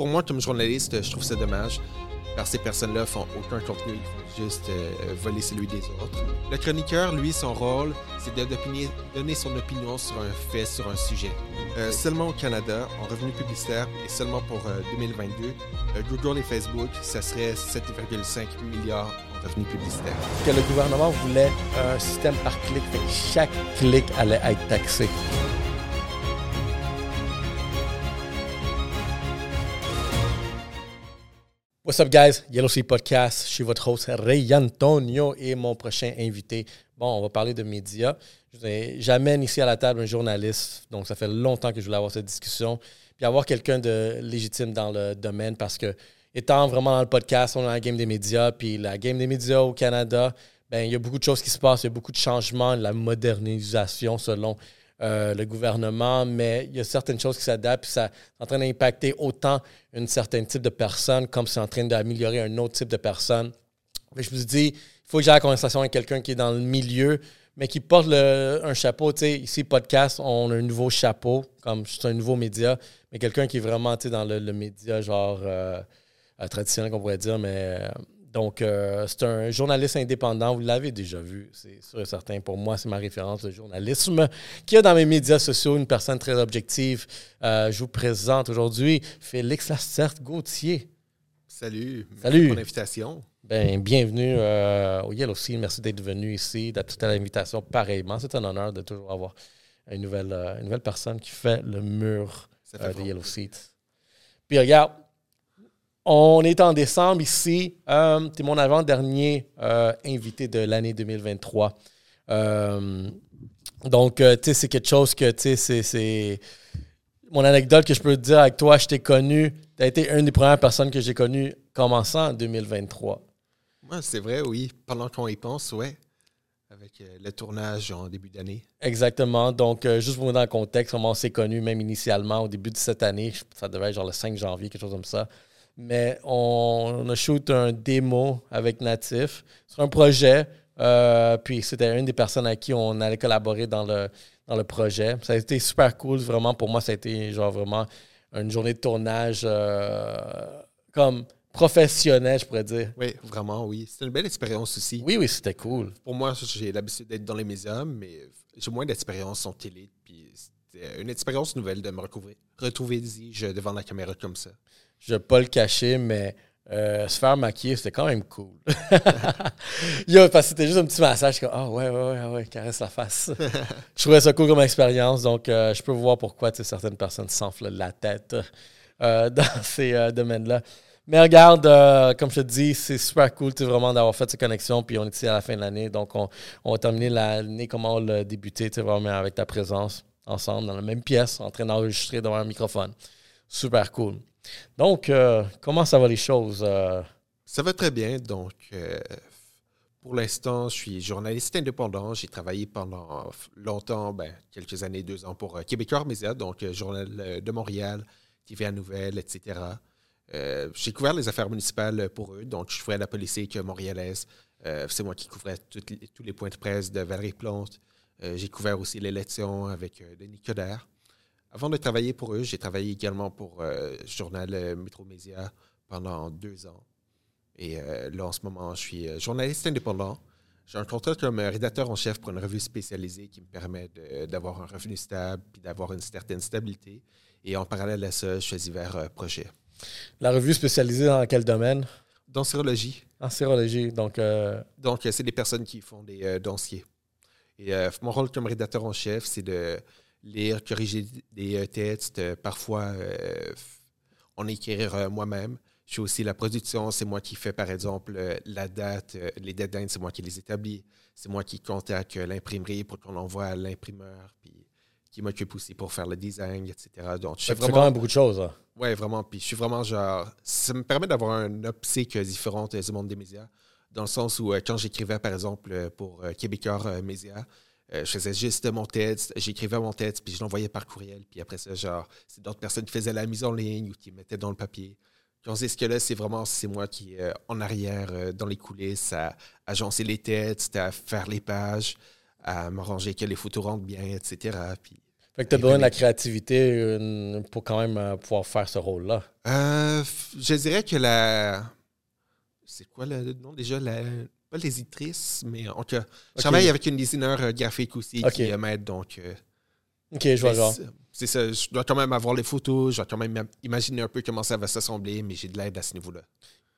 pour 0.00 0.08
moi, 0.08 0.22
comme 0.22 0.40
journaliste, 0.40 1.02
je 1.02 1.10
trouve 1.10 1.22
ça 1.22 1.34
dommage. 1.34 1.78
Car 2.34 2.46
ces 2.46 2.56
personnes-là 2.56 3.04
font 3.04 3.26
aucun 3.36 3.60
contenu, 3.60 3.96
ils 3.96 3.98
font 3.98 4.44
juste 4.46 4.64
euh, 4.70 4.92
voler 5.22 5.42
celui 5.42 5.66
des 5.66 5.82
autres. 6.00 6.24
Le 6.50 6.56
chroniqueur, 6.56 7.14
lui, 7.14 7.34
son 7.34 7.52
rôle, 7.52 7.92
c'est 8.18 8.34
de 8.34 8.46
donner 9.14 9.34
son 9.34 9.54
opinion 9.54 9.98
sur 9.98 10.16
un 10.18 10.32
fait, 10.50 10.64
sur 10.64 10.88
un 10.88 10.96
sujet. 10.96 11.30
Euh, 11.76 11.92
seulement 11.92 12.28
au 12.28 12.32
Canada, 12.32 12.88
en 13.02 13.08
revenus 13.10 13.34
publicitaires, 13.34 13.88
et 14.02 14.08
seulement 14.08 14.40
pour 14.48 14.60
2022, 14.96 15.48
euh, 15.48 16.00
Google 16.08 16.38
et 16.38 16.42
Facebook, 16.44 16.88
ça 17.02 17.20
serait 17.20 17.52
7,5 17.52 18.46
milliards 18.70 19.10
en 19.34 19.46
revenus 19.46 19.68
publicitaires. 19.68 20.16
Le 20.46 20.62
gouvernement 20.62 21.10
voulait 21.10 21.52
un 21.78 21.98
système 21.98 22.36
par 22.36 22.58
clic, 22.62 22.82
chaque 23.10 23.50
clic 23.76 24.06
allait 24.16 24.40
être 24.44 24.66
taxé. 24.68 25.10
What's 31.90 31.98
up, 31.98 32.08
guys? 32.08 32.44
Yellow 32.52 32.68
Sea 32.68 32.84
Podcast. 32.84 33.48
Je 33.48 33.52
suis 33.52 33.64
votre 33.64 33.88
host, 33.88 34.08
Ray 34.16 34.54
Antonio, 34.54 35.34
et 35.36 35.56
mon 35.56 35.74
prochain 35.74 36.12
invité. 36.16 36.64
Bon, 36.96 37.18
on 37.18 37.20
va 37.20 37.30
parler 37.30 37.52
de 37.52 37.64
médias. 37.64 38.14
J'amène 38.98 39.42
ici 39.42 39.60
à 39.60 39.66
la 39.66 39.76
table 39.76 39.98
un 39.98 40.06
journaliste, 40.06 40.84
donc 40.88 41.08
ça 41.08 41.16
fait 41.16 41.26
longtemps 41.26 41.72
que 41.72 41.80
je 41.80 41.86
voulais 41.86 41.96
avoir 41.96 42.12
cette 42.12 42.26
discussion, 42.26 42.78
puis 43.16 43.26
avoir 43.26 43.44
quelqu'un 43.44 43.80
de 43.80 44.20
légitime 44.22 44.72
dans 44.72 44.92
le 44.92 45.16
domaine 45.16 45.56
parce 45.56 45.78
que, 45.78 45.92
étant 46.32 46.68
vraiment 46.68 46.92
dans 46.92 47.00
le 47.00 47.08
podcast, 47.08 47.56
on 47.56 47.62
dans 47.62 47.66
la 47.66 47.80
game 47.80 47.96
des 47.96 48.06
médias, 48.06 48.52
puis 48.52 48.78
la 48.78 48.96
game 48.96 49.18
des 49.18 49.26
médias 49.26 49.58
au 49.58 49.72
Canada, 49.72 50.32
ben, 50.70 50.86
il 50.86 50.92
y 50.92 50.94
a 50.94 51.00
beaucoup 51.00 51.18
de 51.18 51.24
choses 51.24 51.42
qui 51.42 51.50
se 51.50 51.58
passent, 51.58 51.82
il 51.82 51.86
y 51.86 51.90
a 51.90 51.92
beaucoup 51.92 52.12
de 52.12 52.16
changements, 52.16 52.76
de 52.76 52.82
la 52.82 52.92
modernisation 52.92 54.16
selon 54.16 54.56
euh, 55.02 55.34
le 55.34 55.44
gouvernement, 55.46 56.26
mais 56.26 56.66
il 56.70 56.76
y 56.76 56.80
a 56.80 56.84
certaines 56.84 57.18
choses 57.18 57.38
qui 57.38 57.44
s'adaptent, 57.44 57.84
puis 57.84 57.92
ça 57.92 58.06
est 58.06 58.10
en 58.38 58.46
train 58.46 58.58
d'impacter 58.58 59.14
autant 59.18 59.60
un 59.94 60.06
certain 60.06 60.44
type 60.44 60.62
de 60.62 60.68
personne 60.68 61.26
comme 61.26 61.46
c'est 61.46 61.60
en 61.60 61.66
train 61.68 61.84
d'améliorer 61.84 62.40
un 62.40 62.58
autre 62.58 62.74
type 62.74 62.88
de 62.88 62.96
personne. 62.96 63.50
Mais 64.14 64.22
je 64.22 64.34
suis 64.34 64.44
dit, 64.44 64.66
il 64.74 64.78
faut 65.06 65.18
que 65.18 65.24
j'ai 65.24 65.30
la 65.30 65.40
conversation 65.40 65.80
avec 65.80 65.92
quelqu'un 65.92 66.20
qui 66.20 66.32
est 66.32 66.36
dans 66.36 66.50
le 66.52 66.58
milieu, 66.58 67.20
mais 67.56 67.68
qui 67.68 67.80
porte 67.80 68.12
un 68.12 68.74
chapeau. 68.74 69.12
Tu 69.12 69.20
sais, 69.20 69.38
ici, 69.38 69.64
podcast, 69.64 70.20
on 70.20 70.50
a 70.50 70.54
un 70.54 70.62
nouveau 70.62 70.90
chapeau, 70.90 71.44
comme 71.62 71.84
c'est 71.86 72.06
un 72.06 72.14
nouveau 72.14 72.36
média, 72.36 72.78
mais 73.12 73.18
quelqu'un 73.18 73.46
qui 73.46 73.58
est 73.58 73.60
vraiment 73.60 73.96
dans 73.96 74.24
le, 74.24 74.52
média, 74.52 75.00
genre 75.00 75.40
euh, 75.42 75.80
euh, 76.40 76.48
traditionnel, 76.48 76.90
qu'on 76.90 77.00
pourrait 77.00 77.18
dire, 77.18 77.38
mais 77.38 77.80
donc, 78.32 78.62
euh, 78.62 79.06
c'est 79.08 79.24
un 79.24 79.50
journaliste 79.50 79.96
indépendant. 79.96 80.54
Vous 80.54 80.60
l'avez 80.60 80.92
déjà 80.92 81.20
vu, 81.20 81.50
c'est 81.52 81.82
sûr 81.82 82.00
et 82.00 82.04
certain. 82.04 82.40
Pour 82.40 82.56
moi, 82.56 82.78
c'est 82.78 82.88
ma 82.88 82.98
référence 82.98 83.42
de 83.42 83.50
journalisme. 83.50 84.28
Qui 84.66 84.76
a 84.76 84.82
dans 84.82 84.94
mes 84.94 85.04
médias 85.04 85.40
sociaux 85.40 85.76
une 85.76 85.86
personne 85.86 86.18
très 86.18 86.34
objective. 86.34 87.06
Euh, 87.42 87.72
je 87.72 87.80
vous 87.80 87.88
présente 87.88 88.48
aujourd'hui 88.48 89.00
Félix 89.18 89.68
Lacerte 89.68 90.22
Gauthier. 90.22 90.88
Salut. 91.48 92.06
Salut. 92.22 92.38
Merci 92.38 92.46
pour 92.46 92.56
l'invitation. 92.56 93.22
Ben, 93.42 93.82
bienvenue 93.82 94.36
euh, 94.38 95.02
au 95.02 95.12
Yellow 95.12 95.34
Sea. 95.34 95.56
Merci 95.56 95.80
d'être 95.80 96.00
venu 96.00 96.34
ici, 96.34 96.72
à 96.76 97.06
l'invitation. 97.08 97.60
Pareillement, 97.60 98.20
c'est 98.20 98.36
un 98.36 98.44
honneur 98.44 98.72
de 98.72 98.82
toujours 98.82 99.10
avoir 99.10 99.34
une 99.90 100.02
nouvelle, 100.02 100.32
une 100.58 100.66
nouvelle 100.66 100.80
personne 100.80 101.18
qui 101.18 101.30
fait 101.30 101.60
le 101.62 101.80
mur 101.80 102.48
de 102.72 103.02
Yellow 103.02 103.24
Seat. 103.24 103.72
Puis 104.46 104.56
regarde, 104.56 104.92
on 106.04 106.42
est 106.42 106.60
en 106.60 106.72
décembre 106.72 107.22
ici. 107.22 107.76
Euh, 107.88 108.28
tu 108.30 108.42
es 108.42 108.44
mon 108.44 108.58
avant-dernier 108.58 109.48
euh, 109.60 109.92
invité 110.04 110.48
de 110.48 110.60
l'année 110.60 110.92
2023. 110.94 111.76
Euh, 112.30 113.08
donc, 113.84 114.16
tu 114.16 114.24
sais, 114.42 114.54
c'est 114.54 114.68
quelque 114.68 114.88
chose 114.88 115.14
que, 115.14 115.30
tu 115.30 115.56
sais, 115.56 115.82
c'est 115.82 116.40
mon 117.30 117.44
anecdote 117.44 117.86
que 117.86 117.94
je 117.94 118.00
peux 118.00 118.16
te 118.16 118.22
dire 118.22 118.40
avec 118.40 118.56
toi. 118.56 118.78
Je 118.78 118.86
t'ai 118.86 118.98
connu. 118.98 119.52
Tu 119.76 119.82
as 119.82 119.86
été 119.86 120.10
une 120.10 120.24
des 120.24 120.32
premières 120.32 120.58
personnes 120.60 120.90
que 120.90 121.00
j'ai 121.00 121.14
connues 121.14 121.54
commençant 121.72 122.28
en 122.28 122.32
2023. 122.32 123.22
c'est 124.02 124.20
vrai, 124.20 124.40
oui. 124.42 124.70
Pendant 124.86 125.08
qu'on 125.08 125.28
y 125.28 125.36
pense, 125.36 125.72
ouais. 125.72 125.96
Avec 126.70 127.02
le 127.20 127.32
tournage 127.32 127.90
en 127.90 128.08
début 128.08 128.30
d'année. 128.30 128.62
Exactement. 128.80 129.50
Donc, 129.50 129.88
juste 129.98 130.16
pour 130.16 130.26
vous 130.26 130.32
dans 130.32 130.40
le 130.40 130.46
contexte, 130.46 130.94
on 130.94 131.14
s'est 131.14 131.30
connus 131.30 131.60
même 131.60 131.80
initialement 131.80 132.44
au 132.44 132.48
début 132.48 132.70
de 132.70 132.76
cette 132.76 133.02
année. 133.02 133.32
Ça 133.56 133.68
devait 133.68 133.88
être 133.88 133.94
genre 133.94 134.06
le 134.06 134.12
5 134.12 134.36
janvier, 134.36 134.68
quelque 134.68 134.80
chose 134.80 134.92
comme 134.92 135.04
ça 135.04 135.28
mais 135.76 136.18
on, 136.24 137.06
a 137.08 137.14
shoot 137.14 137.48
un 137.50 137.72
démo 137.72 138.42
avec 138.50 138.80
Natif 138.80 139.44
sur 139.66 139.82
un 139.82 139.88
projet. 139.88 140.46
Euh, 140.78 141.36
puis 141.36 141.62
c'était 141.62 141.98
une 141.98 142.04
des 142.04 142.12
personnes 142.12 142.46
à 142.46 142.56
qui 142.56 142.72
on 142.72 143.00
allait 143.00 143.18
collaborer 143.18 143.66
dans 143.66 143.84
le, 143.84 144.08
dans 144.46 144.56
le 144.56 144.64
projet. 144.64 145.16
Ça 145.22 145.34
a 145.34 145.36
été 145.36 145.58
super 145.58 145.96
cool, 145.96 146.18
vraiment. 146.18 146.54
Pour 146.54 146.68
moi, 146.68 146.80
ça 146.80 146.92
a 146.92 146.94
été 146.94 147.32
genre 147.32 147.50
vraiment 147.50 147.86
une 148.32 148.50
journée 148.50 148.74
de 148.74 148.78
tournage 148.78 149.42
euh, 149.44 150.16
comme 150.92 151.24
professionnelle, 151.52 152.40
je 152.40 152.46
pourrais 152.46 152.64
dire. 152.64 152.92
Oui, 152.96 153.14
vraiment, 153.22 153.66
oui. 153.66 153.86
C'était 153.90 154.04
une 154.06 154.12
belle 154.12 154.26
expérience 154.26 154.76
aussi. 154.76 155.02
Oui, 155.04 155.16
oui, 155.16 155.28
c'était 155.28 155.54
cool. 155.54 155.92
Pour 156.04 156.14
moi, 156.14 156.34
j'ai 156.34 156.72
l'habitude 156.72 157.08
d'être 157.08 157.24
dans 157.24 157.34
les 157.34 157.44
médias, 157.44 157.84
mais 157.84 158.28
j'ai 158.56 158.70
moins 158.70 158.86
d'expérience 158.86 159.44
en 159.46 159.52
télé. 159.52 159.90
Puis 160.04 160.30
c'était 160.34 161.00
une 161.00 161.10
expérience 161.10 161.56
nouvelle 161.56 161.82
de 161.82 161.90
me 161.90 162.00
retrouver, 162.00 162.36
retrouver 162.58 163.00
devant 163.00 163.72
la 163.72 163.82
caméra 163.82 164.14
comme 164.14 164.36
ça 164.36 164.50
je 165.00 165.12
ne 165.12 165.18
vais 165.18 165.24
pas 165.24 165.40
le 165.40 165.46
cacher, 165.46 165.98
mais 165.98 166.36
euh, 166.70 167.08
se 167.08 167.18
faire 167.18 167.36
maquiller, 167.36 167.74
c'était 167.74 167.90
quand 167.90 168.06
même 168.06 168.22
cool. 168.22 168.52
Yo, 170.06 170.28
parce 170.28 170.46
que 170.46 170.48
c'était 170.50 170.66
juste 170.66 170.78
un 170.78 170.84
petit 170.84 171.00
massage, 171.00 171.40
comme, 171.40 171.50
ah 171.52 171.66
oh, 171.66 171.72
ouais, 171.72 171.88
ouais, 171.88 172.12
ouais, 172.12 172.24
ouais, 172.26 172.46
caresse 172.46 172.78
la 172.78 172.86
face. 172.86 173.32
je 173.96 174.02
trouvais 174.02 174.20
ça 174.20 174.32
cool 174.32 174.46
comme 174.46 174.60
expérience, 174.60 175.22
donc 175.22 175.48
euh, 175.48 175.74
je 175.74 175.82
peux 175.82 175.90
voir 175.92 176.16
pourquoi 176.16 176.52
certaines 176.52 176.96
personnes 176.96 177.28
s'enflent 177.28 177.70
la 177.70 177.90
tête 177.90 178.36
euh, 179.02 179.30
dans 179.30 179.62
ces 179.62 180.12
domaines-là. 180.12 180.60
Mais 181.08 181.20
regarde, 181.20 181.64
comme 182.16 182.30
je 182.30 182.40
te 182.40 182.46
dis, 182.46 182.72
c'est 182.72 182.98
super 182.98 183.34
cool 183.34 183.52
vraiment 183.58 183.92
d'avoir 183.92 184.14
fait 184.14 184.30
cette 184.30 184.38
connexion, 184.38 184.84
puis 184.84 184.96
on 184.96 185.06
est 185.06 185.16
ici 185.16 185.26
à 185.26 185.32
la 185.32 185.40
fin 185.40 185.56
de 185.56 185.60
l'année, 185.60 185.88
donc 185.88 186.14
on, 186.14 186.28
on 186.62 186.70
va 186.70 186.78
terminer 186.78 187.08
l'année 187.08 187.66
comme 187.66 187.84
on 187.84 187.98
l'a 187.98 188.22
débuté, 188.22 188.68
vraiment 188.80 189.08
avec 189.08 189.34
ta 189.34 189.44
présence 189.44 190.04
ensemble 190.24 190.68
dans 190.68 190.76
la 190.76 190.82
même 190.82 191.02
pièce, 191.02 191.40
en 191.40 191.50
train 191.50 191.66
d'enregistrer 191.66 192.20
devant 192.20 192.36
un 192.36 192.44
microphone. 192.44 192.92
Super 193.48 193.90
cool. 193.90 194.20
Donc, 194.76 195.08
euh, 195.08 195.44
comment 195.60 195.84
ça 195.84 195.98
va 195.98 196.08
les 196.08 196.16
choses? 196.16 196.64
Euh? 196.66 197.02
Ça 197.44 197.62
va 197.62 197.72
très 197.72 197.90
bien. 197.90 198.18
Donc, 198.18 198.54
euh, 198.72 198.98
pour 200.00 200.14
l'instant, 200.14 200.68
je 200.68 200.76
suis 200.76 201.00
journaliste 201.00 201.54
indépendant. 201.56 202.14
J'ai 202.14 202.28
travaillé 202.28 202.66
pendant 202.66 203.30
longtemps, 203.56 204.12
ben, 204.12 204.34
quelques 204.50 204.82
années, 204.82 205.02
deux 205.02 205.24
ans, 205.24 205.34
pour 205.34 205.62
Québécois 205.64 206.04
Média, 206.04 206.34
donc 206.34 206.64
Journal 206.72 207.42
de 207.42 207.52
Montréal, 207.52 208.06
TVA 208.46 208.72
Nouvelle, 208.72 209.18
etc. 209.18 209.60
j'ai 210.74 210.92
couvert 210.92 211.12
les 211.12 211.28
affaires 211.28 211.50
municipales 211.50 212.08
pour 212.10 212.34
eux, 212.34 212.44
donc 212.44 212.70
je 212.70 212.78
couvrais 212.78 212.98
la 212.98 213.08
politique 213.08 213.56
montréalaise. 213.56 214.26
C'est 214.64 215.02
moi 215.02 215.14
qui 215.14 215.28
couvrais 215.28 215.58
tous 215.58 216.22
les 216.22 216.32
points 216.32 216.48
de 216.48 216.56
presse 216.56 216.90
de 216.90 217.00
Valérie 217.00 217.32
Plante. 217.32 217.80
j'ai 218.22 218.48
couvert 218.48 218.80
aussi 218.80 219.00
l'élection 219.00 219.66
avec 219.66 220.02
Denis 220.18 220.40
Coderre. 220.40 220.86
Avant 221.52 221.68
de 221.68 221.76
travailler 221.76 222.12
pour 222.12 222.34
eux, 222.34 222.44
j'ai 222.44 222.58
travaillé 222.58 222.92
également 222.92 223.30
pour 223.30 223.60
euh, 223.60 223.96
le 224.00 224.06
journal 224.06 224.54
euh, 224.54 224.76
Métromédia 224.76 225.52
pendant 225.88 226.30
deux 226.30 226.66
ans. 226.68 226.84
Et 227.56 227.80
euh, 227.80 228.08
là, 228.10 228.26
en 228.26 228.32
ce 228.32 228.40
moment, 228.44 228.72
je 228.76 228.80
suis 228.80 229.20
journaliste 229.20 229.66
indépendant. 229.66 230.16
J'ai 230.64 230.78
un 230.78 230.84
contrat 230.84 231.16
comme 231.16 231.40
rédacteur 231.40 231.90
en 231.90 231.96
chef 231.96 232.20
pour 232.20 232.30
une 232.30 232.38
revue 232.38 232.60
spécialisée 232.60 233.26
qui 233.26 233.40
me 233.40 233.46
permet 233.46 233.90
d'avoir 234.28 234.62
un 234.62 234.66
revenu 234.66 234.96
stable 234.96 235.42
et 235.56 235.60
d'avoir 235.60 235.92
une 235.92 236.00
certaine 236.00 236.40
stabilité. 236.40 237.02
Et 237.42 237.56
en 237.56 237.64
parallèle 237.64 238.04
à 238.04 238.12
ça, 238.12 238.38
je 238.38 238.46
fais 238.46 238.56
divers 238.56 239.10
projets. 239.10 239.48
La 240.20 240.30
revue 240.30 240.54
spécialisée 240.54 241.06
dans 241.06 241.26
quel 241.26 241.44
domaine? 241.44 241.84
Dans 242.28 242.44
sérologie. 242.44 243.04
En 243.18 243.30
sérologie, 243.30 243.90
donc... 243.90 244.20
Donc, 244.78 245.00
c'est 245.10 245.24
des 245.24 245.32
personnes 245.32 245.64
qui 245.64 245.80
font 245.80 246.04
des 246.04 246.38
dossiers. 246.38 246.84
Et 247.58 247.72
mon 248.00 248.12
rôle 248.12 248.30
comme 248.30 248.46
rédacteur 248.46 248.84
en 248.84 248.92
chef, 248.92 249.24
c'est 249.24 249.42
de 249.42 249.76
lire, 250.22 250.62
corriger 250.64 251.06
des 251.32 251.56
euh, 251.56 251.66
textes, 251.66 252.18
euh, 252.18 252.36
parfois 252.36 252.92
euh, 252.94 253.52
en 254.36 254.46
écrire 254.46 255.10
moi-même. 255.10 255.58
Je 255.86 255.94
fais 255.96 256.00
aussi 256.00 256.22
la 256.22 256.34
production, 256.34 256.90
c'est 256.90 257.04
moi 257.04 257.20
qui 257.20 257.34
fais 257.34 257.52
par 257.52 257.68
exemple 257.70 258.40
la 258.44 258.68
date, 258.68 259.16
les 259.38 259.52
deadlines, 259.52 259.88
c'est 259.88 259.98
moi 259.98 260.12
qui 260.12 260.22
les 260.22 260.38
établis. 260.38 260.84
C'est 261.16 261.28
moi 261.28 261.42
qui 261.42 261.58
contacte 261.58 262.14
l'imprimerie 262.14 262.84
pour 262.84 263.00
qu'on 263.00 263.16
envoie 263.16 263.46
à 263.46 263.56
l'imprimeur, 263.56 264.32
puis 264.40 264.66
qui 265.10 265.20
m'occupe 265.20 265.52
aussi 265.56 265.74
pour 265.74 265.92
faire 265.92 266.06
le 266.06 266.16
design, 266.16 266.64
etc. 266.68 267.16
Donc, 267.20 267.40
je 267.40 267.46
fais 267.46 267.54
vraiment... 267.54 267.74
quand 267.74 267.84
même 267.84 267.92
beaucoup 267.92 268.06
de 268.06 268.12
choses. 268.12 268.40
Hein? 268.40 268.52
Oui, 268.76 268.94
vraiment. 268.94 269.24
Puis 269.24 269.40
je 269.40 269.46
suis 269.46 269.56
vraiment 269.56 269.82
genre. 269.82 270.30
Ça 270.44 270.72
me 270.72 270.84
permet 270.84 271.08
d'avoir 271.08 271.44
une 271.44 271.66
optique 271.66 272.16
différente 272.16 272.76
du 272.76 272.92
monde 272.92 273.08
des 273.08 273.16
médias, 273.16 273.48
dans 273.90 274.02
le 274.02 274.08
sens 274.08 274.38
où 274.38 274.52
quand 274.64 274.76
j'écrivais, 274.76 275.18
par 275.18 275.32
exemple, 275.32 275.90
pour 275.90 276.22
Québécois 276.38 277.02
Médias, 277.02 277.44
euh, 277.92 278.04
je 278.04 278.10
faisais 278.12 278.34
juste 278.34 278.70
mon 278.70 278.86
texte, 278.86 279.32
j'écrivais 279.36 279.78
mon 279.78 279.92
texte, 279.92 280.24
puis 280.24 280.34
je 280.34 280.40
l'envoyais 280.40 280.68
par 280.68 280.86
courriel. 280.86 281.24
Puis 281.30 281.40
après 281.40 281.58
ça, 281.58 281.74
genre, 281.74 282.08
c'est 282.28 282.42
d'autres 282.42 282.60
personnes 282.60 282.84
qui 282.84 282.92
faisaient 282.92 283.12
la 283.12 283.26
mise 283.26 283.44
en 283.44 283.52
ligne 283.52 283.90
ou 283.90 283.94
qui 283.94 284.12
mettaient 284.12 284.38
dans 284.38 284.50
le 284.50 284.56
papier. 284.56 284.96
Quand 285.44 285.56
ce 285.56 285.74
que 285.74 285.86
là, 285.86 285.98
c'est 285.98 286.14
vraiment 286.14 286.44
c'est 286.44 286.66
moi 286.66 286.86
qui 286.86 287.18
euh, 287.18 287.32
en 287.48 287.60
arrière, 287.60 288.08
euh, 288.12 288.32
dans 288.32 288.46
les 288.46 288.56
coulisses, 288.56 289.12
à 289.14 289.34
agencer 289.66 290.04
les 290.04 290.18
textes, 290.18 290.76
à 290.76 290.92
faire 290.92 291.26
les 291.28 291.40
pages, 291.40 291.96
à 292.42 292.70
m'arranger 292.70 293.14
que 293.14 293.24
les 293.24 293.36
photos 293.36 293.64
rentrent 293.64 293.84
bien, 293.84 294.02
etc. 294.02 294.58
Puis... 294.82 295.00
Fait 295.36 295.44
que 295.44 295.50
tu 295.50 295.54
as 295.54 295.58
besoin 295.58 295.76
de 295.76 295.82
la 295.82 295.90
créativité 295.90 296.98
pour 297.50 297.64
quand 297.64 297.78
même 297.80 297.96
euh, 297.96 298.16
pouvoir 298.16 298.46
faire 298.46 298.68
ce 298.68 298.78
rôle-là. 298.78 299.22
Euh, 299.46 300.04
je 300.38 300.54
dirais 300.54 300.82
que 300.82 300.96
la. 300.96 301.64
C'est 302.66 302.84
quoi 302.84 303.06
le 303.06 303.32
nom 303.32 303.52
déjà? 303.54 303.80
La... 303.80 304.02
Pas 304.50 304.58
l'éditrice, 304.58 305.44
mais 305.46 305.68
en 305.68 305.84
tout 305.84 305.96
cas, 305.96 306.04
je 306.36 306.40
travaille 306.40 306.68
avec 306.68 306.84
une 306.86 306.96
designer 306.96 307.52
graphique 307.52 307.96
aussi 307.96 308.22
qui 308.34 308.52
m'aide, 308.56 308.84
donc. 308.84 309.20
ok, 310.12 310.22
je 310.22 310.40
vois 310.40 310.54
genre. 310.54 310.74
C'est 311.12 311.26
ça, 311.26 311.52
je 311.52 311.68
dois 311.70 311.84
quand 311.84 311.96
même 311.96 312.12
avoir 312.12 312.34
les 312.34 312.42
photos, 312.42 312.92
je 312.92 312.96
dois 312.98 313.06
quand 313.06 313.16
même 313.16 313.46
imaginer 313.62 314.02
un 314.02 314.08
peu 314.08 314.22
comment 314.22 314.42
ça 314.42 314.56
va 314.56 314.66
s'assembler, 314.66 315.22
mais 315.22 315.34
j'ai 315.34 315.48
de 315.48 315.58
l'aide 315.58 315.76
à 315.76 315.82
ce 315.82 315.94
niveau-là. 315.94 316.22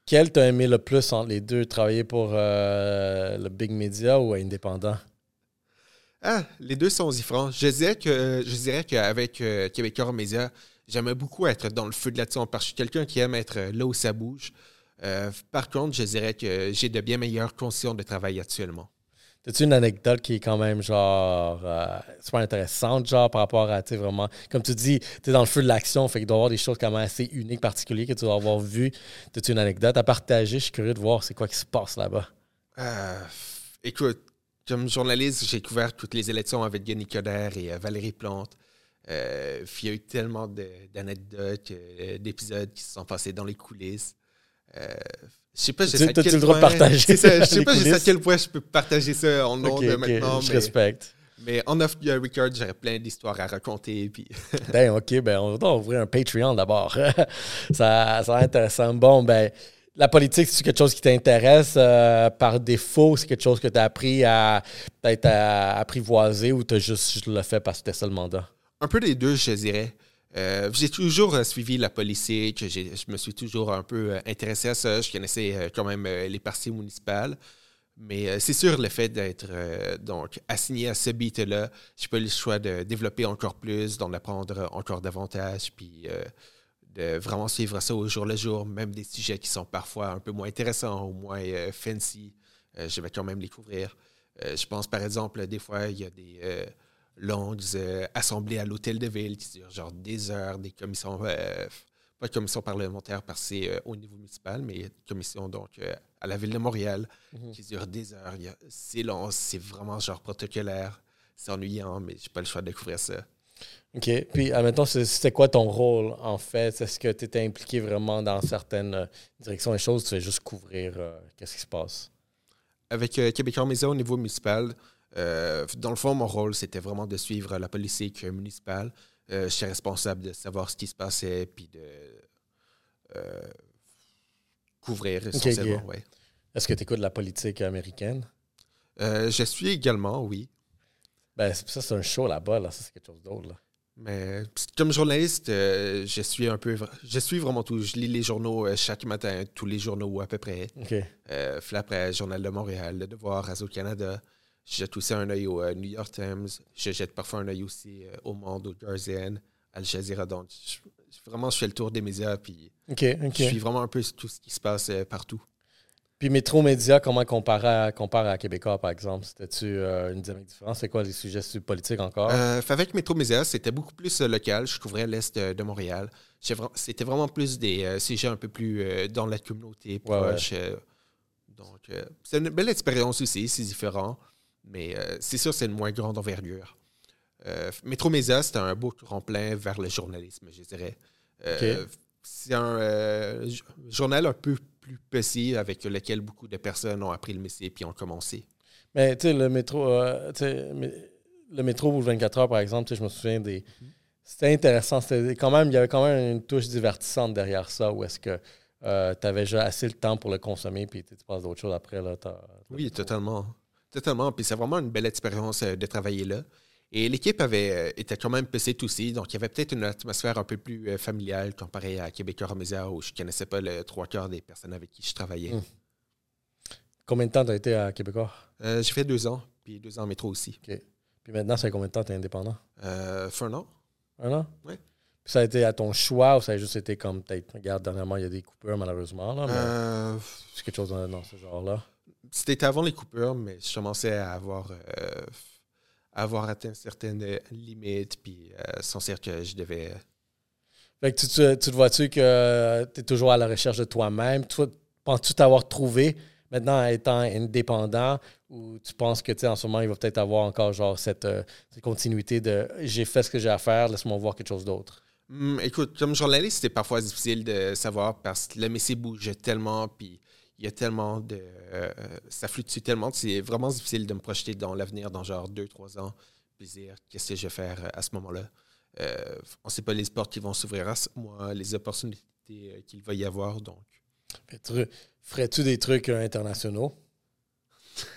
Quel 0.05 0.33
t'as 0.33 0.49
aimé 0.49 0.67
le 0.67 0.79
plus 0.79 1.13
entre 1.13 1.29
les 1.29 1.41
deux, 1.41 1.65
travailler 1.65 2.05
pour 2.05 2.33
le 2.33 3.49
Big 3.49 3.71
Media 3.71 4.19
ou 4.19 4.35
indépendant? 4.35 4.97
Ah, 6.23 6.45
les 6.61 6.77
deux 6.77 6.89
sont 6.89 7.11
différents. 7.11 7.51
Je 7.51 7.67
dirais 7.67 7.97
que 7.97 8.43
je 8.47 8.57
dirais 8.57 8.85
qu'avec 8.85 9.41
euh, 9.41 9.69
Québécois 9.69 10.13
Média, 10.13 10.53
j'aimais 10.87 11.17
beaucoup 11.17 11.49
être 11.49 11.69
dans 11.69 11.87
le 11.87 11.93
feu 11.93 12.13
de 12.13 12.19
l'action 12.19 12.47
parce 12.47 12.63
que 12.63 12.67
je 12.67 12.69
suis 12.69 12.77
quelqu'un 12.77 13.05
qui 13.05 13.19
aime 13.19 13.35
être 13.35 13.59
là 13.73 13.85
où 13.85 13.93
ça 13.93 14.13
bouge. 14.13 14.53
Euh, 15.04 15.31
par 15.50 15.69
contre, 15.69 15.96
je 15.96 16.04
dirais 16.04 16.34
que 16.34 16.72
j'ai 16.72 16.88
de 16.88 17.00
bien 17.00 17.19
meilleures 17.19 17.54
conditions 17.54 17.94
de 17.94 18.02
travail 18.02 18.40
actuellement. 18.40 18.88
As-tu 19.44 19.64
une 19.64 19.72
anecdote 19.72 20.20
qui 20.20 20.34
est 20.34 20.40
quand 20.40 20.56
même 20.56 20.82
genre 20.82 21.60
euh, 21.64 21.99
super 22.20 22.38
intéressante, 22.38 23.06
genre 23.06 23.28
par 23.28 23.40
rapport 23.40 23.69
à, 23.69 23.82
tu 23.82 23.96
vraiment, 23.96 24.28
comme 24.50 24.62
tu 24.62 24.72
dis, 24.75 25.00
tu 25.00 25.31
es 25.31 25.32
dans 25.32 25.40
le 25.40 25.46
feu 25.46 25.62
de 25.62 25.66
l'action, 25.66 26.06
fait 26.06 26.20
qu'il 26.20 26.28
doit 26.28 26.37
y 26.37 26.38
avoir 26.38 26.50
des 26.50 26.56
choses 26.56 26.78
quand 26.78 26.93
même 26.93 27.00
assez 27.00 27.25
uniques, 27.32 27.60
particulières 27.60 28.06
que 28.06 28.12
tu 28.12 28.25
dois 28.25 28.37
avoir 28.37 28.60
vues. 28.60 28.93
As-tu 29.37 29.50
une 29.50 29.58
anecdote 29.58 29.96
à 29.96 30.04
partager? 30.04 30.58
Je 30.58 30.64
suis 30.64 30.72
curieux 30.72 30.94
de 30.94 31.00
voir 31.00 31.25
c'est 31.25 31.34
quoi 31.34 31.49
qui 31.49 31.56
se 31.56 31.66
passe 31.66 31.96
là-bas. 31.96 32.28
écoute, 33.82 34.20
comme 34.66 34.88
journaliste, 34.88 35.44
j'ai 35.44 35.60
couvert 35.60 35.94
toutes 35.94 36.14
les 36.14 36.31
élections 36.31 36.62
avec 36.62 36.87
Yannick 36.87 37.12
Coder 37.12 37.50
et 37.56 37.72
euh, 37.72 37.78
Valérie 37.78 38.12
Plante. 38.12 38.56
Euh, 39.10 39.64
il 39.82 39.88
y 39.88 39.90
a 39.90 39.94
eu 39.94 39.99
tellement 39.99 40.46
d'anecdotes, 40.46 41.72
euh, 41.72 42.19
d'épisodes 42.19 42.72
qui 42.72 42.82
se 42.82 42.93
sont 42.93 43.04
passés 43.04 43.32
dans 43.32 43.44
les 43.44 43.56
coulisses. 43.56 44.14
Euh, 44.77 44.87
je 45.55 45.61
sais 45.61 45.73
pas, 45.73 45.87
j'ai 45.87 46.07
le 46.07 46.41
droit 46.41 46.57
de 46.57 46.61
partager. 46.61 46.99
je 46.99 47.17
sais 47.17 47.65
pas 47.65 47.73
à 47.73 48.01
quel 48.01 48.19
point 48.21 48.37
je 48.37 48.49
peux 48.49 48.61
partager 48.61 49.13
ça 49.15 49.47
en 49.47 49.57
nom 49.57 49.81
de 49.81 49.97
maintenant. 49.97 50.41
Je 50.41 50.53
respecte. 50.53 51.15
Mais 51.45 51.63
en 51.67 51.81
off 51.81 51.99
the 51.99 52.11
record, 52.11 52.51
j'aurais 52.55 52.73
plein 52.73 52.99
d'histoires 52.99 53.39
à 53.41 53.47
raconter. 53.47 54.09
Puis... 54.09 54.27
ben, 54.73 54.91
OK, 54.91 55.21
ben, 55.21 55.39
on 55.39 55.57
va 55.57 55.75
ouvrir 55.75 56.01
un 56.01 56.07
Patreon 56.07 56.55
d'abord. 56.55 56.97
ça, 57.73 58.23
ça 58.23 58.33
va 58.33 58.39
être 58.39 58.45
intéressant. 58.45 58.95
Bon, 58.95 59.25
ben, 59.25 59.51
la 59.97 60.09
politique, 60.09 60.49
c'est 60.49 60.63
quelque 60.63 60.79
chose 60.79 60.95
qui 60.95 61.01
t'intéresse? 61.01 61.75
Euh, 61.77 62.31
par 62.31 62.61
défaut? 62.61 63.17
C'est 63.17 63.27
quelque 63.27 63.43
chose 63.43 63.61
que 63.61 63.69
tu 63.69 63.79
as 63.79 63.85
appris 63.85 64.25
à 64.25 64.63
peut-être 65.01 65.27
à 65.27 65.79
apprivoiser 65.79 66.53
ou 66.53 66.65
tu 66.65 66.75
as 66.75 66.79
juste, 66.79 67.27
le 67.27 67.43
fait 67.43 67.61
parce 67.61 67.79
que 67.79 67.87
c'était 67.87 67.99
ça 67.99 68.07
le 68.07 68.13
mandat? 68.13 68.49
Un 68.81 68.89
peu 68.89 69.01
des 69.01 69.15
deux, 69.15 69.37
je 69.37 69.53
dirais. 69.53 69.95
Euh, 70.37 70.70
j'ai 70.73 70.88
toujours 70.88 71.34
euh, 71.34 71.44
suivi 71.44 71.76
la 71.76 71.90
politique, 71.90 72.64
je 72.67 73.11
me 73.12 73.17
suis 73.17 73.34
toujours 73.34 73.73
un 73.73 73.82
peu 73.82 74.19
intéressé 74.26 74.69
à 74.69 74.75
ça. 74.75 75.00
Je 75.00 75.12
connaissais 75.12 75.70
quand 75.75 75.84
même 75.84 76.05
les 76.05 76.40
partis 76.40 76.70
municipales. 76.70 77.37
Mais 77.99 78.40
c'est 78.40 78.55
sûr, 78.55 78.81
le 78.81 78.88
fait 78.88 79.11
d'être 79.11 79.46
donc 80.00 80.40
assigné 80.49 80.88
à 80.88 80.94
ce 80.94 81.11
beat-là, 81.11 81.70
j'ai 81.94 82.08
pas 82.08 82.17
eu 82.17 82.23
le 82.23 82.29
choix 82.29 82.58
de 82.58 82.82
développer 82.82 83.26
encore 83.26 83.55
plus, 83.55 83.99
d'en 83.99 84.12
apprendre 84.14 84.69
encore 84.73 85.02
davantage. 85.02 85.73
Puis 85.76 86.08
de 86.94 87.17
vraiment 87.19 87.49
suivre 87.49 87.81
ça 87.81 87.94
au 87.94 88.06
jour 88.06 88.26
le 88.26 88.37
jour, 88.37 88.67
même 88.67 88.94
des 88.94 89.05
sujets 89.05 89.38
qui 89.38 89.49
sont 89.49 89.64
parfois 89.64 90.11
un 90.11 90.20
peu 90.20 90.31
moins 90.31 90.49
intéressants 90.49 91.06
ou 91.06 91.12
moins 91.12 91.40
euh, 91.40 91.73
fancy, 91.73 92.35
euh, 92.78 92.88
je 92.88 93.00
vais 93.00 93.11
quand 93.11 93.25
même 93.25 93.40
les 93.40 93.49
couvrir. 93.49 93.96
Euh, 94.43 94.56
je 94.56 94.67
pense 94.67 94.87
par 94.87 95.02
exemple, 95.02 95.46
des 95.46 95.58
fois, 95.58 95.87
il 95.88 96.00
y 96.00 96.05
a 96.05 96.11
des 96.11 96.40
longues 97.23 97.63
assemblées 98.15 98.59
à 98.59 98.65
l'hôtel 98.65 98.99
de 98.99 99.09
ville 99.09 99.37
qui 99.37 99.59
durent 99.59 99.71
genre 99.71 99.93
des 99.93 100.31
heures, 100.31 100.59
des 100.59 100.73
commissions, 100.73 101.19
pas 101.19 102.29
de 102.29 102.33
commissions 102.33 102.63
parlementaires 102.63 103.23
parce 103.23 103.41
que 103.41 103.47
c'est 103.47 103.83
au 103.85 103.97
niveau 103.97 104.17
municipal, 104.17 104.61
mais 104.63 104.91
commissions 105.09 105.49
donc 105.49 105.81
à 106.21 106.27
la 106.27 106.37
ville 106.37 106.51
de 106.51 106.59
Montréal 106.59 107.09
mhm. 107.33 107.53
qui 107.53 107.63
durent 107.63 107.87
des 107.87 108.13
heures. 108.13 108.35
C'est 108.69 109.03
long, 109.03 109.31
c'est 109.31 109.59
vraiment 109.59 109.99
genre 109.99 110.21
protocolaire, 110.21 111.03
c'est 111.35 111.51
ennuyant, 111.51 112.01
mais 112.01 112.17
j'ai 112.19 112.29
pas 112.29 112.41
le 112.41 112.47
choix 112.47 112.61
de 112.61 112.67
découvrir 112.67 112.99
ça. 112.99 113.25
OK. 113.95 114.11
Puis, 114.33 114.53
admettons, 114.53 114.85
c'était 114.85 115.33
quoi 115.33 115.49
ton 115.49 115.65
rôle, 115.65 116.15
en 116.21 116.39
fait? 116.39 116.81
Est-ce 116.81 116.99
que 116.99 117.13
tu 117.13 117.25
étais 117.25 117.45
impliqué 117.45 117.81
vraiment 117.81 118.23
dans 118.23 118.41
certaines 118.41 118.95
euh, 118.95 119.07
directions 119.39 119.75
et 119.75 119.79
choses? 119.79 120.05
Tu 120.05 120.11
fais 120.11 120.21
juste 120.21 120.41
couvrir 120.41 120.95
euh, 120.97 121.19
qu'est-ce 121.37 121.55
qui 121.55 121.61
se 121.61 121.67
passe? 121.67 122.11
Avec 122.89 123.19
euh, 123.19 123.31
Québécois 123.31 123.67
Média 123.67 123.89
au 123.89 123.95
niveau 123.95 124.17
municipal, 124.17 124.75
dans 125.14 125.91
le 125.91 125.97
fond, 125.97 126.14
mon 126.14 126.26
rôle, 126.26 126.55
c'était 126.55 126.81
vraiment 126.81 127.06
de 127.06 127.17
suivre 127.17 127.59
la 127.59 127.69
politique 127.69 128.25
municipale. 128.25 128.93
je 129.29 129.49
suis 129.49 129.67
responsable 129.67 130.23
de 130.23 130.32
savoir 130.32 130.70
ce 130.70 130.76
qui 130.76 130.87
se 130.87 130.94
passait, 130.94 131.47
puis 131.47 131.69
de 131.69 131.81
couvrir 134.81 135.26
essentiellement, 135.26 135.87
okay, 135.87 136.05
Est-ce 136.55 136.67
que 136.67 136.75
tu 136.75 136.82
écoutes 136.82 136.99
la 136.99 137.11
politique 137.11 137.61
américaine? 137.61 138.26
je 138.99 139.44
suis 139.44 139.69
également, 139.69 140.25
oui. 140.25 140.49
Ben, 141.37 141.53
ça, 141.55 141.81
c'est 141.81 141.94
un 141.94 142.03
show 142.03 142.26
là-bas, 142.26 142.61
là. 142.61 142.70
Ça, 142.70 142.82
c'est 142.85 142.93
quelque 142.93 143.06
chose 143.06 143.23
d'autre. 143.23 143.55
Mais 143.97 144.43
comme 144.76 144.93
journaliste, 144.93 145.49
euh, 145.49 146.06
je 146.06 146.23
suis 146.23 146.49
un 146.49 146.59
peu. 146.59 146.76
Je 147.05 147.19
suis 147.19 147.38
vraiment 147.38 147.62
tout. 147.62 147.81
Je 147.81 147.94
lis 147.97 148.09
les 148.09 148.23
journaux 148.23 148.67
euh, 148.67 148.75
chaque 148.75 149.05
matin, 149.05 149.44
tous 149.55 149.67
les 149.67 149.79
journaux 149.79 150.20
à 150.20 150.26
peu 150.26 150.38
près. 150.38 150.69
OK. 150.76 150.94
Euh, 151.31 151.61
après, 151.73 152.12
Journal 152.12 152.43
de 152.43 152.49
Montréal, 152.49 152.99
Le 152.99 153.06
Devoir, 153.06 153.44
Radio-Canada. 153.44 154.20
Je 154.64 154.76
jette 154.76 154.97
aussi 154.97 155.12
un 155.14 155.29
œil 155.29 155.47
au 155.47 155.62
New 155.75 155.91
York 155.91 156.11
Times. 156.12 156.49
Je 156.75 156.93
jette 156.93 157.14
parfois 157.14 157.41
un 157.41 157.49
œil 157.49 157.62
aussi 157.62 158.05
au 158.25 158.32
Monde, 158.32 158.69
au 158.69 158.75
Guardian, 158.75 159.35
Al 159.73 159.85
Jazeera. 159.85 160.25
Donc, 160.25 160.49
vraiment, 161.26 161.50
je 161.50 161.59
fais 161.59 161.67
le 161.67 161.73
tour 161.73 161.91
des 161.91 162.00
médias. 162.00 162.37
Puis 162.37 162.70
je 162.88 163.32
suis 163.32 163.59
vraiment 163.59 163.82
un 163.82 163.88
peu 163.88 164.03
tout 164.17 164.29
ce 164.29 164.41
qui 164.41 164.50
se 164.50 164.61
passe 164.61 164.91
partout. 165.11 165.43
Puis 166.23 166.31
Métro 166.31 166.62
Média, 166.62 167.00
comment 167.00 167.25
compare 167.25 167.64
à, 167.64 167.91
compare 167.91 168.29
à 168.29 168.38
Québécois, 168.38 168.79
par 168.79 168.93
exemple? 168.93 169.26
C'était-tu 169.26 169.67
euh, 169.67 170.12
une 170.12 170.23
dynamique 170.23 170.47
différente? 170.47 170.76
C'est 170.76 170.88
quoi 170.88 171.03
les 171.03 171.11
sujets 171.11 171.41
politiques 171.59 171.99
encore? 171.99 172.31
Euh, 172.31 172.61
avec 172.69 172.94
Métro 172.94 173.17
Média, 173.17 173.43
c'était 173.43 173.73
beaucoup 173.73 173.93
plus 173.93 174.20
euh, 174.20 174.29
local. 174.29 174.69
Je 174.69 174.79
couvrais 174.79 175.09
l'Est 175.09 175.37
de, 175.37 175.62
Montréal. 175.64 176.09
C'était 176.76 177.03
vraiment 177.03 177.26
plus 177.26 177.59
des 177.59 177.99
sujets 177.99 178.29
un 178.29 178.37
peu 178.37 178.47
plus 178.47 179.09
dans 179.09 179.26
la 179.26 179.41
communauté 179.41 179.99
proche. 179.99 180.55
donc, 181.49 181.91
c'est 182.23 182.38
une 182.38 182.50
belle 182.50 182.69
expérience 182.69 183.20
aussi, 183.20 183.49
c'est 183.49 183.64
différent. 183.64 184.17
Mais 184.64 184.94
c'est 185.20 185.38
sûr, 185.38 185.53
c'est 185.53 185.67
une 185.67 185.73
moins 185.73 185.91
grande 185.91 186.19
envergure. 186.19 186.79
Métro 187.85 188.09
Média, 188.11 188.43
c'était 188.43 188.61
un 188.61 188.75
beau 188.75 188.93
tremplin 188.93 189.56
vers 189.56 189.81
le 189.81 189.88
journalisme, 189.88 190.49
je 190.53 190.62
dirais. 190.62 190.97
C'est 192.23 192.55
un 192.55 193.41
journal 193.88 194.26
un 194.26 194.32
peu 194.32 194.56
plus 194.82 194.99
petit 195.11 195.57
avec 195.57 195.83
lequel 195.85 196.21
beaucoup 196.21 196.49
de 196.49 196.57
personnes 196.59 197.02
ont 197.02 197.11
appris 197.11 197.33
le 197.33 197.40
métier 197.40 197.71
puis 197.71 197.85
ont 197.85 197.92
commencé. 197.92 198.45
Mais 198.95 199.16
tu 199.16 199.28
sais, 199.28 199.33
le 199.33 199.49
métro, 199.49 199.88
euh, 199.88 200.33
le 201.50 201.62
métro 201.62 201.99
24 201.99 202.38
heures, 202.38 202.49
par 202.49 202.59
exemple, 202.59 202.95
je 202.95 203.02
me 203.02 203.09
souviens 203.09 203.40
des. 203.40 203.64
C'était 204.23 204.52
intéressant. 204.52 205.00
C'était 205.00 205.35
quand 205.35 205.50
même, 205.50 205.69
il 205.69 205.75
y 205.75 205.76
avait 205.76 205.88
quand 205.88 206.04
même 206.04 206.37
une 206.37 206.42
touche 206.42 206.69
divertissante 206.69 207.33
derrière 207.33 207.71
ça 207.71 207.92
où 207.92 208.04
est-ce 208.04 208.21
que 208.21 208.38
euh, 208.85 209.14
tu 209.19 209.26
avais 209.26 209.42
déjà 209.42 209.62
assez 209.62 209.87
le 209.87 209.95
temps 209.95 210.16
pour 210.16 210.31
le 210.31 210.38
consommer 210.38 210.87
puis 210.87 211.04
tu 211.04 211.16
passes 211.26 211.42
d'autres 211.42 211.61
choses 211.61 211.73
après. 211.73 212.02
Là, 212.02 212.16
oui, 212.71 212.90
totalement. 212.90 213.47
Totalement. 213.92 214.32
Puis 214.32 214.44
c'est 214.44 214.56
vraiment 214.56 214.78
une 214.78 214.90
belle 214.90 215.06
expérience 215.06 215.62
euh, 215.62 215.76
de 215.76 215.87
travailler 215.87 216.25
là. 216.25 216.42
Et 216.94 217.08
l'équipe 217.08 217.40
avait 217.40 217.70
euh, 217.70 217.90
était 217.96 218.18
quand 218.18 218.28
même 218.28 218.46
petite 218.46 218.82
aussi, 218.82 219.14
donc 219.14 219.32
il 219.32 219.34
y 219.34 219.37
avait 219.37 219.49
peut-être 219.49 219.72
une 219.72 219.84
atmosphère 219.84 220.37
un 220.37 220.44
peu 220.44 220.58
plus 220.58 220.90
euh, 220.90 220.99
familiale 220.99 221.54
comparée 221.54 221.99
à 221.99 222.11
Québec 222.11 222.42
Média 222.54 222.90
où 222.90 223.00
je 223.00 223.12
ne 223.12 223.16
connaissais 223.16 223.46
pas 223.46 223.62
le 223.62 223.82
trois 223.82 224.06
quarts 224.06 224.28
des 224.28 224.42
personnes 224.42 224.75
avec 224.75 224.90
qui 224.90 225.02
je 225.02 225.14
travaillais. 225.14 225.54
Hmm. 225.54 225.62
Combien 227.06 227.26
de 227.26 227.32
temps 227.32 227.44
tu 227.44 227.50
as 227.50 227.54
été 227.54 227.75
à 227.75 227.92
Québécois? 227.92 228.30
Euh, 228.62 228.82
j'ai 228.82 228.92
fait 228.92 229.04
deux 229.04 229.26
ans, 229.26 229.42
puis 229.64 229.80
deux 229.80 229.99
ans 229.99 230.02
en 230.02 230.06
métro 230.06 230.28
aussi. 230.28 230.61
Puis 230.62 231.32
maintenant, 231.32 231.56
ça 231.56 231.68
fait 231.68 231.70
combien 231.70 231.88
de 231.88 231.92
temps 231.92 232.04
tu 232.04 232.12
es 232.12 232.14
indépendant? 232.14 232.56
Euh, 232.84 233.30
fait 233.30 233.46
un 233.46 233.54
an. 233.54 233.66
Un 234.18 234.32
an? 234.32 234.46
Oui. 234.64 234.75
Puis 235.25 235.32
ça 235.32 235.40
a 235.40 235.44
été 235.44 235.64
à 235.64 235.72
ton 235.72 235.92
choix 235.92 236.37
ou 236.37 236.40
ça 236.42 236.52
a 236.52 236.56
juste 236.58 236.76
été 236.76 236.96
comme 236.96 237.22
peut-être, 237.22 237.54
regarde, 237.54 237.82
dernièrement, 237.82 238.16
il 238.16 238.22
y 238.22 238.26
a 238.26 238.28
des 238.28 238.42
coupures 238.42 238.76
malheureusement. 238.76 239.34
Là, 239.34 240.18
C'est 240.54 240.64
quelque 240.64 240.76
chose 240.76 240.90
dans, 240.90 241.25
ce 241.25 241.37
genre-là? 241.37 241.82
C'était 242.31 242.64
avant 242.64 242.83
les 242.83 242.93
coupures, 242.93 243.35
mais 243.35 243.59
je 243.61 243.75
commençais 243.75 244.12
à 244.12 244.33
avoir 244.33 244.71
avoir 246.12 246.49
atteint 246.49 246.75
certaines 246.75 247.41
limites, 247.50 248.23
puis 248.23 248.52
euh, 248.52 248.81
sans 248.81 248.99
dire 248.99 249.21
que 249.21 249.43
je 249.43 249.55
devais. 249.57 249.93
Fait 251.00 251.12
que 251.12 251.21
tu, 251.21 251.26
tu, 251.26 251.59
tu 251.59 251.71
te 251.71 251.75
vois-tu 251.75 252.09
que 252.09 252.87
tu 252.95 253.00
es 253.00 253.02
toujours 253.02 253.33
à 253.33 253.37
la 253.37 253.49
recherche 253.49 253.79
de 253.79 253.85
toi-même? 253.85 254.45
Penses-tu 255.05 255.35
t'avoir 255.35 255.67
trouvé 255.67 256.17
maintenant 256.50 256.81
en 256.81 256.87
étant 256.87 257.19
indépendant 257.19 258.21
ou 258.50 258.79
tu 258.79 258.93
penses 258.93 259.23
que 259.23 259.47
en 259.47 259.57
ce 259.57 259.67
moment, 259.67 259.81
il 259.81 259.88
va 259.88 259.97
peut-être 259.97 260.19
avoir 260.19 260.45
encore 260.45 260.73
genre 260.73 260.99
cette, 260.99 261.25
euh, 261.25 261.43
cette 261.71 261.83
continuité 261.83 262.41
de 262.41 262.69
j'ai 262.81 263.05
fait 263.05 263.23
ce 263.23 263.31
que 263.31 263.38
j'ai 263.38 263.49
à 263.49 263.59
faire, 263.59 263.88
laisse-moi 263.88 264.17
voir 264.19 264.35
quelque 264.35 264.49
chose 264.49 264.64
d'autre? 264.64 265.02
Hum, 265.31 265.59
écoute, 265.62 265.99
comme 265.99 266.14
journaliste, 266.14 266.57
c'était 266.57 266.75
parfois 266.75 267.00
difficile 267.00 267.43
de 267.43 267.75
savoir 267.75 268.21
parce 268.21 268.47
que 268.49 268.61
le 268.61 268.69
métier 268.69 268.95
bougeait 268.95 269.35
tellement, 269.35 269.88
puis 269.88 270.21
il 270.62 270.66
y 270.66 270.69
a 270.69 270.71
tellement 270.71 271.19
de. 271.19 271.40
Euh, 271.73 271.92
ça 272.28 272.47
fluctue 272.47 272.78
tellement 272.78 273.11
c'est 273.12 273.40
vraiment 273.40 273.69
difficile 273.69 274.07
de 274.07 274.14
me 274.14 274.21
projeter 274.21 274.54
dans 274.54 274.75
l'avenir 274.75 275.11
dans 275.11 275.25
genre 275.25 275.49
deux, 275.49 275.66
trois 275.66 275.99
ans. 275.99 276.14
plaisir. 276.57 276.95
Qu'est-ce 277.09 277.31
que 277.31 277.35
je 277.35 277.42
vais 277.42 277.50
faire 277.50 277.90
à 277.92 278.00
ce 278.00 278.11
moment-là? 278.12 278.49
on 278.99 279.69
ne 279.69 279.71
sait 279.71 279.83
pas 279.83 279.95
les 279.95 280.04
portes 280.04 280.31
qui 280.31 280.38
vont 280.38 280.52
s'ouvrir 280.52 280.87
à 280.87 280.95
moi, 281.16 281.54
les 281.54 281.75
opportunités 281.75 282.23
qu'il 282.87 283.02
va 283.02 283.14
y 283.14 283.25
avoir. 283.25 283.61
Donc. 283.61 283.83
Ferais-tu 285.23 285.64
des 285.64 285.78
trucs 285.78 286.09
internationaux? 286.11 286.95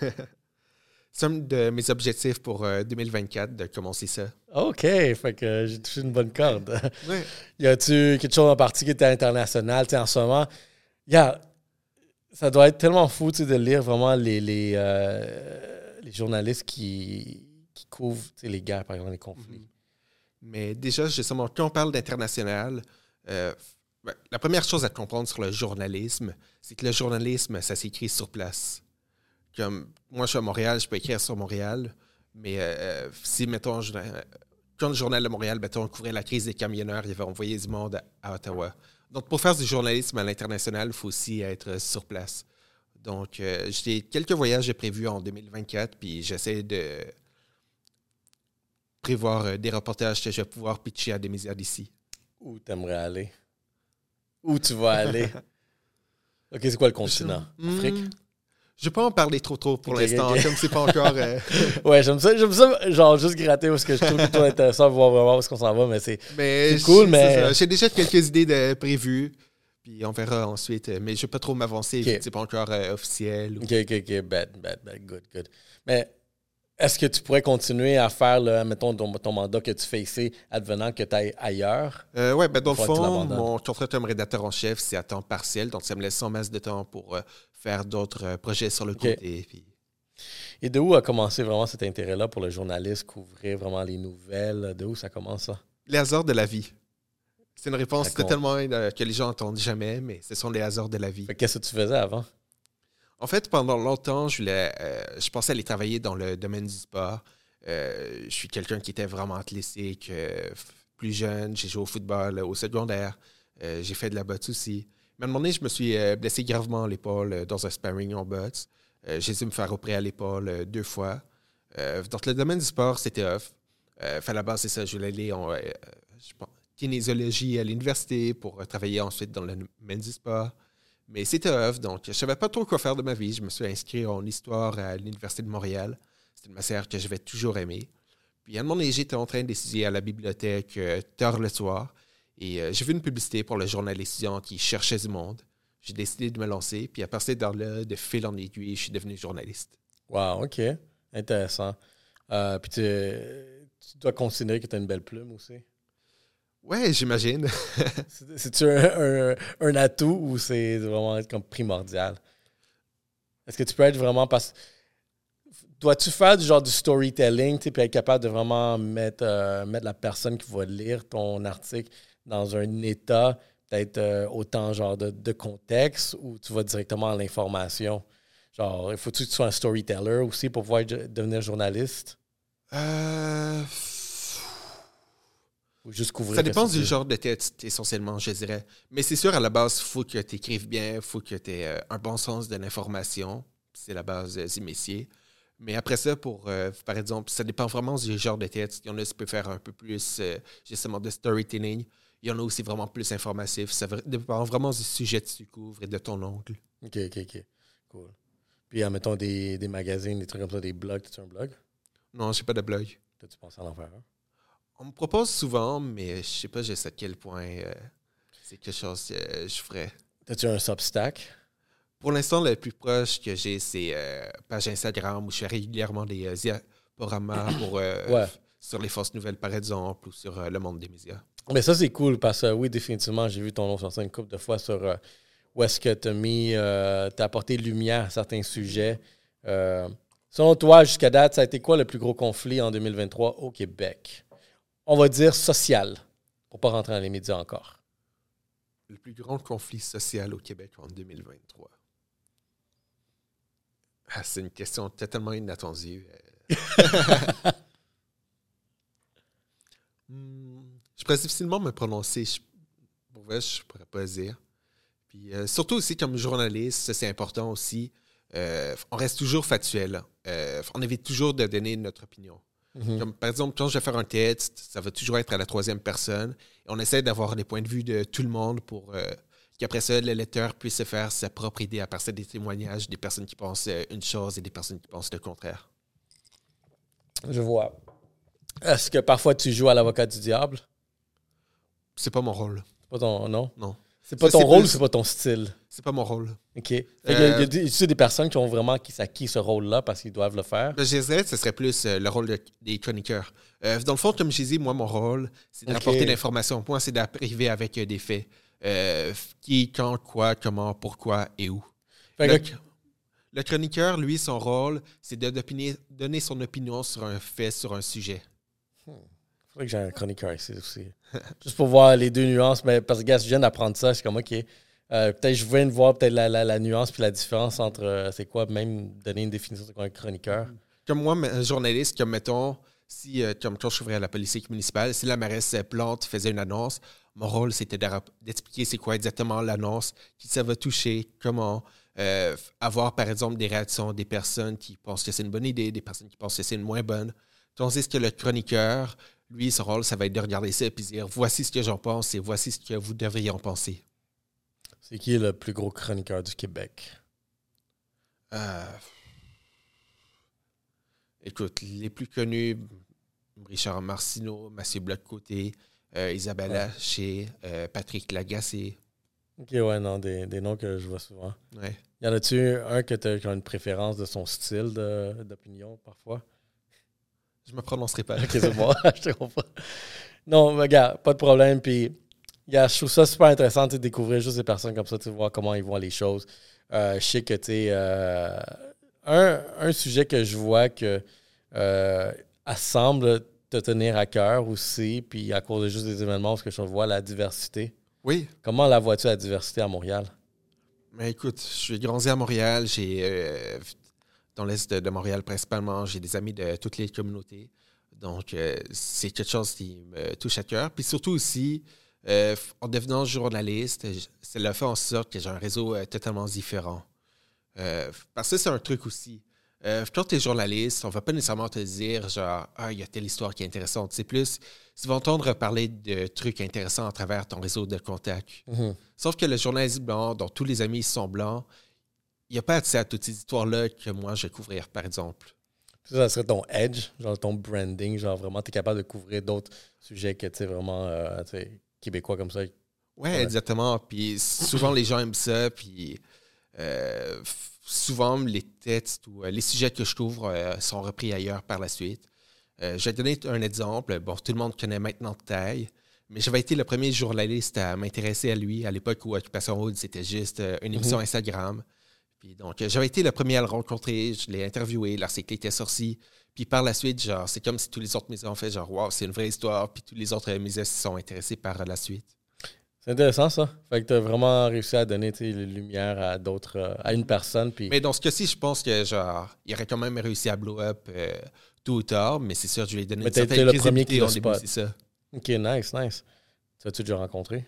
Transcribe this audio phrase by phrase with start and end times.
[1.10, 4.28] C'est un de mes objectifs pour 2024 de commencer ça.
[4.54, 6.78] OK, fait que j'ai touché une bonne corde.
[7.58, 10.46] Y a-tu quelque chose en particulier qui était international en ce moment?
[11.08, 11.40] Yeah,
[12.36, 18.22] ça doit être tellement fou de lire vraiment les, les, euh, journalistes qui, qui couvrent
[18.42, 19.60] les guerres, par exemple, les conflits.
[19.60, 20.42] Mm-hmm.
[20.42, 22.82] Mais déjà, justement, quand on parle d'international,
[23.30, 23.54] euh,
[24.04, 28.10] ben, la première chose à comprendre sur le journalisme, c'est que le journalisme, ça s'écrit
[28.10, 28.82] sur place.
[29.56, 31.94] Comme moi, je suis à Montréal, je peux écrire sur Montréal,
[32.34, 33.80] mais euh, si, mettons,
[34.76, 37.66] quand le Journal de Montréal, mettons, couvrait la crise des camionneurs, il avait envoyé du
[37.66, 38.74] monde à Ottawa.
[39.10, 42.44] Donc, pour faire du journalisme à l'international, il faut aussi être sur place.
[43.02, 47.04] Donc, euh, j'ai quelques voyages prévus en 2024, puis j'essaie de
[49.00, 51.90] prévoir euh, des reportages que je vais pouvoir pitcher à des médias d'ici.
[52.40, 53.32] Où t'aimerais aller?
[54.42, 55.26] Où tu vas aller?
[56.52, 57.46] OK, c'est quoi le continent?
[57.62, 58.04] Afrique?
[58.76, 61.14] Je vais pas en parler trop trop pour l'instant, comme c'est pas encore.
[61.16, 61.38] Euh,
[61.84, 64.94] ouais, j'aime ça, j'aime ça, genre juste gratter parce que je trouve plutôt intéressant de
[64.94, 66.18] voir vraiment où est-ce qu'on s'en va, mais c'est
[66.84, 67.54] cool, mais.
[67.54, 69.32] J'ai déjà quelques idées de prévues,
[69.82, 72.18] puis on verra ensuite, mais je ne vais pas trop m'avancer, okay.
[72.20, 73.58] c'est pas encore euh, officiel.
[73.62, 75.48] Ok, ok, ok, bad, bad, bad, good, good.
[75.86, 76.06] Mais
[76.78, 80.92] est-ce que tu pourrais continuer à faire, mettons, ton, mandat que tu fais ici, advenant
[80.92, 82.06] que tu ailles ailleurs?
[82.16, 85.22] Euh, oui, ben, dans le fond, mon contrat comme rédacteur en chef, c'est à temps
[85.22, 88.68] partiel, donc ça me laisse sans masse de temps pour euh, faire d'autres euh, projets
[88.68, 89.46] sur le côté.
[90.60, 94.74] Et de où a commencé vraiment cet intérêt-là pour le journaliste, couvrir vraiment les nouvelles?
[94.76, 95.58] De où ça commence, ça?
[95.86, 96.72] Les hasards de la vie.
[97.54, 100.98] C'est une réponse totalement que les gens n'entendent jamais, mais ce sont les hasards de
[100.98, 101.26] la vie.
[101.38, 102.24] Qu'est-ce que tu faisais avant?
[103.18, 106.74] En fait, pendant longtemps, je, voulais, euh, je pensais aller travailler dans le domaine du
[106.74, 107.24] sport.
[107.66, 110.10] Euh, je suis quelqu'un qui était vraiment athlétique.
[110.10, 110.50] Euh,
[110.96, 113.18] plus jeune, j'ai joué au football au secondaire.
[113.60, 114.86] j'ai fait de la boxe aussi.
[115.18, 118.24] Mais à un moment donné, je me suis blessé gravement l'épaule dans un sparring en
[118.24, 118.68] boxe.
[119.18, 121.22] j'ai dû me faire opérer à l'épaule deux fois.
[121.76, 123.52] dans le domaine du sport, c'était off.
[123.98, 124.86] à la base, c'est ça.
[124.86, 125.54] Je voulais aller en
[126.76, 130.50] kinésiologie à l'université pour travailler ensuite dans le domaine du sport.
[131.08, 133.32] Mais c'était off, donc je ne savais pas trop quoi faire de ma vie.
[133.32, 135.98] Je me suis inscrit en histoire à l'Université de Montréal.
[136.34, 137.88] C'était une matière que j'avais toujours aimée.
[138.42, 141.48] Puis à un moment donné, j'étais en train d'étudier à la bibliothèque euh, tard le
[141.48, 141.94] soir
[142.38, 145.42] et euh, j'ai vu une publicité pour le journal étudiant qui cherchait du monde.
[145.80, 148.82] J'ai décidé de me lancer, puis à partir de là, de fil en aiguille, je
[148.82, 149.78] suis devenu journaliste.
[150.08, 150.60] Wow, OK.
[151.12, 151.76] Intéressant.
[152.32, 152.82] Euh, puis tu,
[153.80, 155.54] tu, dois considérer que tu as une belle plume aussi.
[156.66, 157.46] Ouais, j'imagine.
[158.36, 162.16] C'est-tu un, un, atout ou c'est vraiment comme primordial?
[163.46, 164.26] Est-ce que tu peux être vraiment.
[164.26, 164.52] Parce...
[165.78, 169.94] Dois-tu faire du genre du storytelling, puis être capable de vraiment mettre, euh, mettre la
[169.94, 171.92] personne qui va lire ton article
[172.24, 177.16] dans un état, peut-être euh, autant genre de, de, contexte, ou tu vas directement à
[177.16, 178.02] l'information?
[178.52, 182.18] Genre, il faut-tu que tu sois un storyteller aussi pour pouvoir devenir journaliste?
[182.72, 183.62] Euh
[185.92, 188.66] ça dépend du genre de texte, essentiellement, je dirais.
[188.90, 191.36] Mais c'est sûr, à la base, il faut que tu écrives bien, il faut que
[191.36, 193.44] tu aies euh, un bon sens de l'information.
[193.72, 195.08] C'est la base du métier.
[195.58, 198.84] Mais après ça, pour, euh, par exemple, ça dépend vraiment du genre de texte.
[198.84, 201.84] Il y en a qui peuvent faire un peu plus, euh, justement, de storytelling.
[202.22, 203.70] Il y en a aussi vraiment plus informatif.
[203.70, 206.56] Ça dépend vraiment du sujet que tu couvres et de ton ongle.
[206.82, 207.44] OK, OK, OK.
[207.88, 208.10] Cool.
[208.68, 211.02] Puis, mettons des, des magazines, des trucs comme ça, des blogs.
[211.08, 211.50] Tu as un blog?
[212.12, 212.86] Non, je n'ai pas de blog.
[212.86, 213.90] tu penses à en faire
[214.78, 217.72] on me propose souvent, mais je sais pas à quel point euh,
[218.42, 219.90] c'est quelque chose que je ferais.
[220.28, 221.28] As-tu un Substack?
[221.98, 226.04] Pour l'instant, le plus proche que j'ai, c'est euh, page Instagram où je fais régulièrement
[226.04, 227.80] des euh, diaporamas pour,
[228.60, 231.20] sur les fausses nouvelles, par exemple, ou sur le monde des médias.
[231.52, 234.30] Mais ça, c'est cool parce que oui, définitivement, j'ai vu ton nom sortir une couple
[234.30, 234.98] de fois sur
[235.54, 236.56] où est-ce que tu as mis, tu
[237.22, 239.00] as apporté lumière à certains sujets.
[239.44, 243.50] selon toi, jusqu'à date, ça a été quoi le plus gros conflit en 2023 au
[243.52, 244.25] Québec?
[244.86, 245.96] On va dire, social,
[246.48, 247.80] pour ne pas rentrer dans les médias encore?
[248.88, 251.70] Le plus grand conflit social au Québec en 2023.
[254.08, 256.06] Ah, c'est une question totalement inattendue.
[260.08, 260.62] Hmm,
[260.96, 262.24] je pourrais difficilement me prononcer.
[262.24, 262.40] Je,
[263.12, 264.40] pour vrai, je ne pourrais pas dire.
[265.08, 267.92] Puis, euh, surtout aussi comme journaliste, c'est important aussi.
[268.34, 270.02] Euh, on reste toujours factuel.
[270.26, 272.40] Euh, on évite toujours de donner notre opinion.
[272.76, 273.12] Mhm.
[273.14, 275.80] par exemple, quand je vais faire un texte, ça va toujours être à la troisième
[275.80, 276.36] personne.
[276.66, 279.02] Et on essaie d'avoir les points de vue de tout le monde pour euh,
[279.58, 282.96] qu'après ça, le lecteur puisse se faire sa propre idée à partir des témoignages des
[282.96, 285.68] personnes qui pensent euh, une chose et des personnes qui pensent le contraire.
[287.28, 287.74] Je vois.
[288.62, 290.58] Est-ce que parfois tu joues à l'avocat du diable?
[291.94, 292.62] C'est pas mon rôle.
[292.82, 293.28] C'est pas ton.
[293.28, 293.50] Non?
[293.56, 293.76] Non.
[294.08, 295.52] C'est pas Ça, ton rôle plus- ou c'est pas ton style?
[295.68, 296.28] C'est pas mon rôle.
[296.56, 296.68] OK.
[296.68, 297.20] Fait que Euh, il
[297.54, 300.12] y a- y a des, personnes qui ont vraiment qui s'acquis ce rôle-là parce qu'ils
[300.12, 300.74] doivent le faire?
[300.74, 303.34] Ben, je dirais que ce serait plus euh, le rôle de- des chroniqueurs.
[303.64, 306.64] Euh, dans le fond, comme je dit, moi, mon rôle, c'est d'apporter l'information.
[306.68, 308.28] Moi, c'est d'arriver avec euh, des faits.
[308.64, 311.62] Euh, qui, quand, quoi, comment, pourquoi et où.
[312.16, 312.52] Fait Le, que-
[313.32, 315.30] le chroniqueur, lui, son rôle, c'est de
[315.90, 318.22] donner son opinion sur un fait, sur un sujet.
[318.84, 320.86] faudrait que j'ai un chroniqueur ici aussi.
[321.42, 322.64] Juste pour voir les deux nuances.
[322.64, 324.32] Mais parce que, gars, je viens d'apprendre ça, c'est comme, OK.
[324.32, 328.12] euh, peut-être je viens de voir peut-être la, la- nuance puis la différence entre euh,
[328.12, 330.46] c'est quoi, même donner une définition de quoi un chroniqueur.
[330.86, 334.36] Comme moi, un journaliste, comme mettons, si, euh, comme quand je travaillais à la police
[334.50, 336.80] municipale, si la mairesse euh, Plante faisait une annonce,
[337.14, 337.78] mon rôle, c'était
[338.22, 341.64] d'expliquer c'est quoi exactement l'annonce, qui ça va toucher, comment,
[342.60, 345.80] avoir, par exemple, des réactions des personnes qui pensent que c'est une bonne idée, des
[345.80, 347.14] personnes qui pensent que c'est une moins bonne.
[347.54, 348.98] Tandis que le chroniqueur,
[349.30, 351.62] lui, son rôle, ça va être de regarder ça et puis dire voici ce que
[351.62, 353.84] j'en pense et voici ce que vous devriez en penser.
[354.80, 356.92] C'est qui le plus gros chroniqueur du Québec?
[358.34, 358.64] Euh,
[361.24, 362.56] écoute, les plus connus,
[363.46, 365.52] Richard Marcineau, Mathieu Bloc-Côté,
[365.96, 366.58] euh, Isabelle Ouais.
[366.58, 368.78] Haché, euh, Patrick Lagacé.
[369.38, 371.34] OK, ouais, non, des, des noms que je vois souvent.
[371.56, 371.76] Ouais.
[372.00, 374.72] Y en a-tu un que tu as une préférence de son style
[375.24, 376.22] d'opinion parfois?
[377.48, 378.16] Je me prononcerai pas.
[378.16, 379.42] Ok, c'est bon, je te comprends.
[380.26, 381.60] Non, mais gars, pas de problème.
[381.60, 381.92] Puis,
[382.48, 385.10] gars, je trouve ça super intéressant de découvrir juste des personnes comme ça, tu sais,
[385.10, 386.26] voir comment ils voient les choses.
[386.72, 388.36] Euh, je sais que, tu sais, euh,
[389.04, 391.00] un, un sujet que je vois que
[391.54, 392.12] euh,
[392.44, 396.42] elle semble te tenir à cœur aussi, puis à cause de juste des événements, parce
[396.42, 397.72] que je vois la diversité.
[398.02, 398.26] Oui.
[398.42, 400.04] Comment la vois-tu, la diversité à Montréal?
[400.92, 402.66] Mais écoute, je suis grandi à Montréal.
[402.66, 403.58] J'ai euh,
[404.36, 407.50] dans l'est de, de Montréal principalement, j'ai des amis de toutes les communautés.
[408.00, 410.70] Donc, euh, c'est quelque chose qui me touche à cœur.
[410.70, 411.62] Puis surtout aussi,
[412.06, 413.86] euh, en devenant journaliste,
[414.22, 416.82] ça fait en sorte que j'ai un réseau euh, totalement différent.
[418.14, 419.22] Parce que c'est un truc aussi.
[419.94, 422.86] Quand tu es journaliste, on va pas nécessairement te dire genre ah il y a
[422.86, 423.94] telle histoire qui est intéressante.
[423.94, 424.38] C'est plus
[424.80, 428.44] tu vas entendre parler de trucs intéressants à travers ton réseau de contacts.
[428.94, 431.46] Sauf que le journaliste blanc, dont tous les amis sont blancs,
[432.28, 434.84] il n'y a pas accès à toutes ces histoires-là que moi je vais couvrir, par
[434.84, 435.36] exemple.
[435.84, 439.52] Ça, serait ton edge, genre ton branding, genre vraiment, tu es capable de couvrir d'autres
[439.78, 441.22] sujets que, tu sais, vraiment, euh,
[441.80, 442.40] québécois comme ça.
[442.96, 443.78] Ouais, exactement.
[443.78, 445.48] Puis souvent, les gens aiment ça.
[445.50, 446.00] Puis
[446.58, 447.20] euh,
[447.62, 451.68] souvent, les textes ou euh, les sujets que je couvre sont repris ailleurs par la
[451.68, 452.02] suite.
[452.58, 454.00] Je vais te donner un exemple.
[454.00, 455.68] Bon, tout le monde connaît maintenant Taille,
[456.08, 459.76] mais j'avais été le premier journaliste à m'intéresser à lui à l'époque où Occupation Hood,
[459.76, 461.62] c'était juste une émission Instagram.
[462.18, 465.50] Puis donc, euh, j'avais été le premier à le rencontrer, je l'ai interviewé, l'article était
[465.50, 465.98] sorti.
[466.34, 468.70] Puis par la suite, genre, c'est comme si tous les autres médias ont fait genre,
[468.70, 469.72] wow, c'est une vraie histoire.
[469.72, 472.16] Puis tous les autres euh, médias se sont intéressés par la suite.
[472.86, 473.50] C'est intéressant, ça.
[473.68, 477.04] Fait que tu as vraiment réussi à donner, les lumières à d'autres, euh, à une
[477.04, 477.50] personne.
[477.50, 480.36] Puis, Mais dans ce cas-ci, je pense que genre, il aurait quand même réussi à
[480.36, 481.12] blow up euh,
[481.64, 483.56] tôt ou tard, mais c'est sûr, je lui ai donné Mais une t'as été certaine
[483.56, 484.72] le premier qui début, c'est ça.
[485.12, 486.04] OK, nice, nice.
[486.60, 487.44] Tu as-tu déjà rencontré?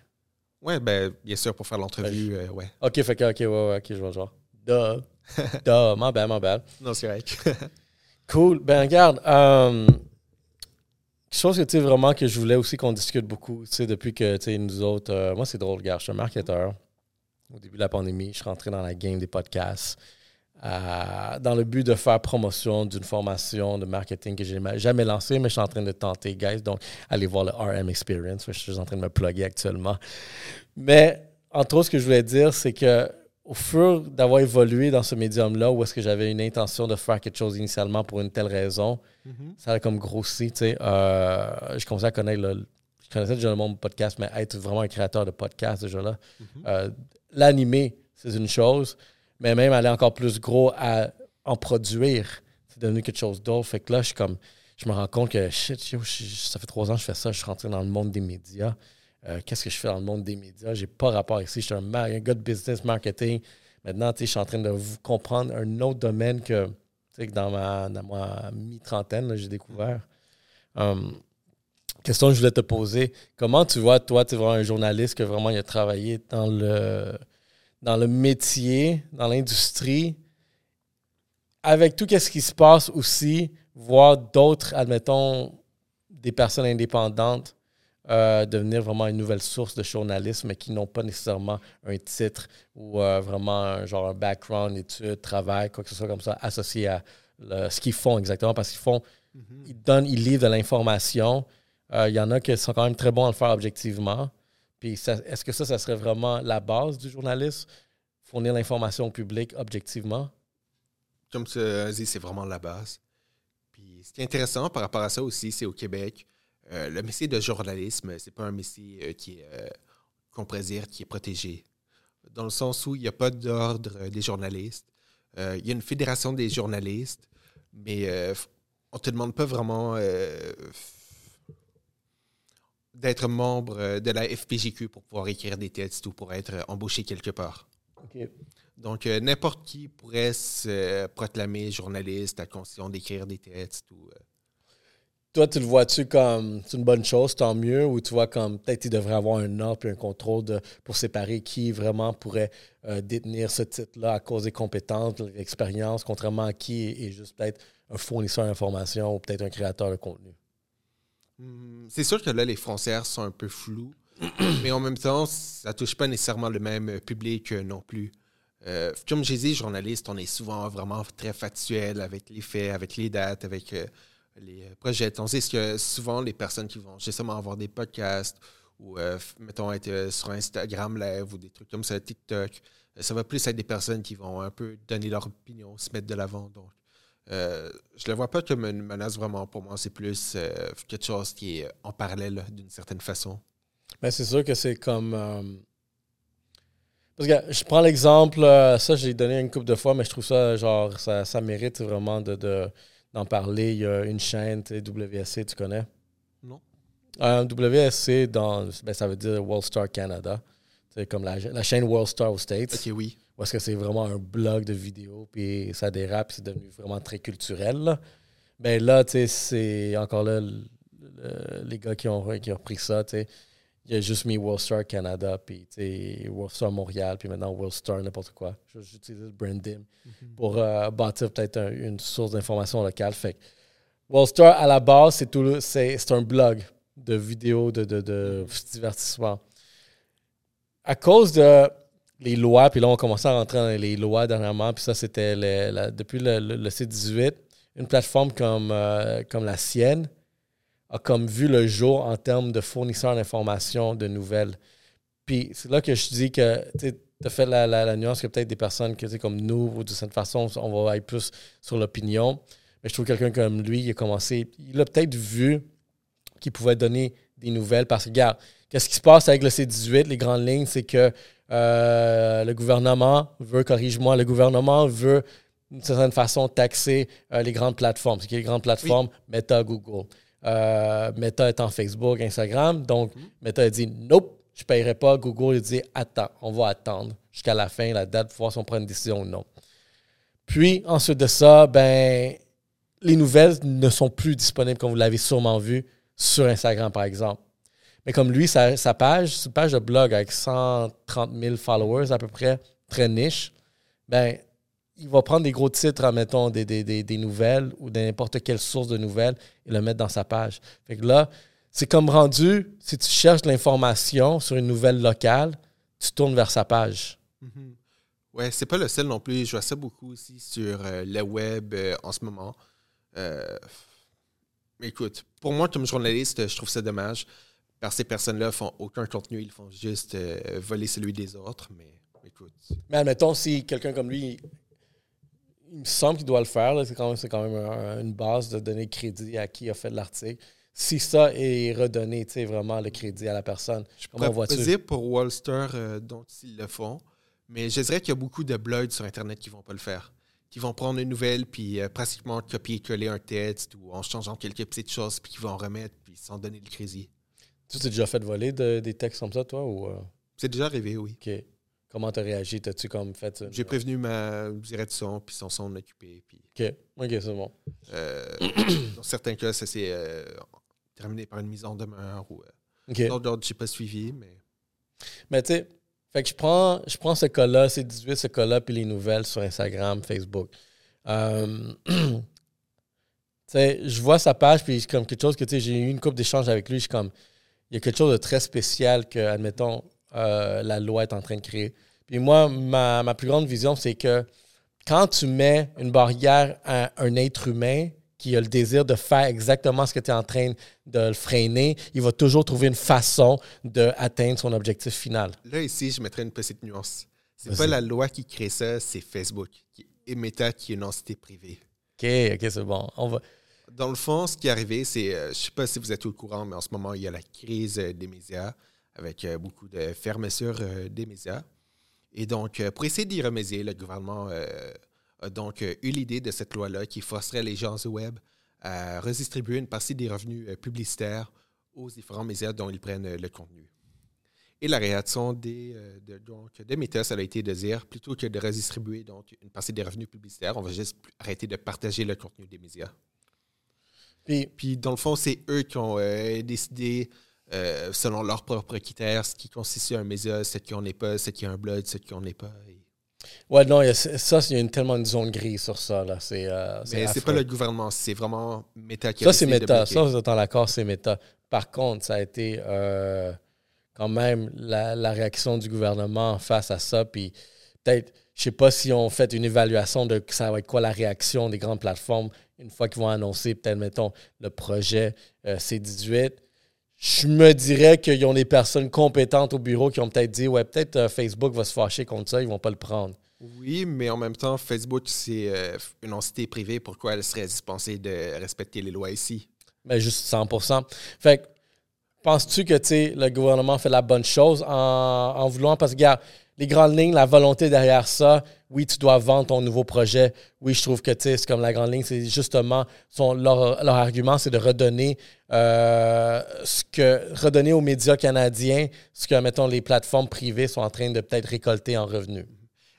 [0.61, 2.73] Ouais, ben, bien sûr, pour faire l'entrevue, euh, ouais.
[2.81, 4.35] OK, fait que, OK, ouais, ouais, OK, je vois le genre.
[4.69, 5.03] Duh.
[5.65, 6.63] Duh, my bad, my bad.
[6.81, 7.25] Non, c'est vrai.
[8.27, 8.59] Cool.
[8.59, 9.87] Ben, regarde, euh,
[11.31, 13.87] quelque chose que, tu sais, vraiment que je voulais aussi qu'on discute beaucoup, tu sais,
[13.87, 16.75] depuis que, tu sais, nous autres, euh, moi, c'est drôle, regarde, je suis un marketeur.
[17.51, 19.99] Au début de la pandémie, je suis rentré dans la game des podcasts
[20.65, 25.39] euh, dans le but de faire promotion d'une formation de marketing que j'ai jamais lancée,
[25.39, 26.61] mais je suis en train de tenter, guys.
[26.61, 28.45] Donc, allez voir le RM Experience.
[28.47, 29.97] Je suis en train de me plugger actuellement.
[30.77, 33.09] Mais, entre autres, ce que je voulais dire, c'est que
[33.49, 37.19] au fur d'avoir évolué dans ce médium-là, où est-ce que j'avais une intention de faire
[37.19, 38.99] quelque chose initialement pour une telle raison,
[39.57, 40.77] ça a comme grossi, tu sais.
[40.81, 42.67] Euh, je commençais à connaître le,
[43.03, 46.19] je connaissais déjà le monde podcast, mais être vraiment un créateur de podcast déjà là,
[46.67, 46.91] euh,
[47.33, 48.97] l'animer, c'est une chose,
[49.41, 51.09] mais même aller encore plus gros à
[51.45, 52.29] en produire,
[52.69, 53.67] c'est devenu quelque chose d'autre.
[53.69, 54.37] Fait que là, je suis comme,
[54.77, 57.15] je me rends compte que shit, yo, je- ça fait trois ans que je fais
[57.15, 58.75] ça, je suis rentré dans le monde des médias.
[59.27, 60.75] Euh, Qu'est-ce que je fais dans le monde des médias?
[60.75, 61.61] J'ai pas rapport ici.
[61.61, 63.41] Je suis un, un gars de business marketing.
[63.85, 66.69] Maintenant, je suis en train de vous comprendre un autre domaine que,
[67.33, 70.01] dans ma, dans ma mi-trentaine, j'ai découvert.
[70.77, 71.17] Um,
[72.05, 73.13] question que je voulais te poser.
[73.37, 77.19] Comment tu vois, toi, tu vraiment un journaliste que vraiment il a travaillé dans le,
[77.83, 80.17] dans le métier, dans l'industrie,
[81.63, 85.59] avec tout ce qui se passe aussi, voir d'autres, admettons,
[86.11, 87.57] des personnes indépendantes
[88.11, 92.49] euh, devenir vraiment une nouvelle source de journalisme, mais qui n'ont pas nécessairement un titre
[92.75, 96.39] ou euh, vraiment un, genre un background, études, travail, quoi que ce soit comme ça,
[96.41, 97.05] associé à
[97.39, 99.03] le- ce qu'ils font exactement, parce qu'ils font
[99.67, 101.45] Ils donnent, ils livrent de l'information.
[101.93, 104.31] Euh, Il y en a qui sont quand même très bons à le faire objectivement.
[104.81, 107.69] Puis est-ce que ça, ça serait vraiment la base du journalisme?
[108.23, 110.31] Fournir l'information au public objectivement?
[111.31, 113.01] Comme tu as dit, c'est vraiment la base.
[113.73, 116.27] Puis ce qui est intéressant par rapport à ça aussi, c'est au Québec,
[116.71, 119.69] euh, le métier de journalisme, c'est pas un métier euh, qui est, euh,
[120.33, 121.65] qu'on pourrait dire, qui est protégé.
[122.31, 124.87] Dans le sens où il n'y a pas d'ordre des journalistes.
[125.37, 127.29] Il y a une fédération des journalistes,
[127.73, 128.11] mais
[128.91, 129.97] on ne te demande pas vraiment
[132.93, 137.31] d'être membre de la FPJQ pour pouvoir écrire des textes ou pour être embauché quelque
[137.31, 137.69] part.
[138.77, 143.93] Donc, n'importe qui pourrait se proclamer journaliste à condition d'écrire des textes.
[143.93, 144.11] Ou,
[145.39, 148.87] Toi, tu le vois-tu comme une bonne chose, tant mieux, ou tu vois comme peut-être
[148.87, 152.51] il devrait avoir un ordre et un contrôle pour séparer qui vraiment pourrait
[152.87, 157.37] euh, détenir ce titre-là à cause des compétences, de l'expérience, contrairement à qui est, juste
[157.37, 160.35] peut-être un fournisseur d'informations ou peut-être un créateur de contenu?
[161.39, 163.95] hmm, c'est sûr que là, les frontières sont un peu floues,
[164.65, 168.11] mais en même temps, ça touche pas nécessairement le même euh, public euh, non plus.
[168.67, 172.97] Euh, comme j'ai dit, journaliste, on est souvent vraiment très factuel avec les faits, avec
[172.97, 173.73] les dates, avec
[174.41, 175.11] les euh, projets.
[175.11, 178.39] Tandis que souvent, les personnes qui vont justement avoir des podcasts
[178.79, 182.61] ou, euh, mettons, être euh, sur Instagram Live ou des trucs comme ça, TikTok,
[182.99, 186.07] ça va plus être des personnes qui vont un peu donner leur opinion, se mettre
[186.07, 186.51] de l'avant.
[186.55, 186.71] Donc,
[187.29, 189.77] je ne le vois pas comme une menace vraiment pour moi.
[189.77, 190.37] C'est plus
[190.89, 193.39] quelque chose qui est en parallèle d'une certaine façon.
[194.03, 195.13] Mais c'est sûr que c'est comme.
[197.17, 198.41] Parce que je prends l'exemple,
[198.79, 202.21] ça j'ai donné une couple de fois, mais je trouve ça genre ça, mérite vraiment
[202.21, 202.71] de-
[203.25, 203.73] parler.
[203.73, 205.85] Il y a une chaîne, tu sais, WSC, tu connais?
[206.43, 206.61] Non.
[207.21, 210.41] Euh, WSC, dans, ben, ça veut dire World Star Canada.
[210.91, 212.75] C'est comme la, la chaîne World Star aux States.
[212.75, 213.17] Ok, oui.
[213.37, 217.21] Parce que c'est vraiment un blog de vidéos, puis ça dérape, c'est devenu vraiment très
[217.21, 217.77] culturel.
[217.77, 218.01] Là.
[218.59, 220.65] Ben là, tu sais, c'est encore là, le-
[221.01, 223.29] le- les gars qui ont, qui ont repris ça, tu sais.
[223.91, 227.51] Il a juste mis World Star Canada, puis tu sais, World Star Montréal, puis maintenant
[227.51, 228.55] World Star n'importe quoi.
[228.83, 229.83] J'utilise le branding
[230.37, 233.15] pour euh, bâtir peut-être un- une source d'information locale.
[233.15, 233.39] Fait que
[234.11, 236.63] World Star, à la base, c'est tout c'est un blog
[236.97, 239.41] de vidéos, de, de, de divertissement.
[240.85, 241.69] À cause de
[242.21, 245.35] les lois, puis là, on commençait à rentrer dans les lois dernièrement, puis ça, c'était
[245.93, 247.33] depuis le, le- le C18,
[247.77, 250.09] une plateforme comme, euh, comme la sienne
[250.91, 254.57] a comme vu le jour en termes de fournisseurs d'informations, de nouvelles.
[255.27, 258.27] Puis c'est là que je dis que tu as fait la, la- la nuance que
[258.27, 261.77] peut-être des personnes que, comme nous, ou de cette façon, on va aller plus sur
[261.77, 262.39] l'opinion.
[262.83, 265.63] Mais je trouve quelqu'un comme lui, il a commencé, il a peut-être vu
[266.41, 268.37] qu'il pouvait donner des nouvelles parce que, regarde,
[268.71, 271.13] qu'est-ce qui se passe avec le C18, les grandes lignes, c'est que
[271.51, 275.23] euh, le gouvernement veut, corrige-moi, le gouvernement veut
[275.71, 278.21] d'une certaine façon taxer euh, les grandes plateformes.
[278.21, 279.09] C'est qui les grandes plateformes?
[279.29, 280.07] Meta, Google.
[280.45, 282.85] Euh, Meta étant Facebook, Instagram.
[282.87, 285.17] Donc, Meta a dit Nope, je ne paierai pas.
[285.17, 288.59] Google a dit Attends, on va attendre jusqu'à la fin, la date, pour voir si
[288.59, 289.45] on prend une décision ou non.
[290.47, 292.35] Puis, ensuite de ça, ben,
[293.03, 295.85] les nouvelles ne sont plus disponibles, comme vous l'avez sûrement vu,
[296.17, 297.43] sur Instagram, par exemple.
[298.07, 302.19] Mais comme lui, sa, sa page, une page de blog avec 130 000 followers à
[302.19, 303.53] peu près, très niche,
[304.09, 304.39] ben,
[304.99, 308.43] il va prendre des gros titres, admettons, des, des, des, des nouvelles ou de n'importe
[308.43, 310.61] quelle source de nouvelles et le mettre dans sa page.
[310.85, 311.31] Fait que là,
[311.71, 315.59] c'est comme rendu, si tu cherches de l'information sur une nouvelle locale,
[315.99, 317.19] tu tournes vers sa page.
[317.41, 317.75] Mhm.
[318.35, 319.47] Ouais, c'est pas le seul non plus.
[319.47, 322.55] Je vois ça beaucoup aussi sur euh, le web euh, en ce moment.
[323.17, 323.57] Euh,
[324.79, 327.27] mais écoute, pour moi, comme journaliste, je trouve ça dommage.
[327.81, 331.69] Parce que ces personnes-là font aucun contenu, ils font juste euh, voler celui des autres.
[331.77, 331.89] Mais
[332.25, 332.53] écoute,
[332.91, 334.39] Mais admettons, si quelqu'un comme lui,
[335.73, 338.49] il me semble qu'il doit le faire, c'est quand même, quand même un- une base
[338.51, 340.43] de donner crédit à qui a fait l'article.
[340.73, 344.47] Si ça est redonné, tu sais, vraiment le crédit à la personne, comment pourrais
[344.79, 347.01] pour Wallster euh, dont ils le font,
[347.49, 349.79] mais je dirais qu'il y a beaucoup de blogs sur Internet qui vont pas le
[349.81, 350.13] faire.
[350.51, 354.65] Qui vont prendre une nouvelle, puis euh, pratiquement copier-coller un texte ou en changeant quelques
[354.65, 357.11] petites choses, puis qui vont remettre, puis sans donner le crédit.
[357.69, 359.63] Tu t'es déjà fait voler de- des textes comme ça, toi?
[359.67, 359.99] Ou, euh,
[360.37, 361.17] C'est déjà arrivé, oui.
[361.21, 361.45] OK.
[361.91, 362.61] Comment t'as réagi?
[362.61, 363.41] T'as-tu comme fait...
[363.41, 366.23] une- J'ai prévenu ma direction, puis son son occupé.
[366.27, 367.51] Puis, OK, OK, c'est bon.
[367.95, 368.27] euh,
[368.97, 370.25] dans certains cas, ça s'est euh,
[370.95, 372.27] terminé par une mise en demeure.
[372.31, 373.23] Ou, euh, OK.
[373.23, 374.37] D'autres, n'ai pas suivi, mais
[375.31, 375.69] Mais tu sais,
[376.13, 379.25] fait que je prends, je prends ce cas-là, c'est 18 ce cas-là, puis les nouvelles
[379.27, 380.51] sur Instagram, Facebook.
[381.07, 381.95] Euh, tu
[383.47, 386.01] sais, je vois sa page, puis comme quelque chose que, tu sais, j'ai eu une
[386.01, 387.11] couple d'échanges avec lui, je suis comme,
[387.71, 389.83] il y a quelque chose de très spécial que, admettons,
[390.15, 391.75] euh, la loi est en train de créer.
[392.07, 394.25] Puis moi, ma, ma plus grande vision, c'est que
[394.87, 399.25] quand tu mets une barrière à un être humain qui a le désir de faire
[399.25, 400.53] exactement ce que tu es en train
[400.87, 405.31] de le freiner, il va toujours trouver une façon d'atteindre son objectif final.
[405.45, 407.07] Là, ici, je mettrais une petite nuance.
[407.37, 409.51] C'est pas la loi qui crée ça, c'est Facebook
[410.09, 411.61] et Meta qui est une entité privée.
[412.03, 412.89] OK, OK, c'est bon.
[412.97, 413.21] On va...
[413.71, 415.93] Dans le fond, ce qui est arrivé, c'est, euh, je ne sais pas si vous
[415.93, 418.55] êtes au courant, mais en ce moment, il y a la crise euh, des médias
[418.99, 421.43] avec euh, beaucoup de fermeture des médias.
[422.13, 424.29] Et donc, pour essayer d'y remédier, le gouvernement
[425.21, 428.19] a donc eu l'idée de cette loi-là qui forcerait les gens du web
[428.61, 431.31] à redistribuer une partie des revenus publicitaires
[431.75, 433.69] aux différents médias dont ils prennent le contenu.
[434.61, 438.27] Et la réaction des, de, donc, des médias, ça a été de dire, plutôt que
[438.27, 442.17] de redistribuer donc, une partie des revenus publicitaires, on va juste arrêter de partager le
[442.17, 442.91] contenu des médias.
[444.57, 447.09] Puis, dans le fond, c'est eux qui ont euh, décidé,
[447.53, 451.19] euh, selon leurs propres critères, ce qui constitue un média, ce qui en est pas,
[451.19, 452.53] ce qui a un blog, ce qui en est pas.
[453.51, 456.05] Ouais, non, ça, il y a une, tellement une zone grise sur ça.
[456.05, 456.19] Là.
[456.21, 459.87] C'est, euh, Mais c'est pas le gouvernement, c'est vraiment Meta qui a Ça, c'est Meta.
[459.87, 461.19] Ça, vous êtes en accord, c'est Meta.
[461.51, 462.61] Par contre, ça a été
[463.95, 467.05] quand même la, la, réaction du gouvernement face à ça.
[467.05, 467.33] Puis
[467.83, 470.93] peut-être, je sais pas si on fait une évaluation de ça va être quoi la
[470.93, 475.15] réaction des grandes plateformes une fois qu'ils vont annoncer, peut-être, mettons, le projet
[475.47, 476.33] euh, C18,
[476.99, 480.65] je me dirais qu'ils ont des personnes compétentes au bureau qui ont peut-être dit Ouais,
[480.65, 483.15] peut-être euh, Facebook va se fâcher contre ça, ils ne vont pas le prendre.
[483.41, 486.81] Oui, mais en même temps, Facebook, c'est euh, une entité privée.
[486.81, 489.49] Pourquoi elle serait dispensée de respecter les lois ici?
[489.85, 490.83] Mais ben, juste 100%
[491.21, 491.47] Fait que,
[492.25, 494.75] penses-tu que le gouvernement fait la bonne chose en,
[495.37, 495.77] en voulant?
[495.77, 496.21] Parce que, regarde,
[496.59, 500.35] les grandes lignes, la volonté derrière ça, oui, tu dois vendre ton nouveau projet.
[500.61, 504.51] Oui, je trouve que c'est comme la grande ligne, c'est justement son, leur, argument, c'est
[504.51, 505.17] de redonner
[505.53, 510.91] euh, ce que redonner aux médias canadiens ce que, mettons, les plateformes privées sont en
[510.91, 512.47] train de peut-être récolter en revenus.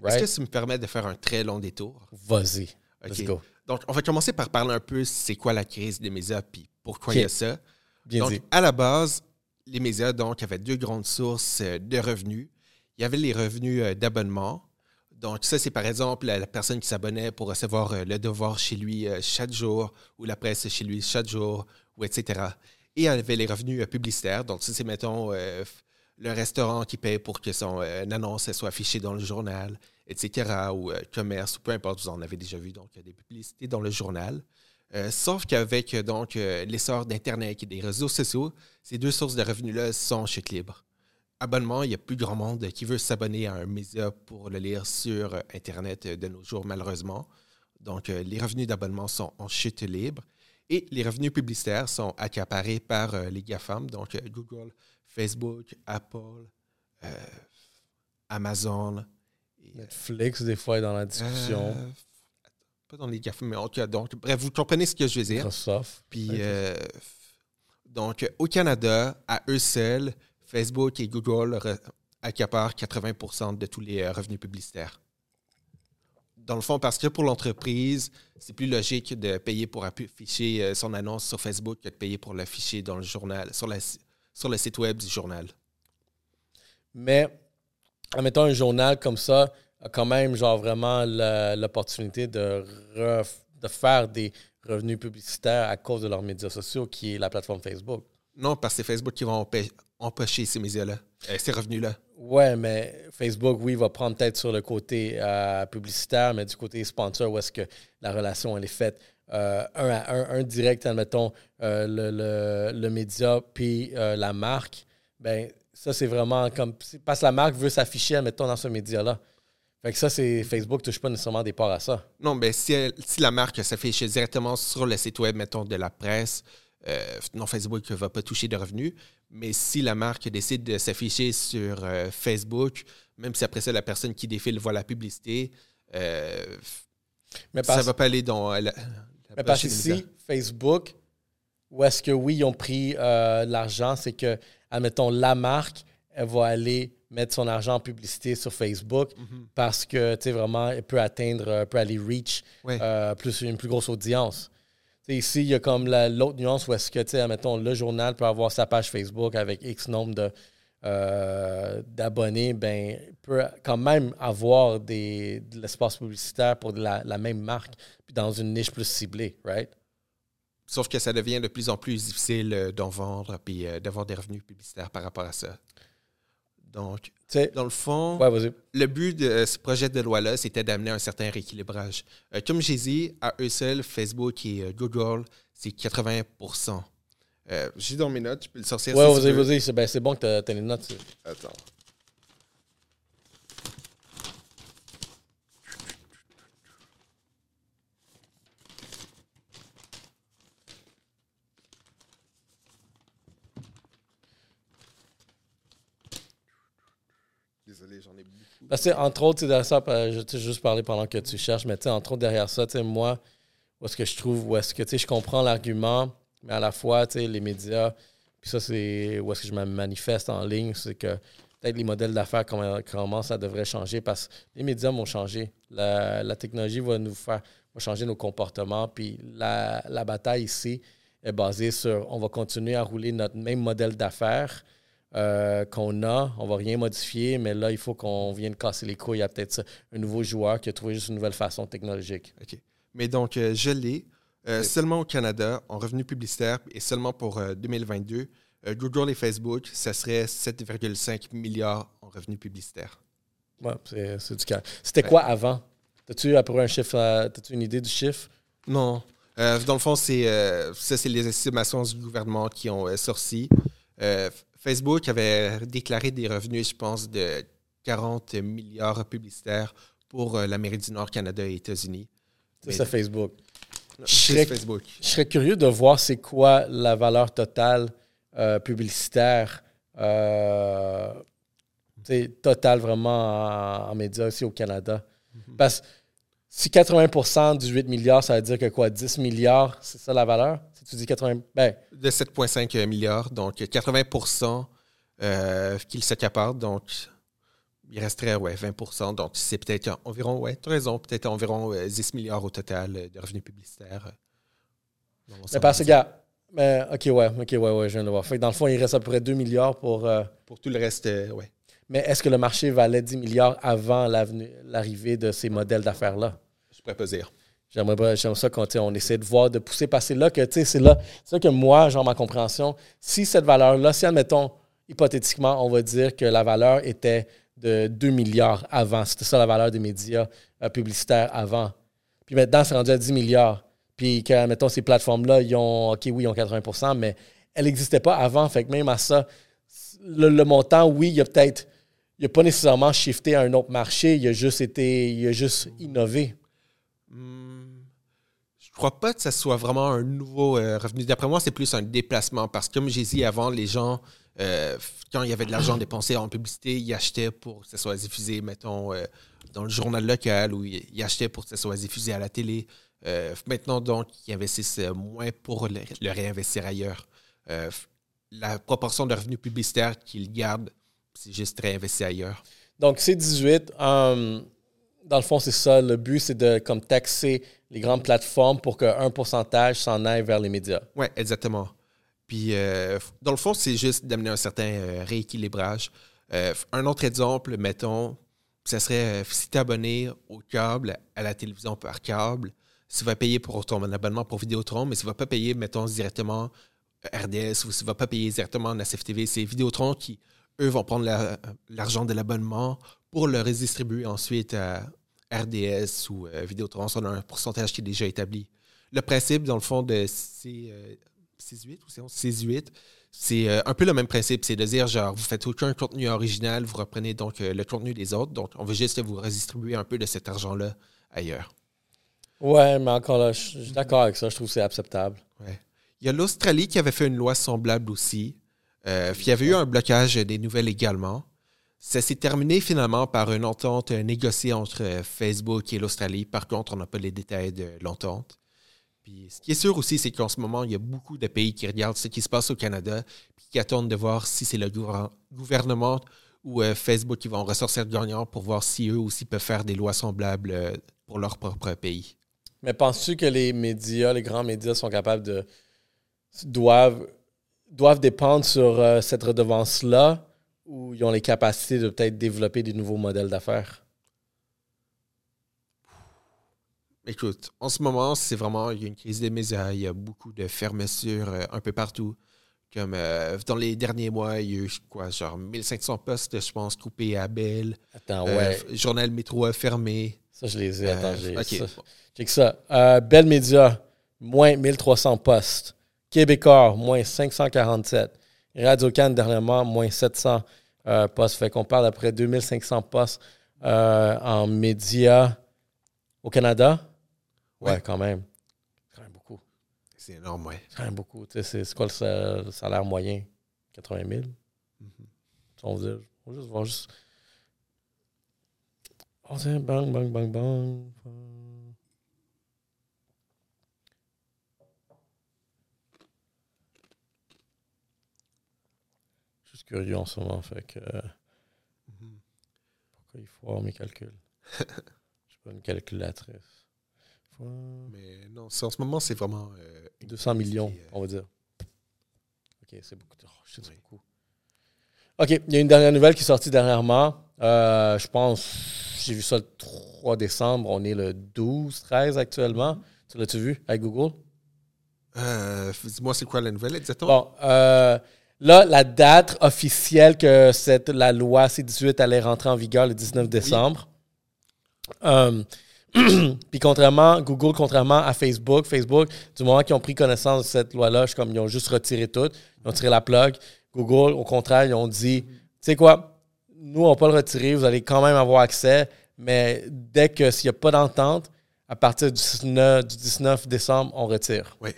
[0.06, 2.08] Est-ce que ça me permet de faire un très long détour?
[2.12, 2.70] Vas-y.
[3.04, 3.42] Let's go.
[3.68, 6.68] Donc, on va commencer par parler un peu c'est quoi la crise des médias puis
[6.82, 7.58] pourquoi il y a ça.
[8.06, 9.22] donc, à la base,
[9.68, 12.48] les médias donc avaient deux grandes sources euh, de revenus
[13.00, 14.62] il y avait les revenus euh, d'abonnement.
[15.12, 18.76] Donc, ça, c'est par exemple la, personne qui s'abonnait pour recevoir euh, le devoir chez
[18.76, 22.42] lui euh, chaque jour ou la presse chez lui chaque jour, ou etc.
[22.98, 24.44] Et il y avait les revenus publicitaires.
[24.44, 29.14] Donc, ça, c'est, mettons, le restaurant qui paye pour que son annonce soit affichée dans
[29.14, 30.70] le journal, etc.
[30.74, 32.74] Ou commerce, ou peu importe, vous en avez déjà vu.
[32.74, 34.44] Donc, des publicités dans le journal.
[35.12, 38.52] sauf qu'avec l'essor d'Internet et des réseaux sociaux,
[38.84, 40.84] ces deux sources de revenus-là sont chute libre
[41.40, 44.60] abonnement, il y a plus grand monde qui veut s'abonner à un média pour le
[44.60, 47.28] lire sur euh, Internet de nos jours, malheureusement.
[47.80, 50.24] Donc, euh, les revenus d'abonnement sont en chute libre
[50.70, 54.74] et les revenus publicitaires sont accaparés par euh, les GAFAM, donc Google,
[55.08, 56.48] Facebook, Apple,
[58.28, 59.06] Amazon.
[59.76, 61.76] Netflix, des fois, est dans la discussion.
[62.88, 65.20] pas dans les GAFAM, mais en tout cas, donc, bref, vous comprenez ce que je
[65.20, 65.46] veux dire.
[65.46, 66.04] Microsoft.
[66.10, 66.30] Puis,
[67.86, 70.14] donc, au Canada, à eux seuls,
[70.50, 71.60] Facebook et Google
[72.24, 75.00] accaparent 80% de tous les euh, revenus publicitaires.
[76.36, 80.74] Dans le fond, parce que pour l'entreprise, c'est plus logique de payer pour afficher euh,
[80.74, 83.72] son annonce sur Facebook que de payer pour l'afficher dans le journal, sur,
[84.34, 85.46] sur le site web du journal.
[86.96, 87.28] Mais,
[88.16, 94.34] admettons, un journal comme ça a quand même, genre, vraiment l'opportunité de, de faire des
[94.68, 98.04] revenus publicitaires à cause de leurs médias sociaux, qui est la plateforme Facebook.
[98.36, 99.34] Non, parce que c'est Facebook qui va
[100.00, 100.98] empocher ces médias-là,
[101.30, 101.96] euh, ces revenus-là.
[102.18, 106.84] Ouais, mais Facebook, oui, va prendre peut-être sur le côté euh, publicitaire, mais du côté
[106.84, 107.68] sponsor, où est-ce que
[108.02, 109.00] la relation, elle est faite?
[109.32, 114.86] Euh, un à un, un direct, admettons, le, le, média puis la marque,
[115.20, 116.74] ben ça, c'est vraiment comme.
[117.06, 119.20] Parce que la marque veut s'afficher, admettons, dans ce média-là.
[119.82, 122.06] Fait que ça, c'est Facebook ne touche pas nécessairement des parts à ça.
[122.20, 125.90] Non, mais si, si la marque s'affiche directement sur le site web, mettons, de la
[125.90, 126.44] presse,
[126.90, 128.94] euh, non, Facebook ne va pas toucher de revenus,
[129.30, 132.84] mais si la marque décide de s'afficher sur euh, Facebook,
[133.18, 135.52] même si après ça, la personne qui défile voit la publicité,
[135.96, 136.58] euh,
[137.64, 138.74] ça ne va pas aller dans la,
[139.38, 140.96] mais parce que si Facebook,
[141.70, 144.38] où est-ce que oui, ils ont pris l'argent, c'est que,
[144.72, 149.48] admettons, la marque, elle va aller mettre son argent en publicité sur Facebook mhm.
[149.54, 152.44] parce que, tu sais, vraiment, elle peut atteindre, peut aller reach
[153.20, 154.50] plus, une plus grosse audience
[155.18, 158.16] ici, il y a comme l'autre nuance où est-ce que, tu sais, mettons, le journal
[158.16, 160.32] peut avoir sa page Facebook avec X nombre de,
[160.86, 167.74] euh, d'abonnés, ben, peut quand même avoir des, de l'espace publicitaire pour la, même marque,
[168.06, 169.70] puis dans une niche plus ciblée, right?
[170.66, 174.06] Sauf que ça devient de plus en plus difficile euh, d'en vendre, puis euh, d'avoir
[174.06, 175.58] des revenus publicitaires par rapport à ça.
[176.72, 180.92] Donc, Tu dans le fond, ouais, le but de ce projet de loi-là, c'était d'amener
[180.92, 182.04] un certain rééquilibrage.
[182.36, 186.84] Euh, comme j'ai dit, à eux seuls, Facebook et euh, Google, c'est 80%
[187.52, 188.96] euh, J'ai dans mes notes, je peux le sortir.
[188.96, 189.62] Ouais, tu vas-y, vas-y.
[189.62, 190.88] C'est ben, c'est bon que t'as- t'as les notes.
[191.26, 191.54] Attends.
[207.66, 208.59] Désolé, j'en ai beaucoup.
[208.70, 211.66] Parce que, entre autres, derrière ça, euh, je vais juste parler pendant que tu cherches,
[211.66, 213.20] mais entre autres, derrière ça, moi,
[213.82, 216.12] où est-ce que je trouve, où est-ce que, je comprends l'argument,
[216.44, 217.92] mais à la fois, les médias,
[218.40, 221.18] puis ça, c'est où est-ce que je me manifeste en ligne, c'est que
[221.60, 225.52] peut-être les modèles d'affaires, comment, comment ça devrait changer, parce que les médias vont changer.
[225.72, 227.42] La, la technologie va nous faire,
[227.74, 230.80] va changer nos comportements, puis la, la bataille ici
[231.24, 234.64] est basée sur, on va continuer à rouler notre même modèle d'affaires,
[235.16, 236.34] euh, qu'on a.
[236.38, 239.64] On va rien modifier, mais là, il faut qu'on vienne casser les couilles à peut-être
[239.92, 242.34] un nouveau joueur qui a trouvé juste une nouvelle façon technologique.
[242.42, 242.58] OK.
[242.94, 244.06] Mais donc, euh, je l'ai.
[244.48, 244.64] Euh.
[244.64, 248.28] Seulement au Canada, en revenu publicitaire, et seulement pour euh, 2022,
[248.68, 253.00] euh, Google et Facebook, ça serait 7,5 milliards en revenus publicitaires.
[253.62, 253.74] Ouais,
[254.20, 254.62] c'est du cas.
[254.84, 255.10] C'était Ouais.
[255.10, 255.62] quoi avant?
[256.10, 258.30] As-tu à peu près un chiffre, as-tu une idée du chiffre?
[258.68, 259.04] Non.
[259.38, 262.98] Euh, dans le fond, c'est euh, ça, c'est les estimations du gouvernement qui ont euh,
[262.98, 263.50] sorti.
[264.60, 267.44] Facebook avait déclaré des revenus, je pense, de
[267.84, 269.74] 40 milliards publicitaires
[270.10, 272.08] pour euh, l'Amérique du Nord, Canada et C'est États-Unis.
[272.70, 273.32] Ça, Facebook.
[274.06, 274.82] C'est serais- Facebook.
[275.02, 277.88] Je serais curieux de voir c'est quoi la valeur totale
[278.38, 279.64] euh, publicitaire,
[279.98, 281.14] euh,
[282.42, 285.06] totale vraiment en, en médias ici au Canada.
[285.58, 285.86] Parce que
[286.50, 290.26] si 80% du 8 milliards, ça veut dire que quoi, 10 milliards, c'est ça la
[290.26, 290.60] valeur?
[290.74, 294.66] Si tu dis 80, ben, de 7,5 milliards, donc 80%
[295.22, 296.56] euh, qu'ils s'accaparent.
[296.56, 296.84] Donc,
[297.90, 301.88] il resterait ouais, 20% Donc, c'est peut-être environ, ouais, tu as raison, peut-être environ euh,
[301.88, 304.08] 10 milliards au total euh, de revenus publicitaires.
[304.08, 308.12] euh, mais parce que, gars, mais, ok, ouais, ok, ouais, ouais, je viens de le
[308.12, 308.26] voir.
[308.26, 310.06] Fait que dans le fond, il reste à peu près 2 milliards pour.
[310.08, 311.52] euh, Pour tout le reste, euh, ouais.
[311.90, 316.40] Mais est-ce que le marché valait 10 milliards avant l'arrivée de ces modèles d'affaires-là?
[316.72, 317.32] Je pourrais pas dire.
[317.72, 320.54] J'aimerais ça quand on essaie de voir, de pousser, parce que c'est là que, tu
[320.54, 324.52] sais, c'est là, c'est là que moi, genre, ma compréhension, si cette valeur-là, si, admettons,
[324.88, 329.46] hypothétiquement, on va dire que la valeur était de 2 milliards avant, c'était ça la
[329.46, 330.28] valeur des médias
[330.64, 331.72] euh, publicitaires avant.
[332.26, 333.64] Puis maintenant, c'est rendu à 10 milliards.
[333.96, 337.16] Puis que, admettons, ces plateformes-là, ils ont, OK, oui, ils ont 80% mais
[337.54, 338.48] elles n'existaient pas avant.
[338.50, 339.28] Fait que même à ça,
[340.02, 341.68] le, le montant, oui, il a peut-être,
[342.20, 345.32] il n'a pas nécessairement shifté à un autre marché, il a juste été, il a
[345.32, 346.36] juste innové.
[347.08, 347.80] Hmm,
[348.58, 351.06] je crois pas que ça soit vraiment un nouveau euh, revenu.
[351.06, 354.02] D'après moi, c'est plus un déplacement parce que, comme j'ai dit avant, les gens,
[354.42, 354.78] euh,
[355.14, 357.96] quand il y avait de l'argent dépensé en publicité, ils achetaient pour que ça soit
[357.96, 359.06] diffusé, mettons, euh,
[359.54, 362.68] dans le journal local ou ils achetaient pour que ça soit diffusé à la télé.
[363.48, 367.08] Maintenant, donc, ils investissent moins pour le, réinvestir ailleurs.
[368.32, 370.70] La proportion de revenus publicitaires qu'ils gardent,
[371.14, 372.44] c'est juste réinvesti ailleurs.
[372.78, 373.74] Donc, c'est 18.
[373.80, 374.42] euh,
[375.06, 375.82] dans le fond, c'est ça.
[375.82, 380.40] Le but, c'est de comme taxer les grandes plateformes pour qu'un pourcentage s'en aille vers
[380.40, 380.82] les médias.
[380.96, 381.70] Oui, exactement.
[382.28, 385.92] Puis, euh, dans le fond, c'est juste d'amener un certain euh, rééquilibrage.
[386.32, 388.16] Euh, un autre exemple, mettons,
[388.66, 392.54] ce serait si tu es abonné au câble, à la télévision par câble,
[392.88, 395.86] tu vas payer pour ton abonnement pour Vidéotron, mais tu ne vas pas payer, mettons,
[395.86, 396.52] directement
[397.14, 399.26] RDS ou tu ne vas pas payer directement NACF TV.
[399.26, 400.20] C'est Vidéotron qui,
[400.60, 402.80] eux, vont prendre la- l'argent de l'abonnement
[403.12, 404.88] pour le redistribuer ensuite à
[405.32, 406.86] RDS ou euh, Vidéotron.
[406.88, 408.48] A un pourcentage qui est déjà établi.
[408.92, 410.96] Le principe, dans le fond, de C, euh,
[411.40, 412.68] C8 ou C11, C8,
[413.12, 414.44] c'est euh, un peu le même principe.
[414.46, 418.14] C'est de dire, genre, vous faites aucun contenu original, vous reprenez donc le contenu des
[418.14, 418.32] autres.
[418.34, 420.76] Donc, on veut juste vous redistribuer un peu de cet argent-là
[421.12, 421.52] ailleurs.
[422.40, 424.30] Ouais, mais encore là, je je suis d'accord avec ça.
[424.30, 425.18] Je trouve que c'est acceptable.
[425.42, 425.60] Ouais.
[426.02, 428.38] Il y a l'Australie qui avait fait une loi semblable aussi.
[428.88, 431.24] Euh, il y avait eu un blocage des nouvelles également.
[431.80, 436.26] Ça s'est terminé finalement par une entente négociée entre Facebook et l'Australie.
[436.26, 438.40] Par contre, on n'a pas les détails de l'entente.
[439.02, 441.28] Puis ce qui est sûr aussi, c'est qu'en ce moment, il y a beaucoup de
[441.28, 443.04] pays qui regardent ce qui se passe au Canada
[443.36, 446.02] puis qui attendent de voir si c'est le gouver- gouvernement
[446.44, 449.76] ou euh, Facebook qui vont ressortir gagnant pour voir si eux aussi peuvent faire des
[449.76, 450.74] lois semblables euh,
[451.06, 452.18] pour leur propre pays.
[452.62, 455.46] Mais penses-tu que les médias, les grands médias sont capables de.
[456.44, 457.08] doivent,
[457.70, 460.26] doivent dépendre sur euh, cette redevance-là
[460.66, 463.86] ou ils ont les capacités de peut-être développer des nouveaux modèles d'affaires?
[467.06, 469.88] Écoute, en ce moment, c'est vraiment, il y a une crise des médias, il y
[469.88, 472.16] a beaucoup de fermetures euh, un peu partout.
[472.72, 476.52] Comme euh, dans les derniers mois, il y a eu quoi, genre 1500 postes, je
[476.52, 477.76] pense, coupés à Belle.
[477.94, 478.60] Attends, ouais.
[478.74, 480.22] journal métro a fermé.
[480.32, 480.92] Ça, je les ai.
[480.92, 481.82] Attends, j'ai ok, ça.
[482.16, 483.00] Check ça.
[483.02, 483.84] Bell Media,
[484.20, 485.76] moins 1300 postes.
[486.10, 488.20] Québécois, moins 547.
[488.56, 490.44] Radio-Can, dernièrement, moins 700
[490.88, 491.36] euh, postes.
[491.38, 493.22] Fait qu'on parle après 2500 postes
[493.64, 495.38] euh, en médias
[496.24, 496.80] au Canada.
[497.62, 497.82] Ouais, Ouais.
[497.82, 498.24] quand même.
[498.90, 499.40] C'est quand même beaucoup.
[499.98, 500.62] C'est énorme, ouais.
[500.70, 501.26] C'est quand même beaucoup.
[501.28, 503.22] Tu sais, C'est quoi le, sa- le salaire moyen?
[503.74, 504.22] 80 000?
[505.64, 506.90] On va dire, on va juste juste.
[509.32, 510.86] On va dire bang, bang, bang, bang.
[511.06, 511.10] Je
[519.70, 520.80] curieux en ce moment, fait que.
[520.80, 521.02] euh,
[522.96, 524.14] Pourquoi il faut avoir mes calculs?
[524.60, 526.66] Je suis pas une calculatrice.
[527.40, 529.52] Mais non, en ce moment, c'est vraiment.
[529.58, 531.24] euh, 200 millions, euh, on va dire.
[532.64, 533.16] OK, c'est beaucoup.
[533.26, 534.02] Oh, c'est beaucoup.
[535.20, 537.16] OK, il y a une dernière nouvelle qui est sortie dernièrement.
[537.42, 540.70] Euh, je pense, j'ai vu ça le 3 décembre.
[540.70, 542.80] On est le 12, 13 actuellement.
[543.10, 544.14] Tu l'as-tu vu avec Google?
[545.18, 547.08] euh, Dis-moi, c'est quoi la nouvelle exactement?
[547.24, 547.98] Bon, euh,
[548.40, 553.28] là, la date officielle que cette, la loi C-18 allait rentrer en vigueur le 19
[553.30, 553.88] décembre.
[555.04, 555.44] Euh,
[556.52, 560.74] Puis contrairement, Google, contrairement à Facebook, Facebook, du moment qu'ils ont pris connaissance de cette
[560.74, 562.30] loi-là, je comme ils ont juste retiré tout,
[562.64, 563.36] ils ont tiré la plug.
[563.76, 565.32] Google, au contraire, ils ont dit, tu
[565.62, 566.20] sais quoi,
[566.56, 570.30] nous, on va pas le retirer, vous allez quand même avoir accès, mais dès que
[570.32, 571.32] s'il n'y a pas d'entente,
[571.68, 574.58] à partir du 19, du 19 décembre, on retire.
[574.62, 574.72] Oui.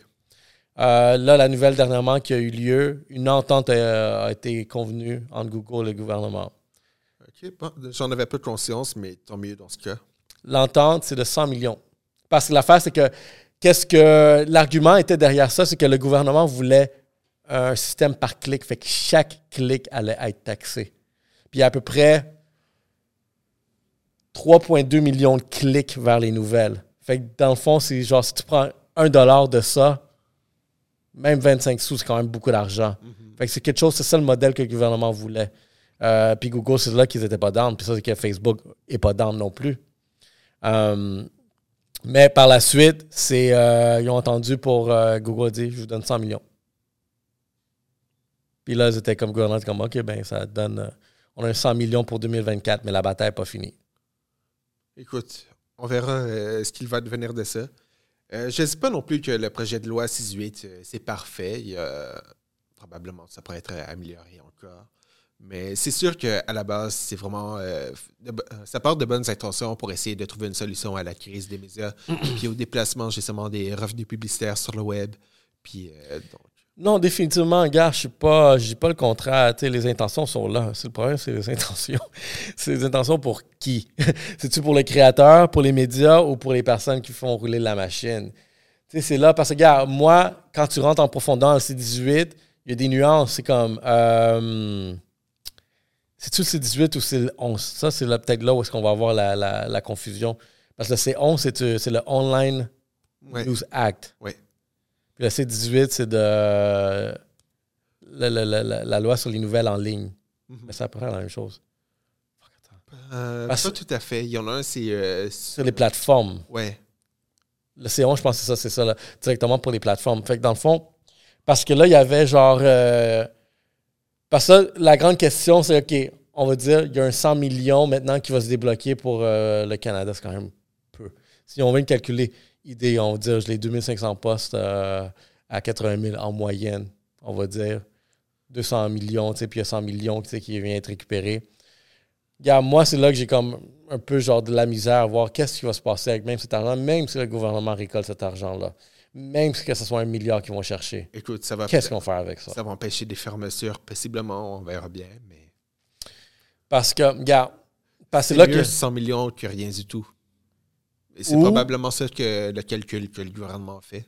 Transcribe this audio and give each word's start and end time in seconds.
Euh, 0.81 1.15
là, 1.17 1.37
la 1.37 1.47
nouvelle 1.47 1.75
dernièrement 1.75 2.19
qui 2.19 2.33
a 2.33 2.37
eu 2.37 2.49
lieu, 2.49 3.05
une 3.09 3.29
entente 3.29 3.69
euh, 3.69 4.25
a 4.25 4.31
été 4.31 4.65
convenue 4.65 5.23
entre 5.29 5.51
Google 5.51 5.89
et 5.89 5.91
le 5.91 5.97
gouvernement. 5.97 6.51
OK, 7.21 7.51
bon, 7.59 7.71
j'en 7.91 8.09
avais 8.11 8.25
peu 8.25 8.39
conscience, 8.39 8.95
mais 8.95 9.15
tant 9.15 9.37
mieux 9.37 9.55
dans 9.55 9.69
ce 9.69 9.77
cas. 9.77 9.97
L'entente, 10.43 11.03
c'est 11.03 11.15
de 11.15 11.23
100 11.23 11.47
millions. 11.47 11.77
Parce 12.29 12.47
que 12.47 12.53
l'affaire, 12.53 12.81
c'est 12.81 12.89
que 12.89 13.11
qu'est-ce 13.59 13.85
que 13.85 14.43
l'argument 14.47 14.95
était 14.95 15.17
derrière 15.17 15.51
ça, 15.51 15.67
c'est 15.67 15.75
que 15.75 15.85
le 15.85 15.99
gouvernement 15.99 16.47
voulait 16.47 16.91
un 17.47 17.75
système 17.75 18.15
par 18.15 18.39
clic, 18.39 18.65
fait 18.65 18.77
que 18.77 18.87
chaque 18.87 19.41
clic 19.51 19.87
allait 19.91 20.17
être 20.19 20.43
taxé. 20.43 20.93
Puis 21.51 21.59
il 21.59 21.59
y 21.59 21.63
a 21.63 21.67
à 21.67 21.71
peu 21.71 21.81
près 21.81 22.33
3,2 24.33 24.99
millions 25.01 25.37
de 25.37 25.43
clics 25.43 25.97
vers 25.97 26.19
les 26.19 26.31
nouvelles. 26.31 26.83
Fait 27.01 27.19
que 27.19 27.25
dans 27.37 27.49
le 27.49 27.55
fond, 27.55 27.79
c'est 27.79 28.01
genre 28.01 28.23
si 28.23 28.33
tu 28.33 28.43
prends 28.43 28.69
un 28.95 29.09
dollar 29.09 29.47
de 29.47 29.61
ça, 29.61 30.01
même 31.13 31.39
25 31.39 31.79
sous, 31.79 31.97
c'est 31.97 32.05
quand 32.05 32.17
même 32.17 32.27
beaucoup 32.27 32.51
d'argent. 32.51 32.95
Fait 33.37 33.45
que 33.45 33.51
c'est 33.51 33.61
quelque 33.61 33.79
chose, 33.79 33.95
c'est 33.95 34.03
ça 34.03 34.17
le 34.17 34.23
modèle 34.23 34.53
que 34.53 34.61
le 34.61 34.67
gouvernement 34.67 35.11
voulait. 35.11 35.51
Euh, 36.01 36.35
puis 36.35 36.49
Google, 36.49 36.79
c'est 36.79 36.91
là 36.91 37.05
qu'ils 37.05 37.21
n'étaient 37.21 37.37
pas 37.37 37.51
down. 37.51 37.75
Puis 37.75 37.85
ça, 37.85 37.95
c'est 37.95 38.01
que 38.01 38.15
Facebook 38.15 38.59
n'est 38.89 38.97
pas 38.97 39.13
down 39.13 39.37
non 39.37 39.51
plus. 39.51 39.77
Euh, 40.63 41.23
mais 42.03 42.29
par 42.29 42.47
la 42.47 42.59
suite, 42.59 43.05
c'est 43.09 43.53
euh, 43.53 44.01
ils 44.01 44.09
ont 44.09 44.15
entendu 44.15 44.57
pour 44.57 44.93
Google 45.19 45.51
dit 45.51 45.71
je 45.71 45.81
vous 45.81 45.85
donne 45.85 46.03
100 46.03 46.19
millions. 46.19 46.41
Puis 48.63 48.73
là, 48.75 48.89
ils 48.89 48.97
étaient 48.97 49.15
comme 49.15 49.31
gouvernement, 49.31 49.59
comme 49.59 49.81
OK, 49.81 50.01
ben 50.01 50.23
ça 50.23 50.45
donne. 50.45 50.91
on 51.35 51.43
a 51.43 51.49
un 51.49 51.53
100 51.53 51.75
millions 51.75 52.03
pour 52.03 52.19
2024, 52.19 52.83
mais 52.85 52.91
la 52.91 53.01
bataille 53.01 53.27
n'est 53.27 53.33
pas 53.33 53.45
finie. 53.45 53.75
Écoute, 54.97 55.45
on 55.77 55.87
verra 55.87 56.23
ce 56.63 56.71
qu'il 56.71 56.87
va 56.87 57.01
devenir 57.01 57.33
de 57.33 57.43
ça. 57.43 57.67
Euh, 58.33 58.49
je 58.49 58.61
ne 58.61 58.67
sais 58.67 58.77
pas 58.77 58.89
non 58.89 59.01
plus 59.01 59.19
que 59.21 59.31
le 59.31 59.49
projet 59.49 59.79
de 59.79 59.87
loi 59.89 60.05
6.8, 60.07 60.65
euh, 60.65 60.79
c'est 60.83 60.99
parfait. 60.99 61.59
Il 61.59 61.67
y 61.69 61.77
a- 61.77 62.23
probablement, 62.75 63.27
ça 63.27 63.41
pourrait 63.41 63.57
être 63.59 63.73
amélioré 63.87 64.39
encore. 64.39 64.87
Mais 65.43 65.75
c'est 65.75 65.91
sûr 65.91 66.15
qu'à 66.17 66.43
la 66.53 66.63
base, 66.63 66.93
c'est 66.93 67.15
vraiment. 67.15 67.57
euh, 67.57 67.91
ça 68.65 68.79
part 68.79 68.95
de 68.95 69.05
bonnes 69.05 69.27
intentions 69.29 69.75
pour 69.75 69.91
essayer 69.91 70.15
de 70.15 70.25
trouver 70.25 70.47
une 70.47 70.53
solution 70.53 70.95
à 70.95 71.03
la 71.03 71.15
crise 71.15 71.47
des 71.47 71.57
médias, 71.57 71.93
puis 72.37 72.47
au 72.47 72.53
déplacement 72.53 73.09
justement 73.09 73.49
des 73.49 73.73
revenus 73.73 74.07
publicitaires 74.07 74.57
sur 74.57 74.75
le 74.75 74.81
web. 74.83 75.15
Puis, 75.63 75.91
euh, 76.11 76.19
donc, 76.31 76.41
Non, 76.83 76.97
définitivement, 76.97 77.67
gars, 77.67 77.91
je 77.91 77.99
suis 77.99 78.07
pas, 78.07 78.57
pas 78.79 78.87
le 78.87 78.95
contraire. 78.95 79.55
Tu 79.55 79.59
sais, 79.65 79.69
les 79.69 79.85
intentions 79.85 80.25
sont 80.25 80.47
là. 80.47 80.71
C'est 80.73 80.87
le 80.87 80.93
problème, 80.93 81.15
c'est 81.17 81.31
les 81.31 81.47
intentions. 81.47 81.99
c'est 82.57 82.71
les 82.71 82.83
intentions 82.83 83.19
pour 83.19 83.43
qui? 83.59 83.87
C'est-tu 84.39 84.61
pour 84.61 84.73
le 84.73 84.81
créateur, 84.81 85.49
pour 85.51 85.61
les 85.61 85.71
médias 85.73 86.21
ou 86.21 86.35
pour 86.37 86.53
les 86.53 86.63
personnes 86.63 86.99
qui 87.01 87.11
font 87.13 87.37
rouler 87.37 87.59
la 87.59 87.75
machine? 87.75 88.31
Tu 88.89 88.97
sais, 88.97 89.01
c'est 89.01 89.17
là 89.17 89.31
parce 89.35 89.49
que, 89.49 89.53
gars, 89.53 89.85
moi, 89.85 90.33
quand 90.55 90.65
tu 90.65 90.79
rentres 90.79 91.03
en 91.03 91.07
profondeur 91.07 91.49
dans 91.49 91.53
le 91.53 91.59
C18, 91.59 92.31
il 92.65 92.69
y 92.71 92.73
a 92.73 92.75
des 92.75 92.87
nuances. 92.87 93.33
C'est 93.33 93.43
comme, 93.43 93.79
euh, 93.85 94.95
c'est-tu 96.17 96.41
le 96.41 96.45
C18 96.47 96.97
ou 96.97 97.01
c'est 97.01 97.19
le 97.19 97.31
11 97.37 97.61
Ça, 97.61 97.91
c'est 97.91 98.05
peut-être 98.07 98.41
là 98.41 98.55
où 98.55 98.61
est-ce 98.63 98.71
qu'on 98.71 98.81
va 98.81 98.89
avoir 98.89 99.13
la, 99.13 99.35
la- 99.35 99.67
la 99.67 99.81
confusion. 99.81 100.35
Parce 100.75 100.89
que 100.89 100.93
le 100.93 100.97
C11, 100.97 101.37
c'est, 101.37 101.77
c'est 101.77 101.91
le 101.91 102.01
Online 102.07 102.67
ouais, 103.31 103.45
News 103.45 103.57
Act. 103.71 104.15
ouais. 104.19 104.35
Le 105.21 105.27
C18, 105.29 105.87
c'est 105.91 106.09
de 106.09 106.17
la, 106.17 107.17
la- 108.29 108.45
la- 108.45 108.63
la- 108.63 108.83
la 108.83 108.99
loi 108.99 109.15
sur 109.17 109.29
les 109.29 109.39
nouvelles 109.39 109.67
en 109.67 109.77
ligne. 109.77 110.11
Mhm. 110.49 110.59
Mais 110.65 110.73
c'est 110.73 110.83
à 110.83 110.87
peu 110.89 110.99
près 110.99 111.11
la 111.11 111.19
même 111.19 111.29
chose. 111.29 111.61
Euh, 113.13 113.47
Parce- 113.47 113.63
pas 113.63 113.71
tout 113.71 113.87
à 113.89 113.99
fait. 113.99 114.25
Il 114.25 114.29
y 114.31 114.37
en 114.37 114.47
a 114.47 114.51
un, 114.51 114.63
c'est. 114.63 114.91
euh, 114.91 115.29
Sur 115.29 115.63
les 115.63 115.71
plateformes. 115.71 116.41
ouais. 116.49 116.77
Le 117.77 117.87
C11, 117.87 118.17
je 118.17 118.21
pense 118.21 118.35
que 118.35 118.41
c'est 118.41 118.47
ça, 118.47 118.55
c'est 118.57 118.69
ça, 118.69 118.83
là, 118.83 118.95
directement 119.21 119.57
pour 119.57 119.71
les 119.71 119.79
plateformes. 119.79 120.23
Fait 120.25 120.37
que 120.37 120.41
dans 120.41 120.49
le 120.51 120.55
fond, 120.55 120.85
parce 121.45 121.63
que 121.63 121.73
là, 121.73 121.87
il 121.87 121.91
y 121.91 121.95
avait 121.95 122.27
genre. 122.27 122.59
euh, 122.61 123.25
parce 124.29 124.47
que 124.47 124.73
la 124.77 124.97
grande 124.97 125.17
question, 125.17 125.63
c'est 125.63 125.77
OK, 125.81 126.11
on 126.33 126.45
va 126.47 126.55
dire, 126.57 126.81
il 126.83 126.93
y 126.95 126.99
a 126.99 127.05
un 127.05 127.11
100 127.11 127.35
millions 127.35 127.87
maintenant 127.87 128.19
qui 128.19 128.31
va 128.33 128.41
se 128.41 128.47
débloquer 128.49 128.95
pour 128.95 129.21
euh, 129.23 129.65
le 129.65 129.77
Canada, 129.77 130.13
c'est 130.13 130.21
quand 130.21 130.31
même 130.31 130.51
peu. 130.91 131.09
Si 131.45 131.61
on 131.61 131.71
veut 131.71 131.79
le 131.79 131.85
calculer, 131.85 132.33
idée, 132.63 132.99
on 132.99 133.13
va 133.13 133.17
dire, 133.17 133.39
je 133.39 133.47
l'ai 133.47 133.57
2500 133.57 134.15
postes 134.15 134.53
euh, 134.53 135.07
à 135.49 135.61
80 135.61 136.01
000 136.01 136.17
en 136.17 136.31
moyenne, 136.31 136.87
on 137.21 137.33
va 137.33 137.47
dire 137.47 137.81
200 138.51 138.89
millions, 138.89 139.33
tu 139.33 139.39
sais, 139.39 139.47
puis 139.47 139.59
il 139.59 139.61
y 139.61 139.63
a 139.63 139.65
100 139.65 139.81
millions 139.81 140.21
tu 140.21 140.29
sais, 140.29 140.41
qui 140.41 140.59
vient 140.59 140.75
être 140.75 140.87
récupéré. 140.87 141.43
Regarde, 142.39 142.65
moi, 142.65 142.85
c'est 142.85 142.97
là 142.97 143.11
que 143.11 143.17
j'ai 143.17 143.27
comme 143.27 143.59
un 143.89 143.99
peu 143.99 144.19
genre 144.19 144.41
de 144.41 144.53
la 144.53 144.65
misère 144.65 145.01
à 145.01 145.05
voir 145.05 145.31
qu'est-ce 145.31 145.59
qui 145.59 145.65
va 145.65 145.73
se 145.73 145.81
passer 145.81 146.09
avec 146.09 146.25
même 146.25 146.39
cet 146.39 146.53
argent, 146.53 146.75
même 146.75 147.07
si 147.07 147.17
le 147.17 147.27
gouvernement 147.27 147.75
récolte 147.75 148.07
cet 148.07 148.23
argent-là. 148.23 148.73
Même 149.13 149.53
si 149.53 149.65
que 149.65 149.73
ce 149.73 149.83
soit 149.83 149.99
un 149.99 150.05
milliard 150.05 150.41
qu'ils 150.41 150.53
vont 150.53 150.61
chercher. 150.61 151.09
Écoute, 151.13 151.43
ça 151.43 151.57
va. 151.57 151.67
Qu'est-ce 151.67 151.89
qu'on 151.89 151.95
va 151.95 152.01
faire 152.01 152.13
avec 152.15 152.39
ça? 152.39 152.53
Ça 152.53 152.63
va 152.63 152.71
empêcher 152.71 153.05
des 153.05 153.15
fermetures, 153.15 153.79
possiblement, 153.79 154.57
on 154.57 154.61
verra 154.61 154.87
bien, 154.87 155.07
mais 155.27 155.49
Parce 156.69 156.93
que, 156.93 157.03
regarde, 157.03 157.51
parce 158.09 158.29
que 158.29 158.35
là 158.35 158.47
mieux 158.47 158.57
que. 158.59 158.63
100 158.63 158.91
millions 158.91 159.29
que 159.29 159.47
rien 159.47 159.69
du 159.69 159.85
tout. 159.85 160.07
Et 161.15 161.23
c'est 161.23 161.37
probablement 161.37 161.91
ça 161.91 162.07
que 162.07 162.51
le 162.51 162.61
calcul 162.61 163.09
que 163.09 163.21
le 163.21 163.29
gouvernement 163.31 163.81
fait. 163.81 164.05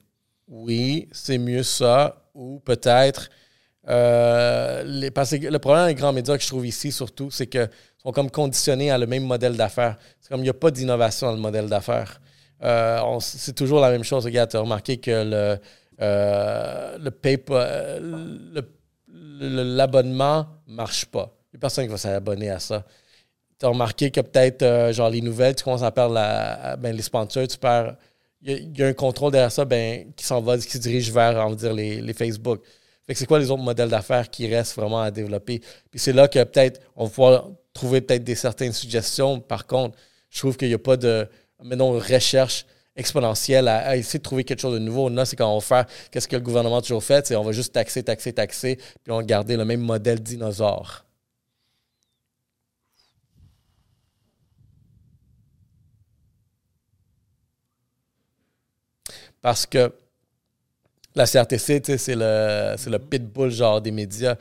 Oui, 0.48 1.08
c'est 1.12 1.38
mieux 1.38 1.64
ça. 1.64 2.30
Ou 2.34 2.60
peut-être. 2.60 3.30
euh, 3.90 4.84
les, 4.84 5.12
parce 5.12 5.32
que 5.38 5.48
le 5.48 5.60
problème 5.60 5.84
avec 5.86 5.98
les 5.98 6.02
grands 6.02 6.14
médias 6.14 6.38
que 6.38 6.44
je 6.44 6.48
trouve 6.48 6.66
ici, 6.66 6.92
surtout, 6.92 7.30
c'est 7.32 7.48
qu'ils 7.48 7.70
sont 8.02 8.12
comme 8.12 8.32
conditionnés 8.32 8.92
à 8.92 8.98
le 8.98 9.06
même 9.08 9.24
modèle 9.26 9.56
d'affaires. 9.58 9.98
C'est 10.22 10.30
comme 10.30 10.40
il 10.42 10.44
n'y 10.44 10.50
a 10.50 10.54
pas 10.54 10.72
d'innovation 10.72 11.28
dans 11.28 11.34
le 11.34 11.40
modèle 11.42 11.68
d'affaires. 11.68 12.22
Euh, 12.64 13.20
c'est 13.20 13.54
toujours 13.56 13.82
la 13.82 13.90
même 13.92 14.04
chose. 14.04 14.26
Regarde, 14.26 14.50
tu 14.52 14.58
as 14.58 14.62
remarqué 14.62 14.98
que 14.98 15.12
le, 15.12 15.58
euh, 16.02 16.98
le 16.98 17.12
paper, 17.12 17.54
euh, 17.54 18.62
l'abonnement 19.40 20.48
ne 20.68 20.76
marche 20.76 21.06
pas. 21.06 21.36
Il 21.52 21.56
n'y 21.56 21.58
a 21.58 21.62
personne 21.62 21.86
qui 21.86 21.92
va 21.92 21.98
s'abonner 21.98 22.50
à 22.50 22.60
ça. 22.60 22.86
Tu 23.64 23.68
as 23.68 23.70
remarqué 23.70 24.12
que 24.12 24.20
peut-être, 24.20 24.62
euh, 24.64 24.92
genre, 24.92 25.10
les 25.10 25.22
nouvelles, 25.22 25.56
tu 25.56 25.64
commences 25.64 25.84
à 25.84 25.92
perdre 25.92 26.16
la, 26.16 26.76
ben, 26.76 26.94
les 26.94 27.02
sponsors, 27.02 27.48
tu 27.48 27.58
perds. 27.58 27.96
Il 28.42 28.78
y, 28.78 28.84
a- 28.84 28.88
un 28.88 28.94
contrôle 28.94 29.32
derrière 29.32 29.54
ça 29.54 29.64
ben, 29.64 30.12
qui 30.18 30.26
s'en 30.26 30.42
va, 30.42 30.58
qui 30.58 30.70
se 30.70 30.78
dirige 30.80 31.10
vers, 31.14 31.38
on 31.48 31.52
va 31.52 31.56
dire, 31.56 31.74
les, 31.74 32.02
les 32.02 32.14
Facebook. 32.14 32.62
Fait 33.08 33.14
que 33.14 33.20
c'est 33.20 33.26
quoi 33.26 33.40
les 33.40 33.50
autres 33.50 33.64
modèles 33.64 33.88
d'affaires 33.88 34.30
qui 34.30 34.54
restent 34.54 34.76
vraiment 34.76 35.02
à 35.02 35.12
développer? 35.12 35.62
Puis 35.92 36.00
c'est 36.02 36.12
là 36.12 36.28
que 36.28 36.44
peut-être 36.44 36.82
on 36.98 37.06
va 37.06 37.10
pouvoir 37.10 37.50
trouver 37.74 38.02
peut-être 38.02 38.26
des 38.26 38.36
certaines 38.36 38.74
suggestions. 38.74 39.40
Par 39.40 39.66
contre, 39.66 39.98
je 40.30 40.40
trouve 40.40 40.58
qu'il 40.58 40.68
n'y 40.68 40.74
a 40.74 40.80
pas 40.80 40.98
de, 40.98 41.26
maintenant, 41.64 41.92
recherche 41.92 42.66
exponentielle 42.98 43.70
à, 43.70 43.96
essayer 43.96 44.20
de 44.20 44.24
trouver 44.24 44.44
quelque 44.44 44.60
chose 44.60 44.74
de 44.74 44.80
nouveau. 44.80 45.08
Là, 45.08 45.24
c'est 45.26 45.38
quand 45.38 45.50
on 45.50 45.60
va 45.60 45.66
faire 45.66 45.86
qu'est-ce 46.12 46.28
que 46.28 46.36
le 46.36 46.42
gouvernement 46.42 46.78
a 46.80 46.82
toujours 46.82 47.04
fait, 47.04 47.26
c'est 47.26 47.38
on 47.38 47.44
va 47.44 47.54
juste 47.54 47.72
taxer, 47.74 48.04
taxer, 48.04 48.34
taxer, 48.34 48.76
puis 48.76 49.12
on 49.14 49.18
va 49.18 49.24
garder 49.24 49.56
le 49.56 49.64
même 49.64 49.82
modèle 49.82 50.20
dinosaure. 50.20 51.06
Parce 59.44 59.66
que 59.66 59.94
la 61.14 61.28
CRTC, 61.28 61.82
c'est 61.98 62.16
le, 62.16 62.76
le 62.90 62.98
pitbull 62.98 63.52
genre 63.52 63.82
des 63.82 63.92
médias 63.92 64.36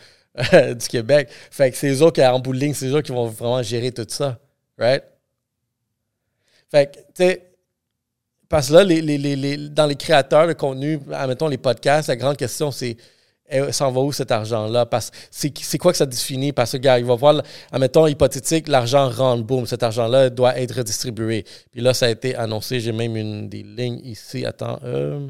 euh, 0.55 0.73
du 0.73 0.87
Québec. 0.87 1.29
Fait 1.51 1.71
que 1.71 1.77
c'est 1.77 1.91
eux 1.91 2.03
autres 2.03 2.15
qui, 2.15 2.25
en 2.25 2.39
bout 2.39 2.55
de 2.55 2.59
ligne, 2.59 2.73
c'est 2.73 2.87
eux 2.87 3.03
qui 3.03 3.11
vont 3.13 3.27
vraiment 3.27 3.63
gérer 3.63 3.91
tout 3.93 4.07
ça. 4.09 4.39
Right? 4.79 5.03
Fait 6.71 6.87
que, 6.87 6.99
tu 6.99 7.05
sais, 7.17 7.53
parce 8.49 8.69
que 8.69 8.75
là, 8.75 8.85
les, 8.85 9.69
dans 9.71 9.87
les 9.87 9.97
créateurs 9.97 10.47
de 10.47 10.53
contenu, 10.53 11.01
admettons 11.13 11.49
les 11.49 11.59
podcasts, 11.59 12.09
la 12.09 12.17
grande 12.17 12.37
question, 12.37 12.71
c'est 12.71 12.97
s'en 13.71 13.91
va 13.91 14.01
où 14.01 14.13
cet 14.13 14.31
argent-là? 14.31 14.87
Parce 14.87 15.11
c'est 15.31 15.79
quoi 15.79 15.93
que 15.93 15.99
ça 15.99 16.07
définit? 16.07 16.53
Parce 16.53 16.73
que, 16.73 16.79
gars, 16.79 16.99
il 16.99 17.05
va 17.05 17.15
voir, 17.15 17.43
admettons, 17.71 18.07
hypothétique, 18.07 18.69
l'argent 18.69 19.09
rentre, 19.09 19.45
boum, 19.45 19.67
cet 19.67 19.83
argent-là 19.83 20.31
doit 20.31 20.59
être 20.59 20.77
redistribué. 20.77 21.45
Puis 21.71 21.81
là, 21.81 21.95
ça 21.95 22.07
a 22.07 22.11
été 22.11 22.35
annoncé, 22.37 22.81
j'ai 22.81 22.93
même 22.93 23.17
une 23.17 23.49
des 23.49 23.63
lignes 23.63 24.01
ici. 24.05 24.45
Attends. 24.45 24.79
Euh, 24.85 25.29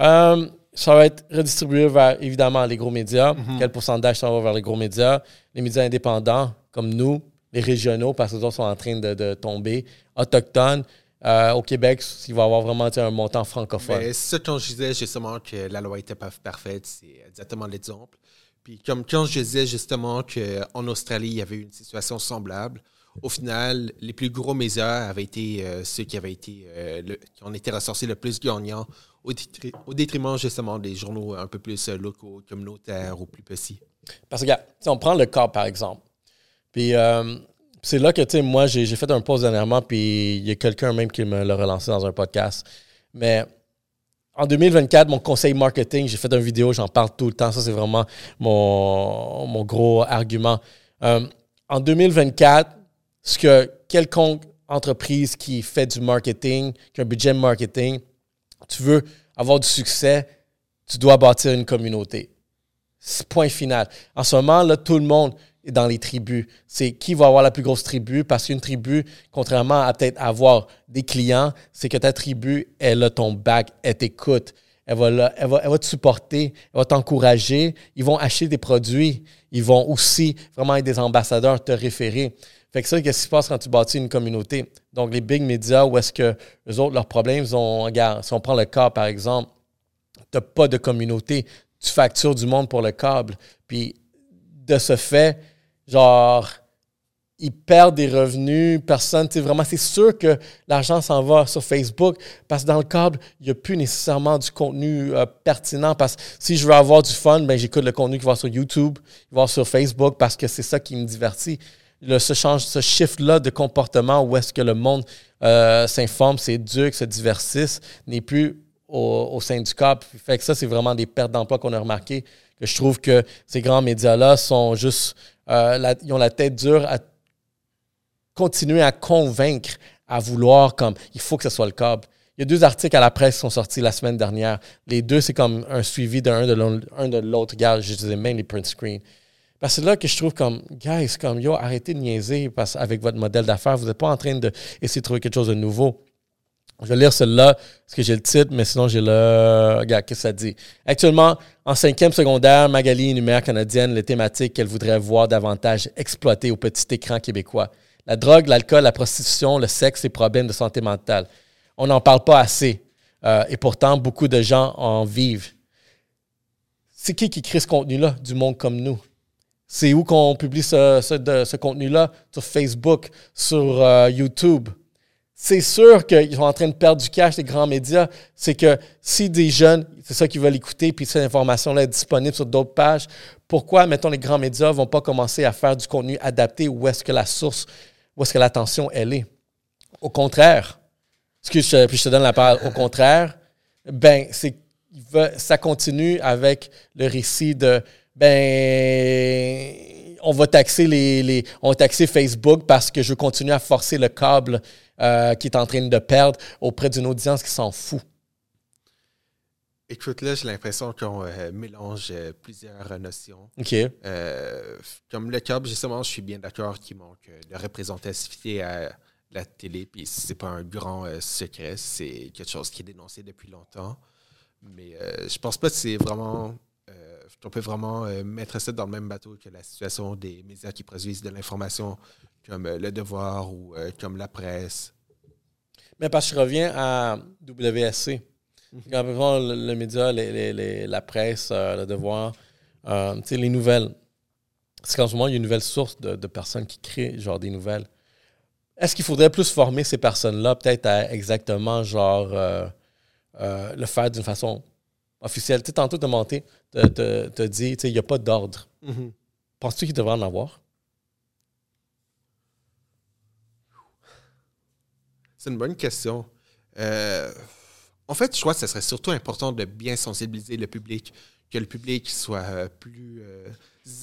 euh, 0.00 0.46
ça 0.72 0.94
va 0.94 1.06
être 1.06 1.24
redistribué 1.30 1.88
vers, 1.88 2.16
évidemment, 2.22 2.64
les 2.64 2.76
gros 2.76 2.90
médias. 2.90 3.34
Mhm. 3.34 3.58
Quel 3.58 3.70
pourcentage 3.70 4.16
ça 4.16 4.30
va 4.30 4.40
vers 4.40 4.52
les 4.52 4.62
gros 4.62 4.76
médias? 4.76 5.20
Les 5.54 5.62
médias 5.62 5.82
indépendants, 5.82 6.52
comme 6.70 6.92
nous, 6.94 7.20
les 7.52 7.60
régionaux, 7.60 8.12
parce 8.12 8.32
que 8.32 8.36
les 8.36 8.44
autres 8.44 8.56
sont 8.56 8.62
en 8.62 8.76
train 8.76 8.96
de, 8.96 9.34
tomber, 9.34 9.84
autochtones. 10.16 10.84
Euh, 11.24 11.52
au 11.52 11.62
Québec, 11.62 12.02
il 12.28 12.34
va 12.34 12.42
y 12.42 12.44
avoir 12.44 12.62
vraiment 12.62 12.88
un 12.96 13.10
montant 13.10 13.44
francophone. 13.44 14.00
C'est 14.00 14.12
ça 14.12 14.38
quand 14.38 14.58
je 14.58 14.68
disais 14.68 14.94
justement 14.94 15.38
que 15.38 15.68
la 15.68 15.80
loi 15.80 15.98
était 15.98 16.14
pas 16.14 16.30
parfaite, 16.42 16.86
c'est 16.86 17.24
exactement 17.28 17.66
l'exemple. 17.66 18.18
Puis 18.64 18.78
comme 18.78 19.04
quand 19.04 19.26
je 19.26 19.40
disais 19.40 19.66
justement 19.66 20.22
qu'en 20.22 20.86
Australie, 20.86 21.28
il 21.28 21.34
y 21.34 21.42
avait 21.42 21.58
une 21.58 21.72
situation 21.72 22.18
semblable, 22.18 22.82
au 23.22 23.28
final, 23.28 23.92
les 24.00 24.12
plus 24.12 24.30
gros 24.30 24.54
médias 24.54 25.08
avaient 25.08 25.24
été 25.24 25.66
euh, 25.66 25.84
ceux 25.84 26.04
qui 26.04 26.16
avaient 26.16 26.32
été 26.32 26.66
qui 27.34 27.44
ont 27.44 27.52
été 27.52 27.70
ressortis 27.70 28.06
le 28.06 28.14
plus 28.14 28.38
gagnants 28.38 28.86
au, 29.24 29.94
détriment 29.94 30.38
justement 30.38 30.78
des 30.78 30.94
journaux 30.94 31.34
un 31.34 31.46
peu 31.46 31.58
plus 31.58 31.88
euh, 31.88 31.96
locaux, 31.96 32.42
communautaires 32.48 33.20
ou 33.20 33.26
plus 33.26 33.42
petits. 33.42 33.80
Parce 34.28 34.40
que, 34.42 34.46
regarde, 34.46 34.62
si 34.80 34.88
on 34.88 34.96
prend 34.96 35.14
le 35.14 35.26
cas 35.26 35.48
par 35.48 35.66
exemple. 35.66 36.06
Puis 36.72 36.94
euh, 36.94 37.36
c'est 37.82 37.98
là 37.98 38.12
que, 38.12 38.22
tu 38.22 38.38
sais, 38.38 38.42
moi, 38.42 38.66
j'ai 38.66 38.84
fait 38.86 39.10
un 39.10 39.20
post 39.20 39.42
dernièrement, 39.42 39.80
puis 39.80 40.36
il 40.36 40.46
y 40.46 40.50
a 40.50 40.54
quelqu'un 40.56 40.92
même 40.92 41.10
qui 41.10 41.24
me 41.24 41.42
l'a 41.42 41.56
relancé 41.56 41.90
dans 41.90 42.04
un 42.04 42.12
podcast. 42.12 42.66
Mais 43.14 43.44
en 44.34 44.46
2024, 44.46 45.08
mon 45.08 45.18
conseil 45.18 45.54
marketing, 45.54 46.08
j'ai 46.08 46.16
fait 46.16 46.32
une 46.32 46.40
vidéo, 46.40 46.72
j'en 46.72 46.88
parle 46.88 47.10
tout 47.16 47.26
le 47.26 47.32
temps. 47.32 47.52
Ça, 47.52 47.60
c'est 47.60 47.72
vraiment 47.72 48.06
mon, 48.38 49.64
gros 49.64 50.02
argument. 50.02 50.60
Euh, 51.02 51.26
en 51.68 51.80
2024, 51.80 52.70
ce 53.22 53.38
que 53.38 53.70
quelconque 53.88 54.42
entreprise 54.68 55.36
qui 55.36 55.62
fait 55.62 55.86
du 55.86 56.00
marketing, 56.00 56.72
qui 56.92 57.00
a 57.00 57.04
un 57.04 57.06
budget 57.06 57.34
marketing, 57.34 58.00
tu 58.68 58.82
veux 58.82 59.02
avoir 59.36 59.58
du 59.58 59.66
succès, 59.66 60.26
tu 60.86 60.98
dois 60.98 61.16
bâtir 61.16 61.52
une 61.52 61.64
communauté. 61.64 62.30
Point 63.28 63.48
final. 63.48 63.88
En 64.14 64.22
ce 64.22 64.36
moment, 64.36 64.62
là, 64.62 64.76
tout 64.76 64.98
le 64.98 65.04
monde 65.04 65.34
dans 65.68 65.86
les 65.86 65.98
tribus. 65.98 66.46
C'est 66.66 66.92
qui 66.92 67.14
va 67.14 67.26
avoir 67.26 67.42
la 67.42 67.50
plus 67.50 67.62
grosse 67.62 67.82
tribu 67.82 68.24
parce 68.24 68.46
qu'une 68.46 68.60
tribu, 68.60 69.04
contrairement 69.30 69.82
à 69.82 69.92
peut-être 69.92 70.20
avoir 70.20 70.66
des 70.88 71.02
clients, 71.02 71.52
c'est 71.72 71.88
que 71.88 71.96
ta 71.96 72.12
tribu, 72.12 72.68
elle 72.78 73.02
a 73.02 73.10
ton 73.10 73.32
back, 73.32 73.70
elle 73.82 73.96
t'écoute. 73.96 74.54
Elle 74.86 74.96
va, 74.96 75.32
elle, 75.36 75.48
va, 75.48 75.60
elle 75.62 75.70
va 75.70 75.78
te 75.78 75.86
supporter, 75.86 76.52
elle 76.74 76.78
va 76.78 76.84
t'encourager. 76.84 77.74
Ils 77.94 78.04
vont 78.04 78.16
acheter 78.16 78.48
des 78.48 78.58
produits. 78.58 79.22
Ils 79.52 79.62
vont 79.62 79.88
aussi 79.88 80.34
vraiment 80.56 80.74
être 80.76 80.84
des 80.84 80.98
ambassadeurs, 80.98 81.62
te 81.62 81.70
référer. 81.72 82.34
Fait 82.72 82.82
que 82.82 82.88
ça, 82.88 83.00
qu'est-ce 83.00 83.18
qui 83.18 83.24
se 83.24 83.28
passe 83.28 83.48
quand 83.48 83.58
tu 83.58 83.68
bâtis 83.68 83.98
une 83.98 84.08
communauté? 84.08 84.70
Donc, 84.92 85.12
les 85.12 85.20
big 85.20 85.42
médias, 85.42 85.84
où 85.84 85.98
est-ce 85.98 86.12
que 86.12 86.36
les 86.66 86.78
autres, 86.78 86.94
leurs 86.94 87.06
problèmes, 87.06 87.44
ils 87.44 87.56
ont, 87.56 87.82
regarde, 87.82 88.22
si 88.24 88.32
on 88.32 88.40
prend 88.40 88.54
le 88.54 88.64
cas, 88.64 88.90
par 88.90 89.06
exemple, 89.06 89.50
tu 90.16 90.22
n'as 90.34 90.40
pas 90.40 90.68
de 90.68 90.76
communauté, 90.76 91.46
tu 91.80 91.90
factures 91.90 92.34
du 92.34 92.46
monde 92.46 92.68
pour 92.68 92.82
le 92.82 92.92
câble. 92.92 93.36
Puis, 93.66 93.96
de 94.66 94.78
ce 94.78 94.94
fait, 94.94 95.38
genre, 95.90 96.48
ils 97.38 97.52
perdent 97.52 97.94
des 97.94 98.08
revenus, 98.08 98.80
personne, 98.86 99.28
tu 99.28 99.34
sais, 99.34 99.40
vraiment, 99.40 99.64
c'est 99.64 99.78
sûr 99.78 100.16
que 100.16 100.38
l'argent 100.68 101.00
s'en 101.00 101.22
va 101.22 101.46
sur 101.46 101.64
Facebook 101.64 102.16
parce 102.48 102.62
que 102.62 102.68
dans 102.68 102.78
le 102.78 102.84
câble, 102.84 103.18
il 103.40 103.46
n'y 103.46 103.50
a 103.50 103.54
plus 103.54 103.76
nécessairement 103.76 104.38
du 104.38 104.50
contenu 104.50 105.14
euh, 105.14 105.24
pertinent 105.24 105.94
parce 105.94 106.16
que 106.16 106.22
si 106.38 106.56
je 106.56 106.66
veux 106.66 106.74
avoir 106.74 107.02
du 107.02 107.12
fun, 107.12 107.40
ben, 107.40 107.58
j'écoute 107.58 107.84
le 107.84 107.92
contenu 107.92 108.18
qui 108.18 108.26
va 108.26 108.36
sur 108.36 108.48
YouTube, 108.48 108.98
qui 109.28 109.34
va 109.34 109.46
sur 109.46 109.66
Facebook 109.66 110.16
parce 110.18 110.36
que 110.36 110.46
c'est 110.46 110.62
ça 110.62 110.78
qui 110.78 110.96
me 110.96 111.04
divertit 111.04 111.58
ce, 112.18 112.34
change, 112.34 112.64
ce 112.64 112.80
shift-là 112.80 113.40
de 113.40 113.50
comportement 113.50 114.22
où 114.22 114.36
est-ce 114.36 114.52
que 114.52 114.62
le 114.62 114.74
monde 114.74 115.04
euh, 115.42 115.86
s'informe, 115.86 116.38
s'éduque, 116.38 116.94
se 116.94 117.04
diversisse, 117.04 117.80
n'est 118.06 118.20
plus 118.20 118.62
au, 118.88 119.40
sein 119.40 119.60
du 119.60 119.72
COP. 119.72 120.04
Fait 120.24 120.38
que 120.38 120.44
ça, 120.44 120.54
c'est 120.54 120.66
vraiment 120.66 120.94
des 120.94 121.06
pertes 121.06 121.30
d'emploi 121.30 121.58
qu'on 121.58 121.72
a 121.72 121.78
remarqué. 121.78 122.24
Que 122.58 122.66
je 122.66 122.74
trouve 122.74 123.00
que 123.00 123.22
ces 123.46 123.62
grands 123.62 123.82
médias-là 123.82 124.36
sont 124.36 124.74
juste. 124.74 125.16
Euh, 125.50 125.94
ils 126.02 126.12
ont 126.12 126.18
la 126.18 126.30
tête 126.30 126.54
dure 126.54 126.86
à 126.86 126.98
continuer 128.34 128.82
à 128.82 128.92
convaincre, 128.92 129.76
à 130.06 130.20
vouloir 130.20 130.76
comme 130.76 130.94
il 131.14 131.20
faut 131.20 131.36
que 131.36 131.42
ce 131.42 131.50
soit 131.50 131.66
le 131.66 131.72
COP. 131.72 132.06
Il 132.38 132.42
y 132.42 132.44
a 132.44 132.46
deux 132.46 132.64
articles 132.64 132.96
à 132.96 133.00
la 133.00 133.10
presse 133.10 133.34
qui 133.34 133.40
sont 133.40 133.50
sortis 133.50 133.80
la 133.80 133.92
semaine 133.92 134.16
dernière. 134.16 134.60
Les 134.86 135.02
deux, 135.02 135.20
c'est 135.20 135.34
comme 135.34 135.66
un 135.68 135.82
suivi 135.82 136.22
d'un 136.22 136.46
de 136.46 136.54
l'autre. 136.54 137.54
Regarde, 137.54 137.82
je 137.82 137.94
disais 137.94 138.16
même 138.16 138.36
les 138.36 138.44
print 138.44 138.64
screens. 138.64 139.00
Parce 139.58 139.74
c'est 139.74 139.84
là 139.84 139.98
que 139.98 140.08
je 140.08 140.16
trouve 140.16 140.32
comme, 140.32 140.62
guys, 140.70 141.16
comme, 141.20 141.38
yo, 141.38 141.52
arrêtez 141.52 141.92
de 141.92 141.98
niaiser 141.98 142.48
parce, 142.48 142.76
avec 142.76 143.02
votre 143.02 143.18
modèle 143.18 143.44
d'affaires. 143.44 143.76
Vous 143.76 143.86
n'êtes 143.86 143.98
pas 143.98 144.08
en 144.08 144.16
train 144.16 144.36
d'essayer 144.36 145.02
de 145.02 145.04
trouver 145.04 145.20
quelque 145.20 145.34
chose 145.34 145.48
de 145.48 145.54
nouveau. 145.54 146.02
Je 146.82 146.88
vais 146.88 146.96
lire 146.96 147.12
celle-là 147.12 147.54
parce 147.54 147.94
que 147.94 148.02
j'ai 148.02 148.14
le 148.14 148.22
titre, 148.22 148.48
mais 148.52 148.64
sinon 148.64 148.88
j'ai 148.88 149.00
le. 149.00 149.76
Regarde, 149.80 150.04
qu'est-ce 150.04 150.20
que 150.20 150.22
ça 150.22 150.32
dit? 150.32 150.56
Actuellement, 150.86 151.36
en 151.64 151.74
cinquième 151.74 152.12
secondaire, 152.12 152.68
Magali 152.68 153.10
énumère 153.10 153.42
canadienne 153.42 153.94
les 153.94 154.02
thématiques 154.02 154.54
qu'elle 154.54 154.66
voudrait 154.66 154.98
voir 154.98 155.28
davantage 155.28 155.90
exploitées 155.96 156.50
au 156.50 156.56
petit 156.56 156.86
écran 156.94 157.20
québécois. 157.20 157.70
La 158.06 158.16
drogue, 158.16 158.46
l'alcool, 158.46 158.82
la 158.82 158.92
prostitution, 158.92 159.58
le 159.58 159.66
sexe 159.66 160.04
et 160.04 160.08
problèmes 160.08 160.46
de 160.46 160.52
santé 160.52 160.80
mentale. 160.80 161.26
On 161.76 161.86
n'en 161.86 162.00
parle 162.00 162.24
pas 162.24 162.40
assez. 162.40 162.82
Euh, 163.24 163.44
et 163.48 163.56
pourtant, 163.58 163.98
beaucoup 163.98 164.28
de 164.28 164.40
gens 164.40 164.74
en 164.76 165.04
vivent. 165.04 165.52
C'est 166.90 167.14
qui 167.14 167.28
qui 167.28 167.42
crée 167.42 167.60
ce 167.60 167.66
contenu-là? 167.66 168.16
Du 168.22 168.34
monde 168.34 168.56
comme 168.56 168.76
nous? 168.76 168.98
C'est 169.66 169.92
où 169.92 170.02
qu'on 170.02 170.34
publie 170.34 170.62
ce, 170.62 171.56
contenu-là? 171.56 172.10
Sur 172.32 172.42
Facebook, 172.42 173.10
sur 173.34 173.82
euh, 173.82 174.10
YouTube. 174.10 174.70
C'est 175.42 175.62
sûr 175.62 176.04
qu'ils 176.04 176.36
sont 176.36 176.42
en 176.42 176.52
train 176.52 176.68
de 176.68 176.74
perdre 176.74 177.00
du 177.00 177.08
cash, 177.08 177.38
les 177.38 177.44
grands 177.44 177.66
médias. 177.66 178.08
C'est 178.34 178.54
que 178.54 178.78
si 179.00 179.30
des 179.30 179.48
jeunes, 179.48 179.86
c'est 180.04 180.12
ça 180.12 180.28
qu'ils 180.28 180.42
veulent 180.42 180.54
écouter, 180.54 180.92
puis 180.92 181.06
cette 181.06 181.24
information-là 181.24 181.84
est 181.84 181.86
disponible 181.86 182.34
sur 182.34 182.44
d'autres 182.44 182.74
pages, 182.74 183.06
pourquoi, 183.48 183.86
mettons, 183.86 184.10
les 184.10 184.18
grands 184.18 184.38
médias 184.38 184.68
ne 184.68 184.74
vont 184.74 184.86
pas 184.86 185.00
commencer 185.00 185.46
à 185.46 185.52
faire 185.52 185.74
du 185.74 185.86
contenu 185.86 186.18
adapté 186.20 186.68
où 186.68 186.86
est-ce 186.86 187.02
que 187.02 187.10
la 187.10 187.24
source, 187.24 187.64
où 188.14 188.22
est-ce 188.22 188.34
que 188.34 188.38
l'attention, 188.38 188.90
elle 188.90 189.14
est? 189.14 189.24
Au 190.02 190.10
contraire, 190.10 190.78
excuse, 191.42 191.74
puis 191.88 191.96
je 191.96 192.04
te 192.04 192.10
donne 192.10 192.22
la 192.22 192.34
parole. 192.34 192.58
Au 192.66 192.70
contraire, 192.70 193.38
ben, 193.90 194.26
c'est 194.32 194.56
ça 195.38 195.56
continue 195.56 196.20
avec 196.20 196.70
le 196.94 197.06
récit 197.06 197.54
de 197.54 197.82
ben 198.14 199.74
on 200.22 200.32
va 200.32 200.46
taxer 200.46 200.86
les, 200.86 201.44
on 201.62 201.70
va 201.70 201.74
taxer 201.74 202.06
Facebook 202.06 202.64
parce 202.66 202.90
que 202.90 203.02
je 203.02 203.14
continue 203.14 203.52
à 203.52 203.58
forcer 203.58 203.98
le 203.98 204.08
câble 204.08 204.60
euh, 205.00 205.34
qui 205.34 205.48
est 205.48 205.56
en 205.56 205.66
train 205.66 205.86
de 205.86 205.98
perdre 205.98 206.38
auprès 206.60 206.90
d'une 206.90 207.06
audience 207.06 207.42
qui 207.42 207.50
s'en 207.50 207.70
fout. 207.72 208.00
Écoute, 209.88 210.20
là, 210.20 210.34
j'ai 210.36 210.46
l'impression 210.46 210.92
qu'on 210.92 211.24
euh, 211.24 211.50
mélange 211.52 212.08
euh, 212.12 212.32
plusieurs 212.32 212.98
notions. 213.00 213.50
OK. 213.58 213.74
comme 215.10 215.30
le 215.30 215.40
câble, 215.40 215.66
justement, 215.66 216.02
je 216.02 216.10
suis 216.10 216.22
bien 216.22 216.38
d'accord 216.38 216.78
qu'il 216.78 216.96
manque 216.96 217.30
de 217.50 217.56
représentativité 217.56 218.62
à 218.62 218.96
la 219.32 219.44
télé, 219.44 219.86
puis 219.86 220.06
c'est 220.06 220.34
pas 220.34 220.48
un 220.48 220.62
grand 220.62 221.06
secret, 221.20 221.76
c'est 221.76 222.30
quelque 222.34 222.50
chose 222.50 222.70
qui 222.70 222.82
est 222.82 222.84
dénoncé 222.84 223.22
depuis 223.22 223.48
longtemps. 223.48 223.96
Mais 224.62 224.98
je 225.28 225.38
pense 225.38 225.56
pas 225.56 225.70
que 225.70 225.76
c'est 225.76 225.96
vraiment 225.96 226.54
on 227.44 227.50
peut 227.50 227.60
vraiment 227.60 228.04
euh, 228.04 228.24
mettre 228.24 228.58
ça 228.58 228.72
dans 228.72 228.84
le 228.84 228.90
même 228.90 229.08
bateau 229.08 229.36
que 229.42 229.48
la 229.48 229.62
situation 229.62 230.14
des 230.16 230.42
médias 230.42 230.72
qui 230.72 230.82
produisent 230.82 231.22
de 231.22 231.30
l'information 231.30 231.98
comme 232.46 232.66
euh, 232.66 232.78
Le 232.78 232.92
Devoir 232.92 233.52
ou 233.52 233.74
euh, 233.74 233.90
comme 233.98 234.16
la 234.16 234.28
presse. 234.28 234.92
Mais 235.98 236.08
parce 236.08 236.28
que 236.28 236.34
je 236.34 236.40
reviens 236.40 236.72
à 236.74 237.18
WSC. 237.46 238.20
Quand 238.90 239.02
le, 239.02 239.66
le 239.66 239.74
média, 239.74 240.12
les, 240.12 240.52
les, 240.52 240.86
la 240.86 241.02
presse, 241.02 241.50
le 241.50 241.84
devoir, 241.86 242.32
les 242.86 243.48
nouvelles. 243.48 243.92
C'est 244.84 244.96
qu'en 244.96 245.08
ce 245.08 245.14
moment, 245.14 245.26
il 245.26 245.32
y 245.32 245.34
a 245.34 245.36
une 245.36 245.42
nouvelle 245.42 245.60
source 245.60 246.00
de, 246.00 246.14
de, 246.14 246.26
personnes 246.28 246.66
qui 246.66 246.78
créent 246.78 247.18
genre 247.18 247.40
des 247.40 247.50
nouvelles. 247.50 247.84
Est-ce 248.76 248.94
qu'il 248.94 249.04
faudrait 249.04 249.28
plus 249.28 249.50
former 249.50 249.82
ces 249.82 249.98
personnes-là, 249.98 250.54
peut-être 250.54 250.86
à 250.86 251.12
exactement 251.12 251.82
genre 251.82 252.28
le 253.40 253.86
faire 253.86 254.10
d'une 254.10 254.22
façon 254.22 254.62
officielle? 255.20 255.62
Tu 255.64 255.66
sais, 255.66 255.72
tantôt, 255.72 255.98
de 255.98 256.06
monter, 256.06 256.44
te, 256.70 256.86
te, 256.86 257.28
te 257.28 257.42
dit, 257.42 257.72
il 257.72 257.92
n'y 257.92 257.98
a 257.98 258.04
pas 258.04 258.18
d'ordre. 258.18 258.68
Mm-hmm. 258.86 259.10
Penses-tu 259.58 259.86
qu'il 259.86 259.94
devrait 259.94 260.14
en 260.14 260.22
avoir? 260.22 260.60
C'est 265.40 265.48
une 265.48 265.56
bonne 265.56 265.74
question. 265.74 266.26
Euh, 266.78 267.32
en 268.08 268.12
fait, 268.12 268.36
je 268.36 268.40
crois 268.42 268.52
que 268.52 268.60
ce 268.60 268.66
serait 268.66 268.82
surtout 268.82 269.10
important 269.10 269.52
de 269.52 269.64
bien 269.64 269.96
sensibiliser 269.96 270.58
le 270.58 270.66
public, 270.66 271.14
que 271.50 271.56
le 271.56 271.64
public 271.64 272.10
soit 272.10 272.42
euh, 272.42 272.68
plus 272.68 273.22
euh, 273.22 273.48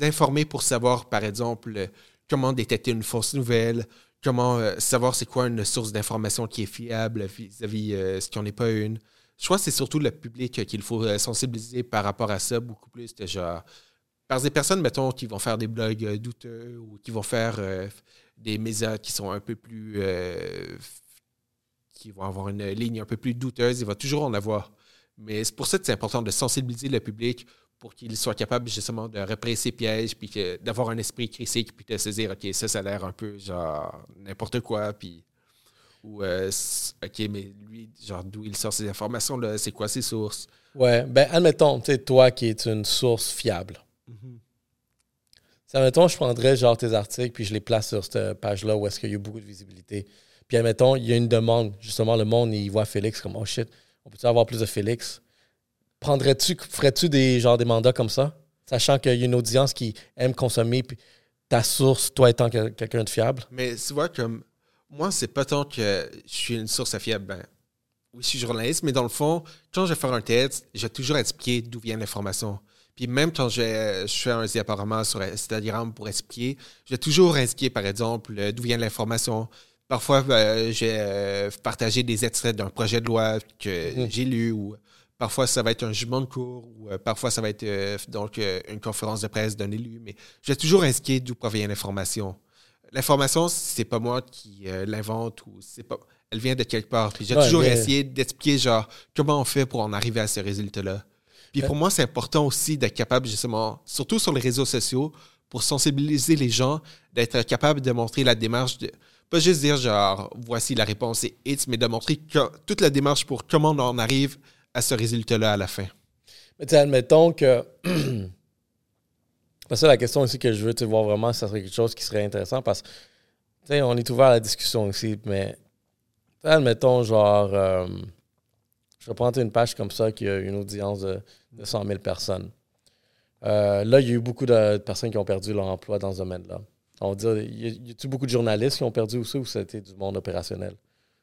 informé 0.02 0.46
pour 0.46 0.64
savoir, 0.64 1.08
par 1.08 1.24
exemple, 1.24 1.90
comment 2.28 2.54
détecter 2.54 2.90
une 2.90 3.04
fausse 3.04 3.36
nouvelle, 3.36 3.86
comment 4.24 4.60
savoir 4.80 5.14
c'est 5.14 5.28
quoi 5.28 5.46
une 5.46 5.64
source 5.64 5.92
d'information 5.92 6.48
qui 6.48 6.64
est 6.64 6.66
fiable 6.66 7.28
vis-à-vis 7.28 7.92
ce 8.20 8.30
qui 8.30 8.40
n'en 8.40 8.46
est 8.46 8.52
pas 8.52 8.72
une. 8.72 8.98
Je 9.38 9.46
crois 9.46 9.58
que 9.58 9.64
c'est 9.64 9.70
surtout 9.70 10.00
le 10.00 10.10
public 10.10 10.66
qu'il 10.66 10.82
faut 10.82 11.20
sensibiliser 11.20 11.84
par 11.84 12.04
rapport 12.04 12.32
à 12.32 12.40
ça, 12.40 12.60
beaucoup 12.60 12.90
plus 12.90 13.14
de 13.14 13.28
genre. 13.28 13.64
Par 14.28 14.42
des 14.42 14.50
personnes, 14.50 14.82
mettons, 14.82 15.12
qui 15.12 15.28
vont 15.28 15.38
faire 15.38 15.60
des 15.60 15.68
blogs 15.68 16.16
douteux 16.16 16.80
ou 16.80 16.98
qui 17.04 17.12
vont 17.12 17.22
faire 17.22 17.60
des 18.38 18.58
médias 18.58 18.98
qui 18.98 19.12
sont 19.12 19.30
un 19.30 19.40
peu 19.40 19.56
plus 19.56 20.02
qui 22.08 22.14
vont 22.14 22.24
avoir 22.24 22.48
une 22.48 22.66
ligne 22.70 23.02
un 23.02 23.06
peu 23.06 23.18
plus 23.18 23.34
douteuse, 23.34 23.82
il 23.82 23.86
va 23.86 23.96
toujours 23.96 24.24
en 24.24 24.34
avoir. 24.34 24.72
Mais 25.18 25.44
c'est 25.44 25.56
pour 25.56 25.68
ça 25.68 25.78
que 25.78 25.86
c'est 25.86 25.92
important 25.92 26.22
de 26.22 26.32
sensibiliser 26.32 26.88
le 26.88 27.02
public 27.02 27.46
pour 27.80 27.94
qu'il 27.94 28.16
soit 28.16 28.34
capable 28.34 28.70
justement 28.70 29.10
de 29.10 29.20
repérer 29.20 29.58
ses 29.58 29.74
pièges, 29.74 30.16
puis 30.16 30.32
d'avoir 30.62 30.90
un 30.90 30.98
esprit 30.98 31.30
critique, 31.30 31.76
puis 31.76 31.86
de 31.86 31.98
se 31.98 32.10
dire, 32.10 32.32
OK, 32.32 32.54
ça, 32.54 32.68
ça 32.70 32.80
a 32.80 32.82
l'air 32.82 33.04
un 33.04 33.12
peu 33.12 33.38
genre 33.38 34.08
n'importe 34.16 34.62
quoi, 34.62 34.94
puis. 34.94 35.24
Ou, 36.04 36.24
euh, 36.24 36.50
OK, 37.04 37.20
mais 37.30 37.52
lui, 37.68 37.90
genre, 38.02 38.24
d'où 38.24 38.46
il 38.46 38.56
sort 38.56 38.72
ces 38.72 38.88
informations-là, 38.88 39.58
c'est 39.58 39.72
quoi 39.72 39.90
ses 39.90 40.04
sources? 40.04 40.48
Ouais, 40.76 41.04
ben, 41.04 41.28
admettons, 41.32 41.80
tu 41.80 41.92
sais, 41.92 41.98
toi 41.98 42.32
qui 42.32 42.46
es 42.46 42.68
une 42.68 42.86
source 42.86 43.32
fiable. 43.32 43.84
Mm 44.08 44.38
Admettons, 45.74 46.08
je 46.08 46.16
prendrais 46.16 46.56
genre 46.56 46.78
tes 46.78 46.94
articles, 46.94 47.32
puis 47.32 47.44
je 47.44 47.54
les 47.54 47.60
place 47.60 47.90
sur 47.90 48.06
cette 48.06 48.40
page-là 48.40 48.78
où 48.78 48.88
est-ce 48.88 49.02
qu'il 49.02 49.10
y 49.10 49.12
a 49.12 49.16
eu 49.16 49.20
beaucoup 49.20 49.42
de 49.42 49.46
visibilité. 49.46 50.08
Puis 50.48 50.58
admettons, 50.58 50.96
il 50.96 51.06
y 51.06 51.14
a 51.14 51.16
une 51.16 51.28
demande. 51.28 51.74
Justement, 51.80 52.16
le 52.16 52.26
monde, 52.26 52.54
il 52.54 52.70
voit 52.70 52.86
Félix 52.86 53.22
comme 53.22 53.36
Oh 53.36 53.46
shit, 53.46 53.70
on 54.06 54.10
peut-tu 54.10 54.26
avoir 54.26 54.46
plus 54.46 54.60
de 54.60 54.66
Félix? 54.66 55.22
Prendrais-tu, 56.00 56.56
ferais-tu 56.70 57.10
des, 57.10 57.40
genre, 57.40 57.58
des 57.58 57.66
mandats 57.66 57.94
comme 57.94 58.10
ça? 58.10 58.38
Sachant 58.70 59.00
qu'il 59.00 59.16
y 59.16 59.22
a 59.22 59.26
une 59.26 59.36
audience 59.36 59.74
qui 59.74 59.94
aime 60.16 60.36
consommer 60.36 60.84
puis 60.84 60.98
ta 61.50 61.64
source, 61.64 62.14
toi 62.14 62.30
étant 62.30 62.50
quelqu'un 62.50 63.04
de 63.04 63.10
fiable? 63.10 63.44
Mais 63.52 63.76
tu 63.76 63.94
vois, 63.94 64.10
comme 64.10 64.44
moi, 64.90 65.12
c'est 65.12 65.28
pas 65.28 65.46
tant 65.46 65.66
que 65.66 66.10
je 66.26 66.34
suis 66.34 66.56
une 66.56 66.68
source 66.68 66.98
fiable. 66.98 67.26
Ben, 67.26 67.44
oui, 68.14 68.24
je 68.24 68.28
suis 68.28 68.40
journaliste, 68.40 68.84
mais 68.84 68.92
dans 68.92 69.04
le 69.04 69.10
fond, 69.10 69.44
quand 69.74 69.86
je 69.86 69.94
vais 69.94 70.00
faire 70.00 70.14
un 70.14 70.22
texte, 70.22 70.68
je 70.74 70.82
vais 70.82 70.90
toujours 70.90 71.18
expliquer 71.18 71.62
d'où 71.62 71.80
vient 71.80 71.98
l'information. 71.98 72.60
Puis 72.96 73.06
même 73.06 73.32
quand 73.32 73.50
je, 73.50 74.06
je 74.08 74.14
fais 74.14 74.32
un 74.32 74.46
diaporama 74.46 75.04
sur 75.04 75.22
Instagram 75.22 75.94
pour 75.94 76.08
expliquer, 76.08 76.58
je 76.86 76.94
vais 76.94 76.98
toujours 76.98 77.36
indiquer, 77.36 77.70
par 77.70 77.86
exemple, 77.86 78.52
d'où 78.54 78.64
vient 78.64 78.78
l'information, 78.78 79.48
Parfois, 79.88 80.22
ben, 80.22 80.72
j'ai 80.72 80.98
euh, 81.00 81.50
partagé 81.64 82.04
des 82.04 82.26
extraits 82.26 82.56
d'un 82.56 82.70
projet 82.70 83.00
de 83.00 83.06
loi 83.06 83.40
que 83.58 83.96
mhm. 83.96 84.12
j'ai 84.12 84.26
lu 84.26 84.52
ou 84.52 84.76
parfois 85.18 85.48
ça 85.48 85.64
va 85.64 85.72
être 85.72 85.84
un 85.84 85.94
jugement 85.94 86.20
de 86.20 86.26
cours 86.26 86.68
ou 86.78 86.90
euh, 86.90 86.98
parfois 86.98 87.32
ça 87.32 87.42
va 87.42 87.50
être 87.50 87.64
euh, 87.64 87.98
donc 88.10 88.40
une 88.70 88.82
conférence 88.82 89.22
de 89.22 89.28
presse 89.28 89.56
d'un 89.56 89.72
élu. 89.72 90.02
Mais 90.04 90.16
j'ai 90.42 90.56
toujours 90.58 90.84
indiqué 90.84 91.22
d'où 91.22 91.36
provient 91.36 91.68
l'information. 91.68 92.36
L'information, 92.92 93.48
c'est 93.48 93.86
pas 93.86 94.00
moi 94.00 94.22
qui 94.22 94.66
l'invente 94.86 95.46
ou 95.46 95.58
c'est 95.60 95.84
pas. 95.84 95.98
Elle 96.32 96.40
vient 96.40 96.56
de 96.56 96.64
quelque 96.64 96.90
part. 96.90 97.14
j'ai 97.20 97.36
toujours 97.36 97.64
essayé 97.64 98.04
d'expliquer 98.04 98.58
genre 98.58 98.88
comment 99.16 99.42
on 99.42 99.46
fait 99.46 99.66
pour 99.66 99.82
en 99.82 99.92
arriver 99.94 100.22
à 100.22 100.28
ce 100.28 100.40
résultat-là. 100.40 101.04
Puis 101.52 101.62
pour 101.62 101.76
moi, 101.76 101.90
c'est 101.90 102.04
important 102.04 102.46
aussi 102.46 102.78
d'être 102.78 102.94
capable 102.94 103.28
justement, 103.28 103.82
surtout 103.86 104.20
sur 104.20 104.34
les 104.34 104.42
réseaux 104.42 104.66
sociaux, 104.66 105.12
pour 105.50 105.64
sensibiliser 105.64 106.36
les 106.36 106.50
gens, 106.50 106.82
d'être 107.14 107.42
capable 107.44 107.82
de 107.82 107.92
montrer 107.92 108.24
la 108.24 108.36
démarche 108.36 108.78
de 108.78 108.92
pas 109.30 109.40
juste 109.40 109.62
dire 109.62 109.78
genre 109.78 110.34
voici 110.46 110.76
la 110.76 110.84
réponse 110.84 111.24
et 111.24 111.38
it's, 111.46 111.68
mais 111.68 111.78
de 111.78 111.88
montrer 111.88 112.20
toute 112.66 112.82
la 112.82 112.90
démarche 112.90 113.26
pour 113.26 113.46
comment 113.46 113.72
on 113.72 113.80
en 113.80 113.98
arrive 113.98 114.38
à 114.74 114.82
ce 114.82 114.94
résultat-là 114.94 115.54
à 115.54 115.58
la 115.58 115.68
fin. 115.68 115.88
Mais 116.60 116.66
tu 116.66 116.76
admettons 116.76 117.34
que. 117.34 117.64
c'est 119.70 119.76
ça 119.76 119.88
la 119.88 119.98
question 119.98 120.22
aussi 120.22 120.40
que 120.40 120.54
je 120.54 120.66
veux 120.66 120.74
voir 120.86 121.04
vraiment, 121.04 121.34
ça 121.34 121.48
serait 121.48 121.62
quelque 121.62 121.74
chose 121.76 121.94
qui 121.94 122.04
serait 122.04 122.24
intéressant 122.24 122.62
parce 122.62 122.82
que 122.82 123.82
on 123.82 123.98
est 123.98 124.10
ouvert 124.10 124.28
à 124.28 124.32
la 124.32 124.40
discussion 124.40 124.90
ici, 124.90 125.20
mais 125.26 125.58
admettons 126.44 127.04
genre. 127.04 127.54
Euh, 127.54 127.88
je 129.00 129.14
prendre 129.14 129.40
une 129.40 129.52
page 129.52 129.74
comme 129.74 129.92
ça 129.92 130.12
qui 130.12 130.28
a 130.28 130.38
une 130.38 130.56
audience 130.56 131.02
de, 131.02 131.22
100 131.64 131.86
000 131.86 132.00
personnes. 132.00 132.52
Euh, 133.44 133.86
là, 133.86 134.02
il 134.02 134.08
y 134.08 134.12
a 134.12 134.16
eu 134.16 134.20
beaucoup 134.20 134.46
de 134.46 134.78
personnes 134.78 135.12
qui 135.12 135.18
ont 135.18 135.24
perdu 135.24 135.54
leur 135.54 135.66
emploi 135.66 135.98
dans 135.98 136.12
ce 136.12 136.18
domaine-là. 136.18 136.60
On 137.02 137.10
va 137.10 137.16
dire, 137.16 137.38
y 137.38 137.68
a-t-il 137.68 138.10
beaucoup 138.10 138.26
de 138.26 138.32
journalistes 138.32 138.78
qui 138.78 138.84
ont 138.84 138.92
perdu 138.92 139.18
aussi 139.18 139.38
ou 139.38 139.46
c'était 139.46 139.82
du 139.82 139.96
monde 139.96 140.18
opérationnel? 140.18 140.76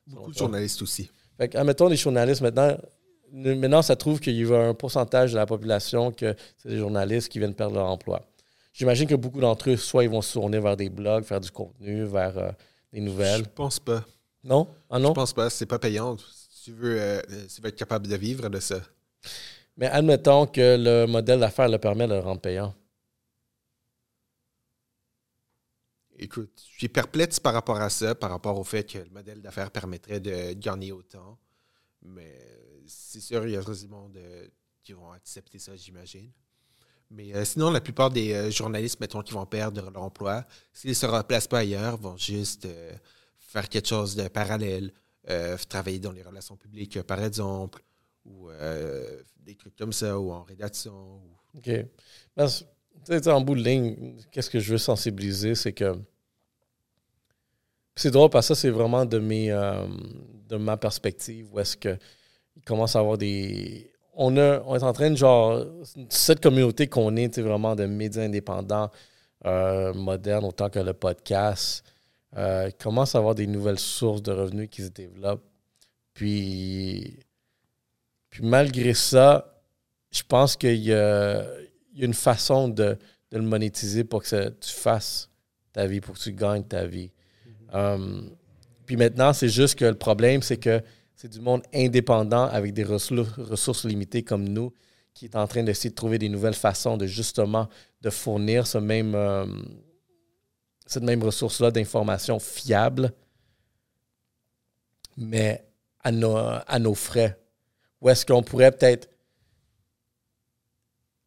Beaucoup 0.06 0.32
de 0.32 0.38
journalistes 0.38 0.82
aussi. 0.82 1.10
Fait 1.36 1.48
que, 1.48 1.58
admettons, 1.58 1.88
les 1.88 1.96
journalistes, 1.96 2.42
maintenant, 2.42 2.76
maintenant, 3.32 3.82
ça 3.82 3.96
trouve 3.96 4.20
qu'il 4.20 4.34
y 4.34 4.52
a 4.52 4.68
un 4.68 4.74
pourcentage 4.74 5.32
de 5.32 5.36
la 5.36 5.46
population 5.46 6.12
que 6.12 6.34
c'est 6.58 6.68
des 6.68 6.78
journalistes 6.78 7.28
qui 7.28 7.38
viennent 7.38 7.54
perdre 7.54 7.74
leur 7.74 7.86
emploi. 7.86 8.22
J'imagine 8.72 9.08
que 9.08 9.14
beaucoup 9.14 9.40
d'entre 9.40 9.70
eux, 9.70 9.76
soit 9.76 10.04
ils 10.04 10.10
vont 10.10 10.22
se 10.22 10.32
tourner 10.32 10.60
vers 10.60 10.76
des 10.76 10.90
blogs, 10.90 11.24
faire 11.24 11.40
du 11.40 11.50
contenu, 11.50 12.04
vers 12.04 12.38
euh, 12.38 12.50
des 12.92 13.00
nouvelles. 13.00 13.44
Je 13.44 13.50
pense 13.54 13.78
pas. 13.78 14.04
Non? 14.42 14.68
Ah 14.90 14.98
non? 14.98 15.10
Je 15.10 15.14
pense 15.14 15.32
pas. 15.32 15.50
C'est 15.50 15.66
pas 15.66 15.78
payant. 15.78 16.16
Si 16.18 16.64
tu 16.64 16.72
veux, 16.72 17.00
euh, 17.00 17.20
tu 17.52 17.60
veux 17.60 17.68
être 17.68 17.76
capable 17.76 18.06
de 18.06 18.16
vivre 18.16 18.48
de 18.48 18.60
ça. 18.60 18.80
Mais 19.76 19.86
admettons 19.86 20.46
que 20.46 20.76
le 20.78 21.06
modèle 21.06 21.40
d'affaires 21.40 21.68
le 21.68 21.78
permet 21.78 22.06
de 22.06 22.14
le 22.14 22.20
rendre 22.20 22.40
payant. 22.40 22.74
Écoute, 26.18 26.62
je 26.72 26.78
suis 26.78 26.88
perplexe 26.88 27.40
par 27.40 27.54
rapport 27.54 27.80
à 27.80 27.90
ça, 27.90 28.14
par 28.14 28.30
rapport 28.30 28.58
au 28.58 28.64
fait 28.64 28.84
que 28.84 28.98
le 28.98 29.10
modèle 29.10 29.42
d'affaires 29.42 29.70
permettrait 29.70 30.20
de 30.20 30.52
gagner 30.52 30.92
autant. 30.92 31.38
Mais 32.02 32.38
c'est 32.86 33.20
sûr, 33.20 33.46
il 33.46 33.52
y 33.52 33.56
a 33.56 33.62
des 33.62 33.88
monde 33.88 34.18
qui 34.82 34.92
vont 34.92 35.10
accepter 35.10 35.58
ça, 35.58 35.74
j'imagine. 35.74 36.30
Mais 37.10 37.34
euh, 37.34 37.44
sinon, 37.44 37.70
la 37.70 37.80
plupart 37.80 38.10
des 38.10 38.32
euh, 38.32 38.50
journalistes, 38.50 39.00
mettons, 39.00 39.22
qui 39.22 39.32
vont 39.32 39.46
perdre 39.46 39.90
leur 39.90 40.02
emploi, 40.02 40.44
s'ils 40.72 40.90
ne 40.90 40.94
se 40.94 41.06
replacent 41.06 41.48
pas 41.48 41.60
ailleurs, 41.60 41.96
vont 41.96 42.16
juste 42.16 42.66
euh, 42.66 42.92
faire 43.38 43.68
quelque 43.68 43.88
chose 43.88 44.14
de 44.16 44.28
parallèle, 44.28 44.92
travailler 45.70 45.98
dans 45.98 46.12
les 46.12 46.22
relations 46.22 46.56
publiques, 46.56 47.00
par 47.02 47.22
exemple, 47.22 47.82
ou 48.26 48.50
des 49.38 49.54
trucs 49.54 49.74
comme 49.74 49.92
ça, 49.92 50.18
ou 50.20 50.32
en 50.32 50.42
rédaction. 50.42 51.22
OK 51.56 51.70
en 53.26 53.40
bout 53.40 53.54
de 53.54 53.62
ligne, 53.62 54.16
qu'est-ce 54.30 54.50
que 54.50 54.60
je 54.60 54.72
veux 54.72 54.78
sensibiliser, 54.78 55.54
c'est 55.54 55.72
que. 55.72 55.96
C'est 57.96 58.10
drôle 58.10 58.30
parce 58.30 58.48
que 58.48 58.54
ça, 58.54 58.60
c'est 58.60 58.70
vraiment 58.70 59.04
de, 59.04 59.20
mes, 59.20 59.52
euh, 59.52 59.86
de 60.48 60.56
ma 60.56 60.76
perspective 60.76 61.46
où 61.52 61.60
est-ce 61.60 61.76
qu'il 61.76 61.98
commence 62.66 62.96
à 62.96 63.00
avoir 63.00 63.18
des. 63.18 63.90
On, 64.14 64.36
a, 64.36 64.60
on 64.66 64.76
est 64.76 64.82
en 64.82 64.92
train 64.92 65.10
de 65.10 65.16
genre. 65.16 65.64
Cette 66.08 66.40
communauté 66.40 66.88
qu'on 66.88 67.14
est, 67.16 67.38
vraiment 67.38 67.76
de 67.76 67.86
médias 67.86 68.22
indépendants, 68.22 68.90
euh, 69.46 69.92
modernes, 69.94 70.44
autant 70.44 70.70
que 70.70 70.80
le 70.80 70.92
podcast, 70.92 71.84
euh, 72.36 72.70
commence 72.80 73.14
à 73.14 73.18
avoir 73.18 73.34
des 73.34 73.46
nouvelles 73.46 73.78
sources 73.78 74.22
de 74.22 74.32
revenus 74.32 74.68
qui 74.70 74.82
se 74.82 74.90
développent. 74.90 75.44
Puis. 76.14 77.18
Puis 78.30 78.44
malgré 78.44 78.94
ça, 78.94 79.54
je 80.10 80.22
pense 80.24 80.56
qu'il 80.56 80.82
y 80.82 80.92
a, 80.92 81.44
y 81.94 82.02
a 82.02 82.06
une 82.06 82.14
façon 82.14 82.68
de, 82.68 82.98
le 83.32 83.42
monétiser 83.42 84.04
pour 84.04 84.22
que 84.22 84.48
tu 84.48 84.70
fasses 84.70 85.28
ta 85.72 85.86
vie, 85.86 86.00
pour 86.00 86.14
que 86.14 86.20
tu 86.20 86.32
gagnes 86.32 86.62
ta 86.62 86.86
vie. 86.86 87.10
Mm-hmm. 87.72 87.76
Um, 87.76 88.30
puis 88.86 88.96
maintenant, 88.96 89.32
c'est 89.32 89.48
juste 89.48 89.76
que 89.76 89.84
le 89.84 89.94
problème, 89.94 90.40
c'est 90.40 90.56
que 90.56 90.80
c'est 91.16 91.28
du 91.28 91.40
monde 91.40 91.62
indépendant 91.74 92.44
avec 92.44 92.74
des 92.74 92.84
ressources, 92.84 93.84
limitées 93.84 94.22
comme 94.22 94.48
nous 94.48 94.72
qui 95.14 95.26
est 95.26 95.36
en 95.36 95.46
train 95.46 95.62
d'essayer 95.62 95.90
de 95.90 95.94
trouver 95.94 96.18
des 96.18 96.28
nouvelles 96.28 96.54
façons 96.54 96.96
de 96.96 97.06
justement 97.06 97.68
de 98.02 98.10
fournir 98.10 98.66
ce 98.66 98.78
même, 98.78 99.14
um, 99.14 99.64
cette 100.86 101.04
même 101.04 101.22
ressource-là 101.22 101.70
d'information 101.70 102.38
fiable, 102.40 103.12
mais 105.16 105.64
à 106.02 106.10
nos, 106.10 106.36
à 106.36 106.78
nos 106.80 106.94
frais. 106.94 107.38
Ou 108.00 108.10
est-ce 108.10 108.26
qu'on 108.26 108.42
pourrait 108.42 108.72
peut-être 108.72 109.08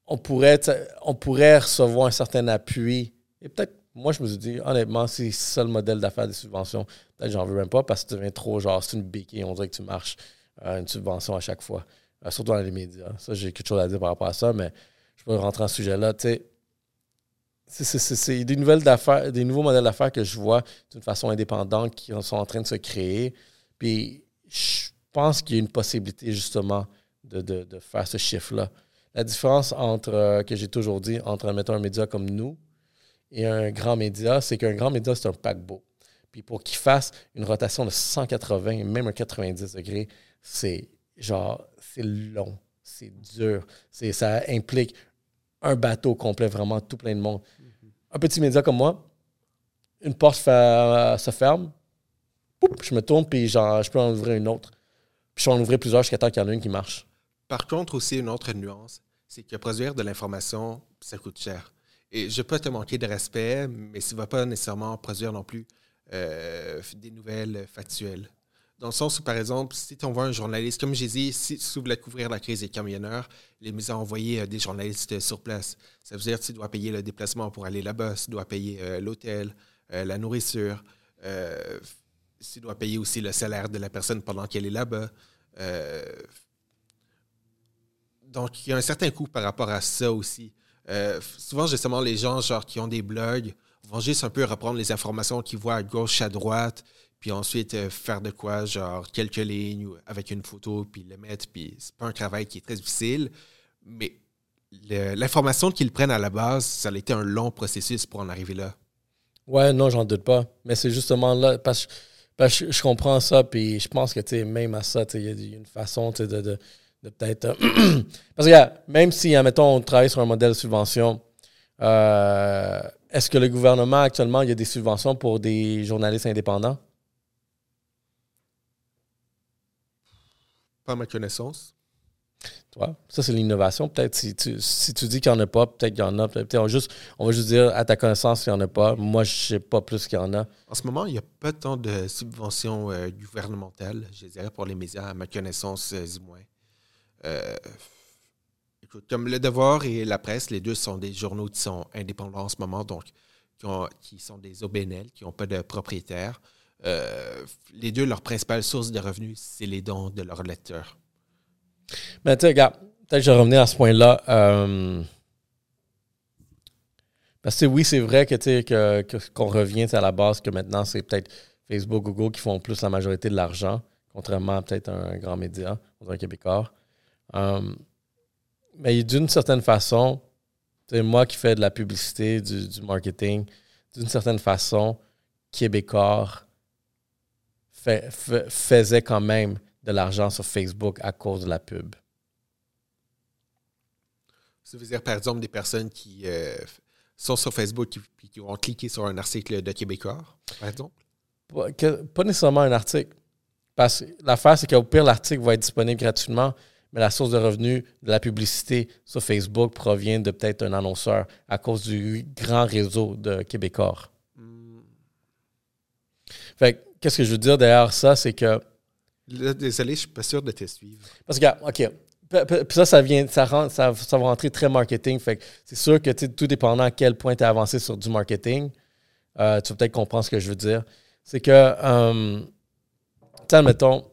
on 0.08 0.18
pourrait, 0.18 1.60
recevoir 1.60 2.08
un 2.08 2.12
certain 2.12 2.48
appui. 2.48 3.14
Et 3.42 3.50
peut-être, 3.50 3.74
moi, 3.94 4.14
je 4.14 4.22
me 4.24 4.28
suis 4.28 4.38
dit, 4.38 4.60
honnêtement, 4.64 5.08
c'est 5.08 5.32
ça 5.32 5.64
le 5.64 5.70
modèle 5.70 6.00
d'affaires 6.00 6.28
des 6.28 6.34
subventions. 6.34 6.86
Peut-être 7.18 7.32
j'en 7.32 7.46
veux 7.46 7.56
même 7.56 7.70
pas 7.70 7.84
parce 7.84 8.04
que 8.04 8.10
tu 8.10 8.16
deviens 8.16 8.32
trop 8.32 8.60
genre, 8.60 8.84
c'est 8.84 8.96
une 8.96 9.04
béquille, 9.04 9.44
on 9.44 9.54
dirait 9.54 9.68
que 9.68 9.76
tu 9.76 9.82
marches 9.82 10.16
euh, 10.64 10.80
une 10.80 10.88
subvention 10.88 11.36
à 11.36 11.40
chaque 11.40 11.62
fois. 11.62 11.86
euh, 12.26 12.32
surtout 12.32 12.52
dans 12.52 12.60
les 12.60 12.72
médias. 12.72 13.12
Ça, 13.18 13.34
j'ai 13.34 13.52
quelque 13.52 13.68
chose 13.68 13.80
à 13.80 13.88
dire 13.88 14.00
par 14.00 14.10
rapport 14.10 14.28
à 14.28 14.34
ça, 14.34 14.54
mais 14.54 14.72
je 15.16 15.24
peux 15.24 15.36
rentrer 15.36 15.64
en 15.64 15.68
ce 15.68 15.76
sujet-là. 15.76 16.14
Tu 16.14 16.40
sais, 17.68 18.00
c'est 18.00 18.46
des 18.46 18.56
nouvelles 18.56 18.84
d'affaires, 18.84 19.32
des 19.32 19.44
nouveaux 19.44 19.64
modèles 19.64 19.84
d'affaires 19.84 20.12
que 20.12 20.24
je 20.24 20.40
vois 20.40 20.64
d'une 20.92 21.02
façon 21.02 21.30
indépendante 21.30 21.94
qui 21.96 22.14
sont 22.22 22.38
en 22.38 22.46
train 22.46 22.62
de 22.62 22.68
se 22.68 22.76
créer. 22.76 23.34
Puis 23.78 24.24
je 24.48 24.90
pense 25.12 25.42
qu'il 25.42 25.58
y 25.58 25.60
a 25.60 25.62
une 25.62 25.72
possibilité 25.72 26.32
justement 26.32 26.88
de, 27.24 27.42
de, 27.42 27.80
faire 27.80 28.08
ce 28.08 28.18
chiffre-là. 28.18 28.72
La 29.18 29.24
différence 29.24 29.72
entre, 29.72 30.14
euh, 30.14 30.44
que 30.44 30.56
j'ai 30.56 30.68
toujours 30.68 31.02
dit, 31.02 31.20
entre, 31.26 31.52
mettons, 31.52 31.74
un 31.74 31.80
média 31.80 32.06
comme 32.06 32.30
nous 32.30 32.56
et 33.32 33.48
un 33.48 33.72
grand 33.72 33.96
média, 33.96 34.42
c'est 34.42 34.60
qu'un 34.60 34.76
grand 34.76 34.92
média, 34.92 35.16
c'est 35.16 35.28
un 35.28 35.34
paquebot. 35.34 35.84
Puis 36.32 36.44
pour 36.44 36.64
qu'il 36.64 36.78
fasse 36.78 37.10
une 37.34 37.44
rotation 37.44 37.84
de 37.84 37.90
180, 37.90 38.84
même 38.84 39.08
un 39.08 39.12
90 39.12 39.74
degrés, 39.74 40.08
c'est 40.44 40.88
genre, 41.18 41.68
c'est 41.80 42.04
long, 42.04 42.60
c'est 42.84 43.10
dur. 43.10 43.66
C'est, 43.90 44.12
ça 44.12 44.44
implique 44.50 44.94
un 45.64 45.76
bateau 45.76 46.14
complet, 46.14 46.46
vraiment 46.46 46.80
tout 46.80 46.98
plein 46.98 47.16
de 47.16 47.20
monde. 47.20 47.42
Mm-hmm. 47.42 47.90
Un 48.12 48.20
petit 48.20 48.40
média 48.40 48.62
comme 48.62 48.78
moi, 48.78 49.04
une 50.00 50.14
porte 50.14 50.36
se 50.36 51.32
ferme, 51.32 51.72
je 52.84 52.94
me 52.94 53.02
tourne, 53.02 53.28
puis 53.28 53.48
genre, 53.48 53.82
je 53.82 53.90
peux 53.90 54.00
en 54.00 54.12
ouvrir 54.12 54.36
une 54.36 54.48
autre. 54.48 54.70
Puis 55.34 55.44
je 55.44 55.50
peux 55.50 55.56
en 55.56 55.60
ouvrir 55.60 55.80
plusieurs 55.80 56.04
jusqu'à 56.04 56.20
temps 56.20 56.30
qu'il 56.30 56.44
y 56.44 56.46
en 56.46 56.50
a 56.50 56.54
une 56.54 56.62
qui 56.62 56.70
marche. 56.70 57.08
Par 57.48 57.66
contre, 57.66 57.96
aussi, 57.96 58.20
une 58.20 58.30
autre 58.30 58.54
nuance, 58.54 59.02
c'est 59.28 59.44
que 59.44 59.56
produire 59.56 59.94
de 59.94 60.04
l'information, 60.04 60.82
ça 61.02 61.18
coûte 61.18 61.40
cher. 61.40 61.74
Et 62.12 62.30
je 62.30 62.42
peux 62.42 62.60
te 62.60 62.70
manquer 62.70 62.98
de 62.98 63.06
respect, 63.06 63.68
mais 63.68 64.00
ça 64.00 64.16
ne 64.16 64.18
va 64.18 64.28
pas 64.28 64.46
nécessairement 64.46 64.98
produire 64.98 65.34
non 65.34 65.44
plus 65.44 65.68
euh, 66.14 66.82
des 66.96 67.12
nouvelles 67.12 67.68
factuelles. 67.72 68.30
Dans 68.80 68.88
le 68.88 68.94
sens 68.94 69.20
où, 69.20 69.24
par 69.24 69.36
exemple, 69.36 69.76
si 69.76 69.98
tu 69.98 70.06
envoies 70.06 70.24
un 70.24 70.32
journaliste, 70.32 70.80
comme 70.80 70.94
j'ai 70.94 71.08
dit, 71.08 71.34
si 71.34 71.58
tu 71.58 71.80
voulais 71.80 71.98
couvrir 71.98 72.30
la 72.30 72.40
crise 72.40 72.62
des 72.62 72.70
camionneurs, 72.70 73.28
les 73.60 73.72
médias 73.72 73.96
ont 73.96 74.02
envoyé 74.02 74.42
euh, 74.42 74.46
des 74.46 74.60
journalistes 74.60 75.20
sur 75.20 75.42
place. 75.42 75.78
Ça 76.04 76.16
veut 76.16 76.22
dire 76.22 76.40
que 76.40 76.46
tu 76.46 76.54
dois 76.54 76.70
payer 76.70 76.92
le 76.92 77.04
déplacement 77.04 77.52
pour 77.52 77.66
aller 77.66 77.82
là-bas, 77.82 78.14
tu 78.14 78.32
dois 78.32 78.46
payer 78.46 78.80
euh, 78.82 79.02
l'hôtel, 79.02 79.56
la 79.90 80.18
nourriture, 80.18 80.84
tu 82.42 82.60
dois 82.60 82.78
payer 82.78 82.98
aussi 82.98 83.22
le 83.22 83.32
salaire 83.32 83.70
de 83.70 83.78
la 83.78 83.90
personne 83.90 84.22
pendant 84.22 84.46
qu'elle 84.46 84.66
est 84.66 84.70
là-bas. 84.70 85.10
Donc, 88.32 88.66
il 88.66 88.72
y 88.72 88.74
a 88.74 88.78
un 88.78 88.82
certain 88.82 89.10
coût 89.10 89.28
par 89.28 89.44
rapport 89.44 89.70
à 89.70 89.82
ça 89.82 90.12
aussi. 90.12 90.54
souvent, 91.38 91.68
justement, 91.68 92.02
les 92.02 92.18
gens 92.18 92.42
genre, 92.42 92.66
qui 92.66 92.80
ont 92.80 92.88
des 92.88 93.02
blogs 93.02 93.54
vont 93.88 94.00
juste 94.00 94.24
un 94.24 94.30
peu 94.30 94.44
reprendre 94.44 94.78
les 94.78 94.92
informations 94.92 95.42
qu'ils 95.42 95.60
voient 95.60 95.76
à 95.76 95.84
gauche, 95.84 96.22
à 96.22 96.30
droite, 96.30 96.84
puis 97.20 97.32
ensuite 97.32 97.74
euh, 97.74 97.90
faire 97.90 98.22
de 98.22 98.32
quoi, 98.32 98.66
genre 98.66 99.10
quelques 99.12 99.38
lignes 99.38 99.88
avec 100.06 100.32
une 100.32 100.44
photo, 100.44 100.86
puis 100.92 101.04
le 101.04 101.18
mettre. 101.18 101.48
Puis 101.48 101.76
c'est 101.80 101.96
pas 101.96 102.06
un 102.06 102.12
travail 102.12 102.46
qui 102.46 102.60
est 102.60 102.62
très 102.62 102.76
difficile, 102.76 103.32
mais 103.86 104.14
l'information 105.16 105.72
qu'ils 105.72 105.92
prennent 105.92 106.12
à 106.12 106.20
la 106.20 106.30
base, 106.30 106.66
ça 106.66 106.90
a 106.90 106.98
été 106.98 107.14
un 107.14 107.24
long 107.24 107.52
processus 107.52 108.06
pour 108.06 108.20
en 108.20 108.30
arriver 108.30 108.54
là. 108.54 108.76
Ouais, 109.48 109.72
non, 109.72 109.90
j'en 109.90 110.04
doute 110.04 110.24
pas. 110.24 110.46
Mais 110.66 110.76
c'est 110.76 110.92
justement 110.92 111.34
là, 111.34 111.58
parce 111.58 111.88
que 111.88 111.94
je, 112.48 112.82
comprends 112.82 113.20
ça, 113.22 113.44
puis 113.44 113.80
je 113.80 113.88
pense 113.88 114.14
que, 114.14 114.20
tu 114.20 114.44
même 114.44 114.76
à 114.76 114.84
ça, 114.84 115.06
il 115.14 115.22
y, 115.22 115.54
a 115.54 115.58
une 115.58 115.66
façon, 115.66 116.12
de, 116.12 116.60
peut-être... 117.02 117.46
Euh, 117.46 118.02
parce 118.36 118.48
que, 118.48 118.92
même 118.92 119.12
si, 119.12 119.36
admettons, 119.36 119.76
on 119.76 119.82
travaille 119.82 120.10
sur 120.10 120.22
un 120.22 120.26
modèle 120.26 120.50
de 120.50 120.54
subvention, 120.56 121.22
euh, 121.82 122.82
est-ce 123.10 123.30
que 123.30 123.38
le 123.38 123.50
gouvernement, 123.50 124.02
actuellement, 124.02 124.42
il 124.42 124.50
y 124.50 124.52
a 124.52 124.56
des 124.56 124.66
subventions 124.66 125.16
pour 125.16 125.40
des 125.40 125.84
journalistes 125.86 126.26
indépendants? 126.26 126.78
Pas 130.86 130.94
à 130.94 130.96
ma 130.96 131.06
connaissance. 131.06 131.74
Toi, 132.72 132.96
ça, 133.10 133.24
c'est 133.24 133.34
l'innovation. 133.34 133.90
Peut-être 133.90 134.16
si 134.16 134.36
tu, 134.36 134.60
si 134.60 134.94
tu 134.94 135.08
dis 135.08 135.20
qu'il 135.20 135.32
n'y 135.32 135.38
en 135.38 135.42
a 135.42 135.48
pas, 135.48 135.66
peut-être 135.66 135.94
qu'il 135.94 136.04
y 136.04 136.08
en 136.08 136.20
a. 136.20 136.28
Peut-être 136.28 136.58
on, 136.58 136.68
juste, 136.68 136.94
on 137.18 137.26
va 137.26 137.32
juste 137.32 137.48
dire 137.48 137.76
à 137.76 137.86
ta 137.86 137.96
connaissance 137.96 138.44
qu'il 138.44 138.54
n'y 138.54 138.58
en 138.58 138.62
a 138.62 138.68
pas. 138.68 138.96
Moi, 138.96 139.24
je 139.24 139.32
ne 139.32 139.60
sais 139.60 139.60
pas 139.60 139.82
plus 139.82 140.08
qu'il 140.08 140.20
y 140.20 140.22
en 140.22 140.34
a. 140.34 140.46
En 140.68 140.76
ce 140.76 140.84
moment, 140.84 141.06
il 141.06 141.14
n'y 141.14 141.18
a 141.18 141.24
pas 141.40 141.52
tant 141.52 141.78
de 141.78 142.08
subventions 142.08 142.92
euh, 142.92 143.10
gouvernementales, 143.10 144.08
je 144.12 144.28
dirais, 144.28 144.52
pour 144.52 144.66
les 144.66 144.76
médias, 144.76 145.08
à 145.08 145.14
ma 145.14 145.28
connaissance, 145.28 145.94
euh, 145.94 146.06
du 146.06 146.20
moins. 146.20 146.40
Euh, 147.26 147.56
comme 149.10 149.28
Le 149.28 149.40
Devoir 149.40 149.86
et 149.86 150.06
La 150.06 150.18
Presse, 150.18 150.50
les 150.50 150.60
deux 150.60 150.76
sont 150.76 150.98
des 150.98 151.14
journaux 151.14 151.48
qui 151.48 151.60
sont 151.60 151.86
indépendants 151.94 152.46
en 152.46 152.50
ce 152.50 152.56
moment, 152.60 152.84
donc 152.84 153.04
qui, 153.58 153.66
ont, 153.66 153.88
qui 154.02 154.20
sont 154.20 154.38
des 154.38 154.64
OBNL, 154.64 155.12
qui 155.12 155.24
n'ont 155.24 155.32
pas 155.32 155.46
de 155.46 155.62
propriétaire. 155.62 156.42
Euh, 156.86 157.44
les 157.74 157.92
deux, 157.92 158.06
leur 158.06 158.22
principale 158.22 158.64
source 158.64 158.92
de 158.92 159.00
revenus, 159.00 159.40
c'est 159.40 159.66
les 159.66 159.82
dons 159.82 160.10
de 160.10 160.22
leurs 160.22 160.44
lecteurs. 160.44 160.98
Mais 162.24 162.38
tu 162.38 162.42
sais, 162.42 162.48
regarde, 162.48 162.76
peut-être 163.08 163.24
je 163.24 163.32
vais 163.32 163.38
revenir 163.38 163.62
à 163.62 163.68
ce 163.68 163.76
point-là. 163.76 164.22
Euh, 164.30 165.04
parce 167.42 167.60
que 167.60 167.66
oui, 167.66 167.84
c'est 167.84 168.00
vrai 168.00 168.26
que, 168.26 168.36
que, 168.36 169.30
qu'on 169.34 169.48
revient 169.48 169.88
à 169.94 170.02
la 170.02 170.12
base 170.12 170.42
que 170.42 170.50
maintenant, 170.50 170.86
c'est 170.86 171.02
peut-être 171.02 171.32
Facebook, 171.70 172.04
Google 172.04 172.32
qui 172.32 172.42
font 172.42 172.60
plus 172.60 172.82
la 172.82 172.90
majorité 172.90 173.30
de 173.30 173.36
l'argent, 173.36 173.82
contrairement 174.10 174.58
à 174.58 174.62
peut-être 174.62 174.90
un 174.90 175.18
grand 175.18 175.38
média, 175.38 175.80
un 176.08 176.18
Québécois. 176.18 176.72
Euh, 177.36 177.76
mais 178.76 179.04
d'une 179.04 179.28
certaine 179.28 179.62
façon, 179.62 180.22
moi 180.92 181.26
qui 181.26 181.38
fais 181.38 181.56
de 181.56 181.62
la 181.62 181.72
publicité, 181.72 182.42
du, 182.42 182.68
du 182.68 182.82
marketing, 182.82 183.46
d'une 183.96 184.08
certaine 184.08 184.40
façon, 184.40 184.98
Québécois 185.52 186.48
faisait 188.50 189.02
quand 189.02 189.22
même 189.22 189.60
de 189.84 189.92
l'argent 189.92 190.30
sur 190.30 190.46
Facebook 190.46 191.00
à 191.02 191.12
cause 191.12 191.42
de 191.42 191.50
la 191.50 191.60
pub. 191.60 191.96
Ça 194.64 194.78
veut 194.78 194.86
dire, 194.86 195.02
par 195.02 195.16
exemple, 195.16 195.40
des 195.40 195.48
personnes 195.48 195.90
qui 195.90 196.24
euh, 196.26 196.58
sont 197.16 197.38
sur 197.38 197.54
Facebook 197.54 197.98
et 197.98 198.28
qui 198.28 198.42
vont 198.42 198.56
cliquer 198.58 198.90
sur 198.90 199.06
un 199.06 199.18
article 199.18 199.62
de 199.62 199.72
Québécois, 199.72 200.18
par 200.60 200.68
exemple? 200.68 200.94
Pas, 201.48 202.24
nécessairement 202.26 202.62
un 202.62 202.74
article. 202.74 203.16
Parce 203.76 204.02
que 204.02 204.06
l'affaire, 204.26 204.58
c'est 204.58 204.70
qu'au 204.70 204.84
pire, 204.84 205.06
l'article 205.06 205.42
va 205.42 205.54
être 205.54 205.62
disponible 205.62 206.02
gratuitement, 206.02 206.54
mais 206.98 207.02
la 207.02 207.12
source 207.12 207.30
de 207.30 207.38
revenus 207.38 207.84
de 208.02 208.10
la 208.10 208.20
publicité 208.20 208.88
sur 209.06 209.22
Facebook 209.22 209.72
provient 209.72 210.20
de 210.20 210.32
peut-être 210.32 210.64
un 210.64 210.74
annonceur 210.74 211.28
à 211.48 211.60
cause 211.60 211.84
du 211.84 212.26
grand 212.36 212.66
réseau 212.66 213.16
de 213.16 213.44
Québécois. 213.44 214.10
Hmm. 214.36 214.80
Fait 216.58 216.84
qu'est-ce 217.00 217.18
que 217.18 217.24
je 217.24 217.30
veux 217.34 217.38
dire 217.38 217.56
derrière 217.56 217.94
ça, 217.94 218.16
c'est 218.16 218.34
que. 218.34 218.60
désolé, 219.28 219.94
je 219.94 220.00
suis 220.00 220.08
pas 220.08 220.24
sûr 220.24 220.42
de 220.42 220.50
te 220.50 220.66
suivre. 220.66 220.98
Parce 221.28 221.38
que, 221.38 221.46
OK. 221.62 221.88
Puis 222.30 222.66
ça, 222.72 222.88
ça 222.88 223.02
vient, 223.04 223.28
ça, 223.28 223.70
ça, 223.70 223.92
va 223.92 224.18
rentrer 224.18 224.50
très 224.50 224.68
marketing. 224.68 225.20
Fait 225.20 225.40
c'est 225.66 225.78
sûr 225.78 226.02
que 226.02 226.10
tout 226.10 226.48
dépendant 226.48 226.84
à 226.84 226.92
quel 226.92 227.16
point 227.16 227.36
tu 227.36 227.44
as 227.44 227.50
avancé 227.50 227.78
sur 227.78 227.96
du 227.96 228.10
marketing, 228.10 228.72
euh, 229.40 229.62
tu 229.62 229.72
vas 229.72 229.78
peut-être 229.78 229.94
comprendre 229.94 230.26
ce 230.26 230.32
que 230.32 230.40
je 230.40 230.50
veux 230.50 230.56
dire. 230.56 230.84
C'est 231.24 231.42
que, 231.42 231.52
euh, 231.52 232.42
admettons, 233.52 234.04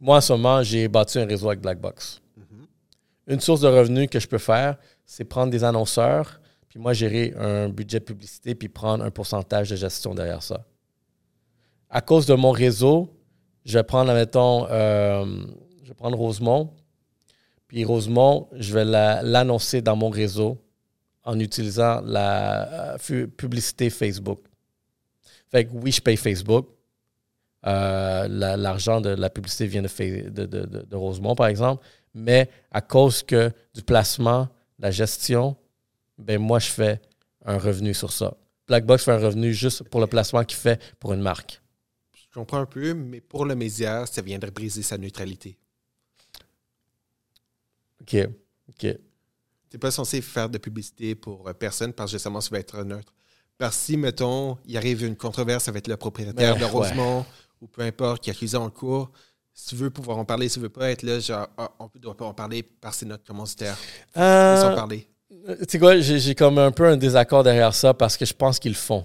moi 0.00 0.18
en 0.18 0.20
ce 0.20 0.32
moment, 0.32 0.62
j'ai 0.62 0.88
bâti 0.88 1.18
un 1.18 1.26
réseau 1.26 1.48
avec 1.48 1.60
Blackbox. 1.60 2.20
Mm-hmm. 2.38 3.32
Une 3.34 3.40
source 3.40 3.60
de 3.60 3.68
revenus 3.68 4.08
que 4.10 4.20
je 4.20 4.28
peux 4.28 4.38
faire, 4.38 4.76
c'est 5.04 5.24
prendre 5.24 5.50
des 5.50 5.64
annonceurs, 5.64 6.40
puis 6.68 6.78
moi 6.78 6.92
gérer 6.92 7.34
un 7.38 7.68
budget 7.68 8.00
de 8.00 8.04
publicité, 8.04 8.54
puis 8.54 8.68
prendre 8.68 9.04
un 9.04 9.10
pourcentage 9.10 9.70
de 9.70 9.76
gestion 9.76 10.14
derrière 10.14 10.42
ça 10.42 10.64
à 11.90 12.00
cause 12.00 12.26
de 12.26 12.34
mon 12.34 12.50
réseau, 12.50 13.14
je 13.64 13.78
vais 13.78 13.84
prendre, 13.84 14.10
admettons, 14.10 14.66
euh, 14.70 15.24
je 15.82 15.88
vais 15.88 15.94
prendre 15.94 16.16
Rosemont. 16.16 16.70
Puis 17.66 17.84
Rosemont, 17.84 18.48
je 18.52 18.72
vais 18.72 18.84
l'annoncer 18.84 19.82
dans 19.82 19.96
mon 19.96 20.08
réseau 20.08 20.58
en 21.24 21.38
utilisant 21.38 22.00
la 22.02 22.96
euh, 23.10 23.26
publicité 23.26 23.90
Facebook. 23.90 24.40
Fait 25.50 25.64
que 25.64 25.70
oui, 25.74 25.92
je 25.92 26.00
paye 26.00 26.16
Facebook. 26.16 26.66
Euh, 27.66 28.28
l'argent 28.28 29.00
de 29.00 29.10
la 29.10 29.30
publicité 29.30 29.66
vient 29.66 29.82
de, 29.82 30.28
de, 30.28 30.46
de, 30.46 30.96
Rosemont, 30.96 31.34
par 31.34 31.48
exemple. 31.48 31.84
Mais 32.14 32.48
à 32.70 32.80
cause 32.80 33.22
que 33.22 33.50
du 33.74 33.82
placement, 33.82 34.48
la 34.78 34.90
gestion, 34.90 35.56
ben 36.18 36.40
moi, 36.40 36.58
je 36.58 36.68
fais 36.68 37.00
un 37.44 37.58
revenu 37.58 37.94
sur 37.94 38.12
ça. 38.12 38.34
Blackbox 38.68 39.04
fait 39.04 39.12
un 39.12 39.18
revenu 39.18 39.52
juste 39.52 39.82
pour 39.84 40.00
le 40.00 40.06
placement 40.06 40.44
qu'il 40.44 40.58
fait 40.58 40.80
pour 41.00 41.12
une 41.12 41.20
marque. 41.20 41.60
Je 42.14 42.34
comprends 42.34 42.58
un 42.58 42.66
peu, 42.66 42.94
mais 42.94 43.20
pour 43.20 43.44
le 43.44 43.54
média, 43.54 44.04
ça 44.06 44.22
viendrait 44.22 44.50
briser 44.50 44.82
sa 44.82 44.98
neutralité. 44.98 45.58
OK. 48.02 48.16
OK. 48.68 48.80
Tu 48.80 48.88
n'es 49.76 49.78
pas 49.78 49.90
censé 49.90 50.20
faire 50.20 50.48
de 50.48 50.58
publicité 50.58 51.14
pour 51.14 51.48
euh, 51.48 51.52
personne 51.52 51.92
parce 51.92 52.10
que 52.10 52.16
justement, 52.16 52.40
ça 52.40 52.50
va 52.50 52.58
être 52.58 52.82
neutre. 52.84 53.12
Parce 53.58 53.76
que 53.76 53.82
si, 53.82 53.96
mettons, 53.96 54.56
il 54.66 54.76
arrive 54.76 55.04
une 55.04 55.16
controverse 55.16 55.68
avec 55.68 55.88
le 55.88 55.96
propriétaire 55.96 56.54
ben, 56.54 56.60
de 56.60 56.64
Rosemont 56.64 57.26
ou 57.60 57.66
peu 57.66 57.82
importe 57.82 58.22
qui 58.22 58.30
accusé 58.30 58.56
en 58.56 58.70
cours, 58.70 59.10
si 59.52 59.70
tu 59.70 59.74
veux 59.74 59.90
pouvoir 59.90 60.18
en 60.18 60.24
parler, 60.24 60.48
si 60.48 60.54
tu 60.54 60.60
veux 60.60 60.68
pas 60.68 60.90
être 60.90 61.02
là, 61.02 61.18
genre, 61.18 61.48
ah, 61.56 61.70
on 61.80 61.90
ne 61.92 62.00
doit 62.00 62.16
pas 62.16 62.26
en 62.26 62.34
parler 62.34 62.62
parce 62.62 62.96
que 62.96 63.00
c'est 63.00 63.06
notre 63.06 63.24
commanditaire. 63.24 63.76
Euh, 64.16 64.74
parler. 64.74 65.08
Euh, 65.48 65.56
tu 65.56 65.64
sais 65.68 65.78
quoi, 65.78 65.98
j'ai 65.98 66.34
comme 66.34 66.58
un 66.58 66.70
peu 66.70 66.86
un 66.86 66.96
désaccord 66.96 67.42
derrière 67.42 67.74
ça 67.74 67.92
parce 67.92 68.16
que 68.16 68.24
je 68.24 68.32
pense 68.32 68.58
qu'ils 68.58 68.72
le 68.72 68.78
font. 68.78 69.04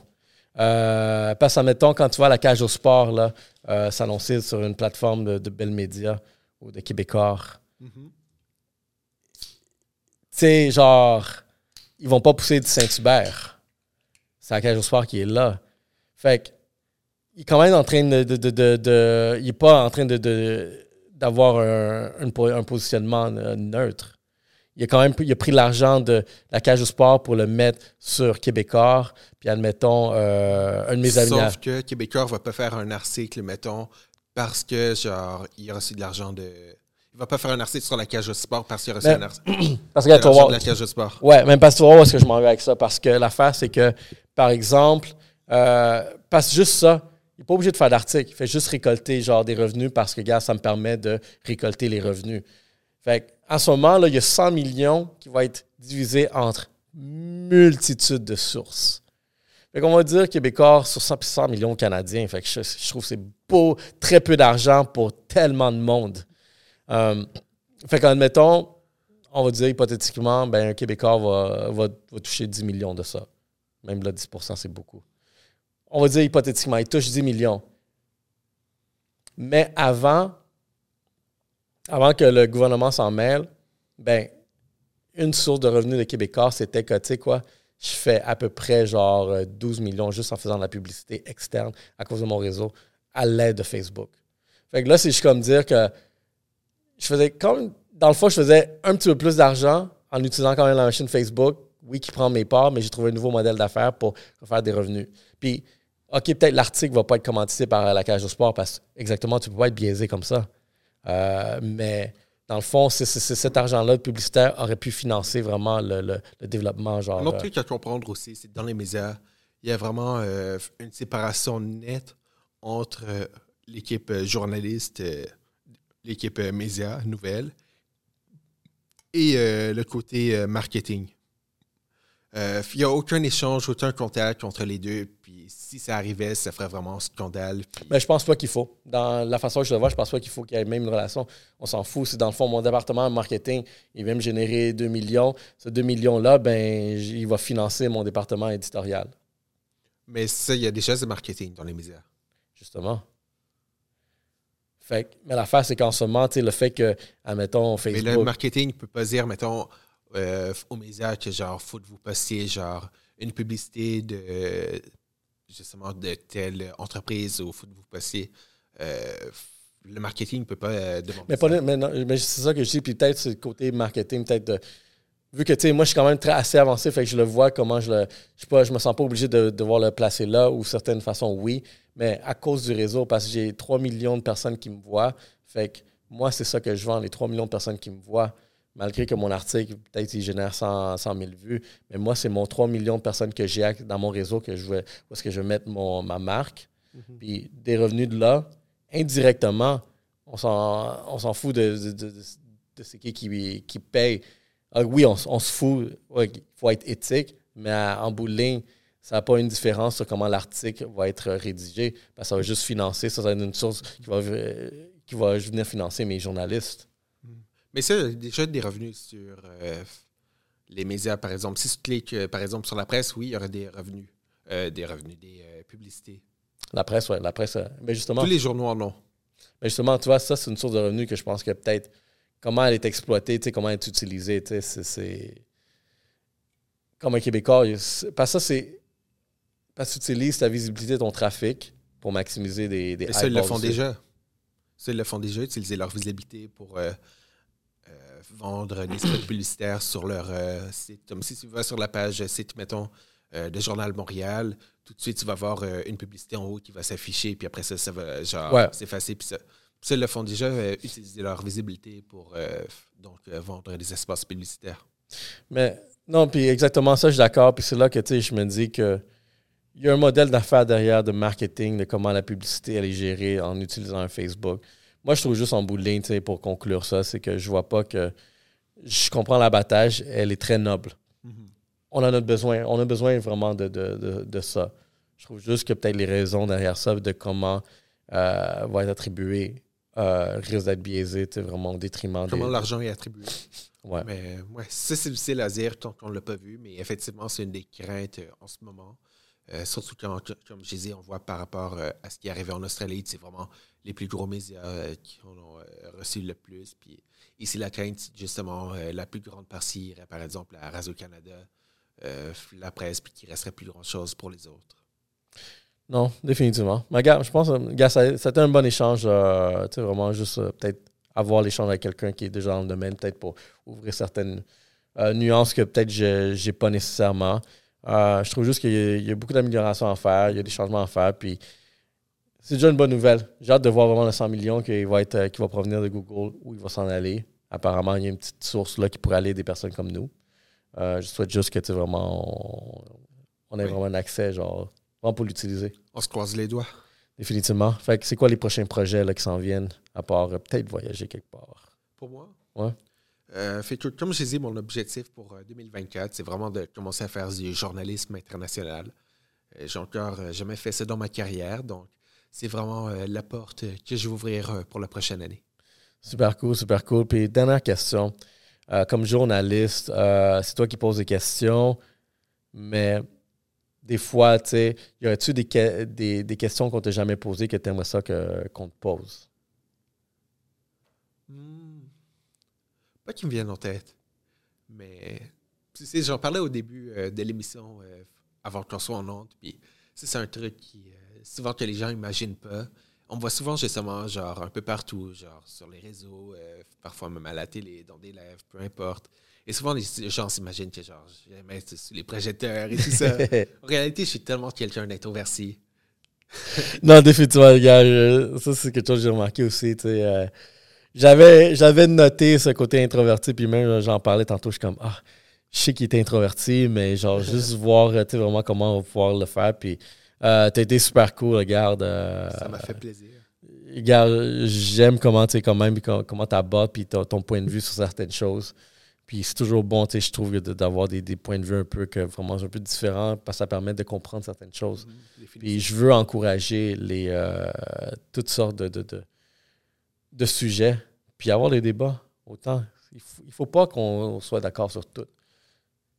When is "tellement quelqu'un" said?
404.22-404.88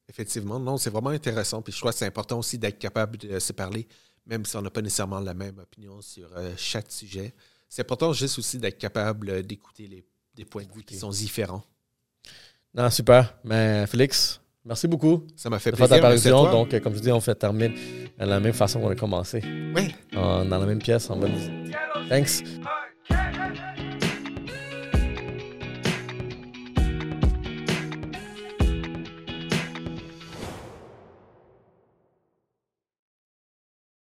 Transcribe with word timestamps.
Effectivement, 0.09 0.61
non, 0.61 0.77
c'est 0.77 0.91
vraiment 0.91 1.11
intéressant. 1.11 1.61
Puis 1.61 1.73
je 1.73 1.79
crois 1.81 1.93
que 1.93 1.99
c'est 1.99 2.07
important 2.07 2.39
aussi 2.39 2.57
d'être 2.57 2.79
capable 2.79 3.17
de 3.19 3.39
se 3.39 3.53
parler, 3.53 3.89
même 4.27 4.45
si 4.45 4.57
on 4.57 4.63
n'a 4.63 4.71
pas 4.71 4.83
nécessairement 4.83 5.21
la 5.21 5.35
même 5.35 5.59
opinion 5.59 6.01
sur 6.01 6.29
euh, 6.37 6.53
chaque 6.57 6.91
sujet. 6.91 7.35
C'est 7.69 7.83
important 7.83 8.13
juste 8.13 8.39
aussi 8.39 8.59
d'être 8.59 8.79
capable 8.79 9.43
d'écouter 9.43 9.87
les, 9.87 10.05
des 10.35 10.45
points 10.45 10.65
de 10.65 10.73
vue 10.73 10.85
qui 10.85 10.97
sont 10.97 11.11
différents. 11.11 11.65
Non, 12.75 12.91
super. 12.91 13.37
Mais 13.45 13.87
Félix, 13.87 14.41
merci 14.65 14.89
beaucoup. 14.89 15.25
Ça 15.37 15.51
m'a 15.51 15.59
fait 15.59 15.73
plaisir. 15.73 16.43
ta 16.45 16.51
Donc, 16.51 16.75
euh, 16.75 16.81
comme 16.81 16.95
je 16.95 17.01
dis, 17.01 17.13
on 17.13 17.21
fait 17.21 17.35
terminer 17.35 17.75
de 18.19 18.25
la 18.25 18.41
même 18.41 18.53
façon 18.53 18.81
qu'on 18.81 18.91
a 18.91 18.97
commencé. 18.97 19.43
Oui. 19.75 19.95
dans 20.13 20.45
la 20.45 20.67
même 20.67 20.79
pièce, 20.81 21.11
en 21.11 21.17
bonne. 21.17 21.73
Thanks. 22.09 22.43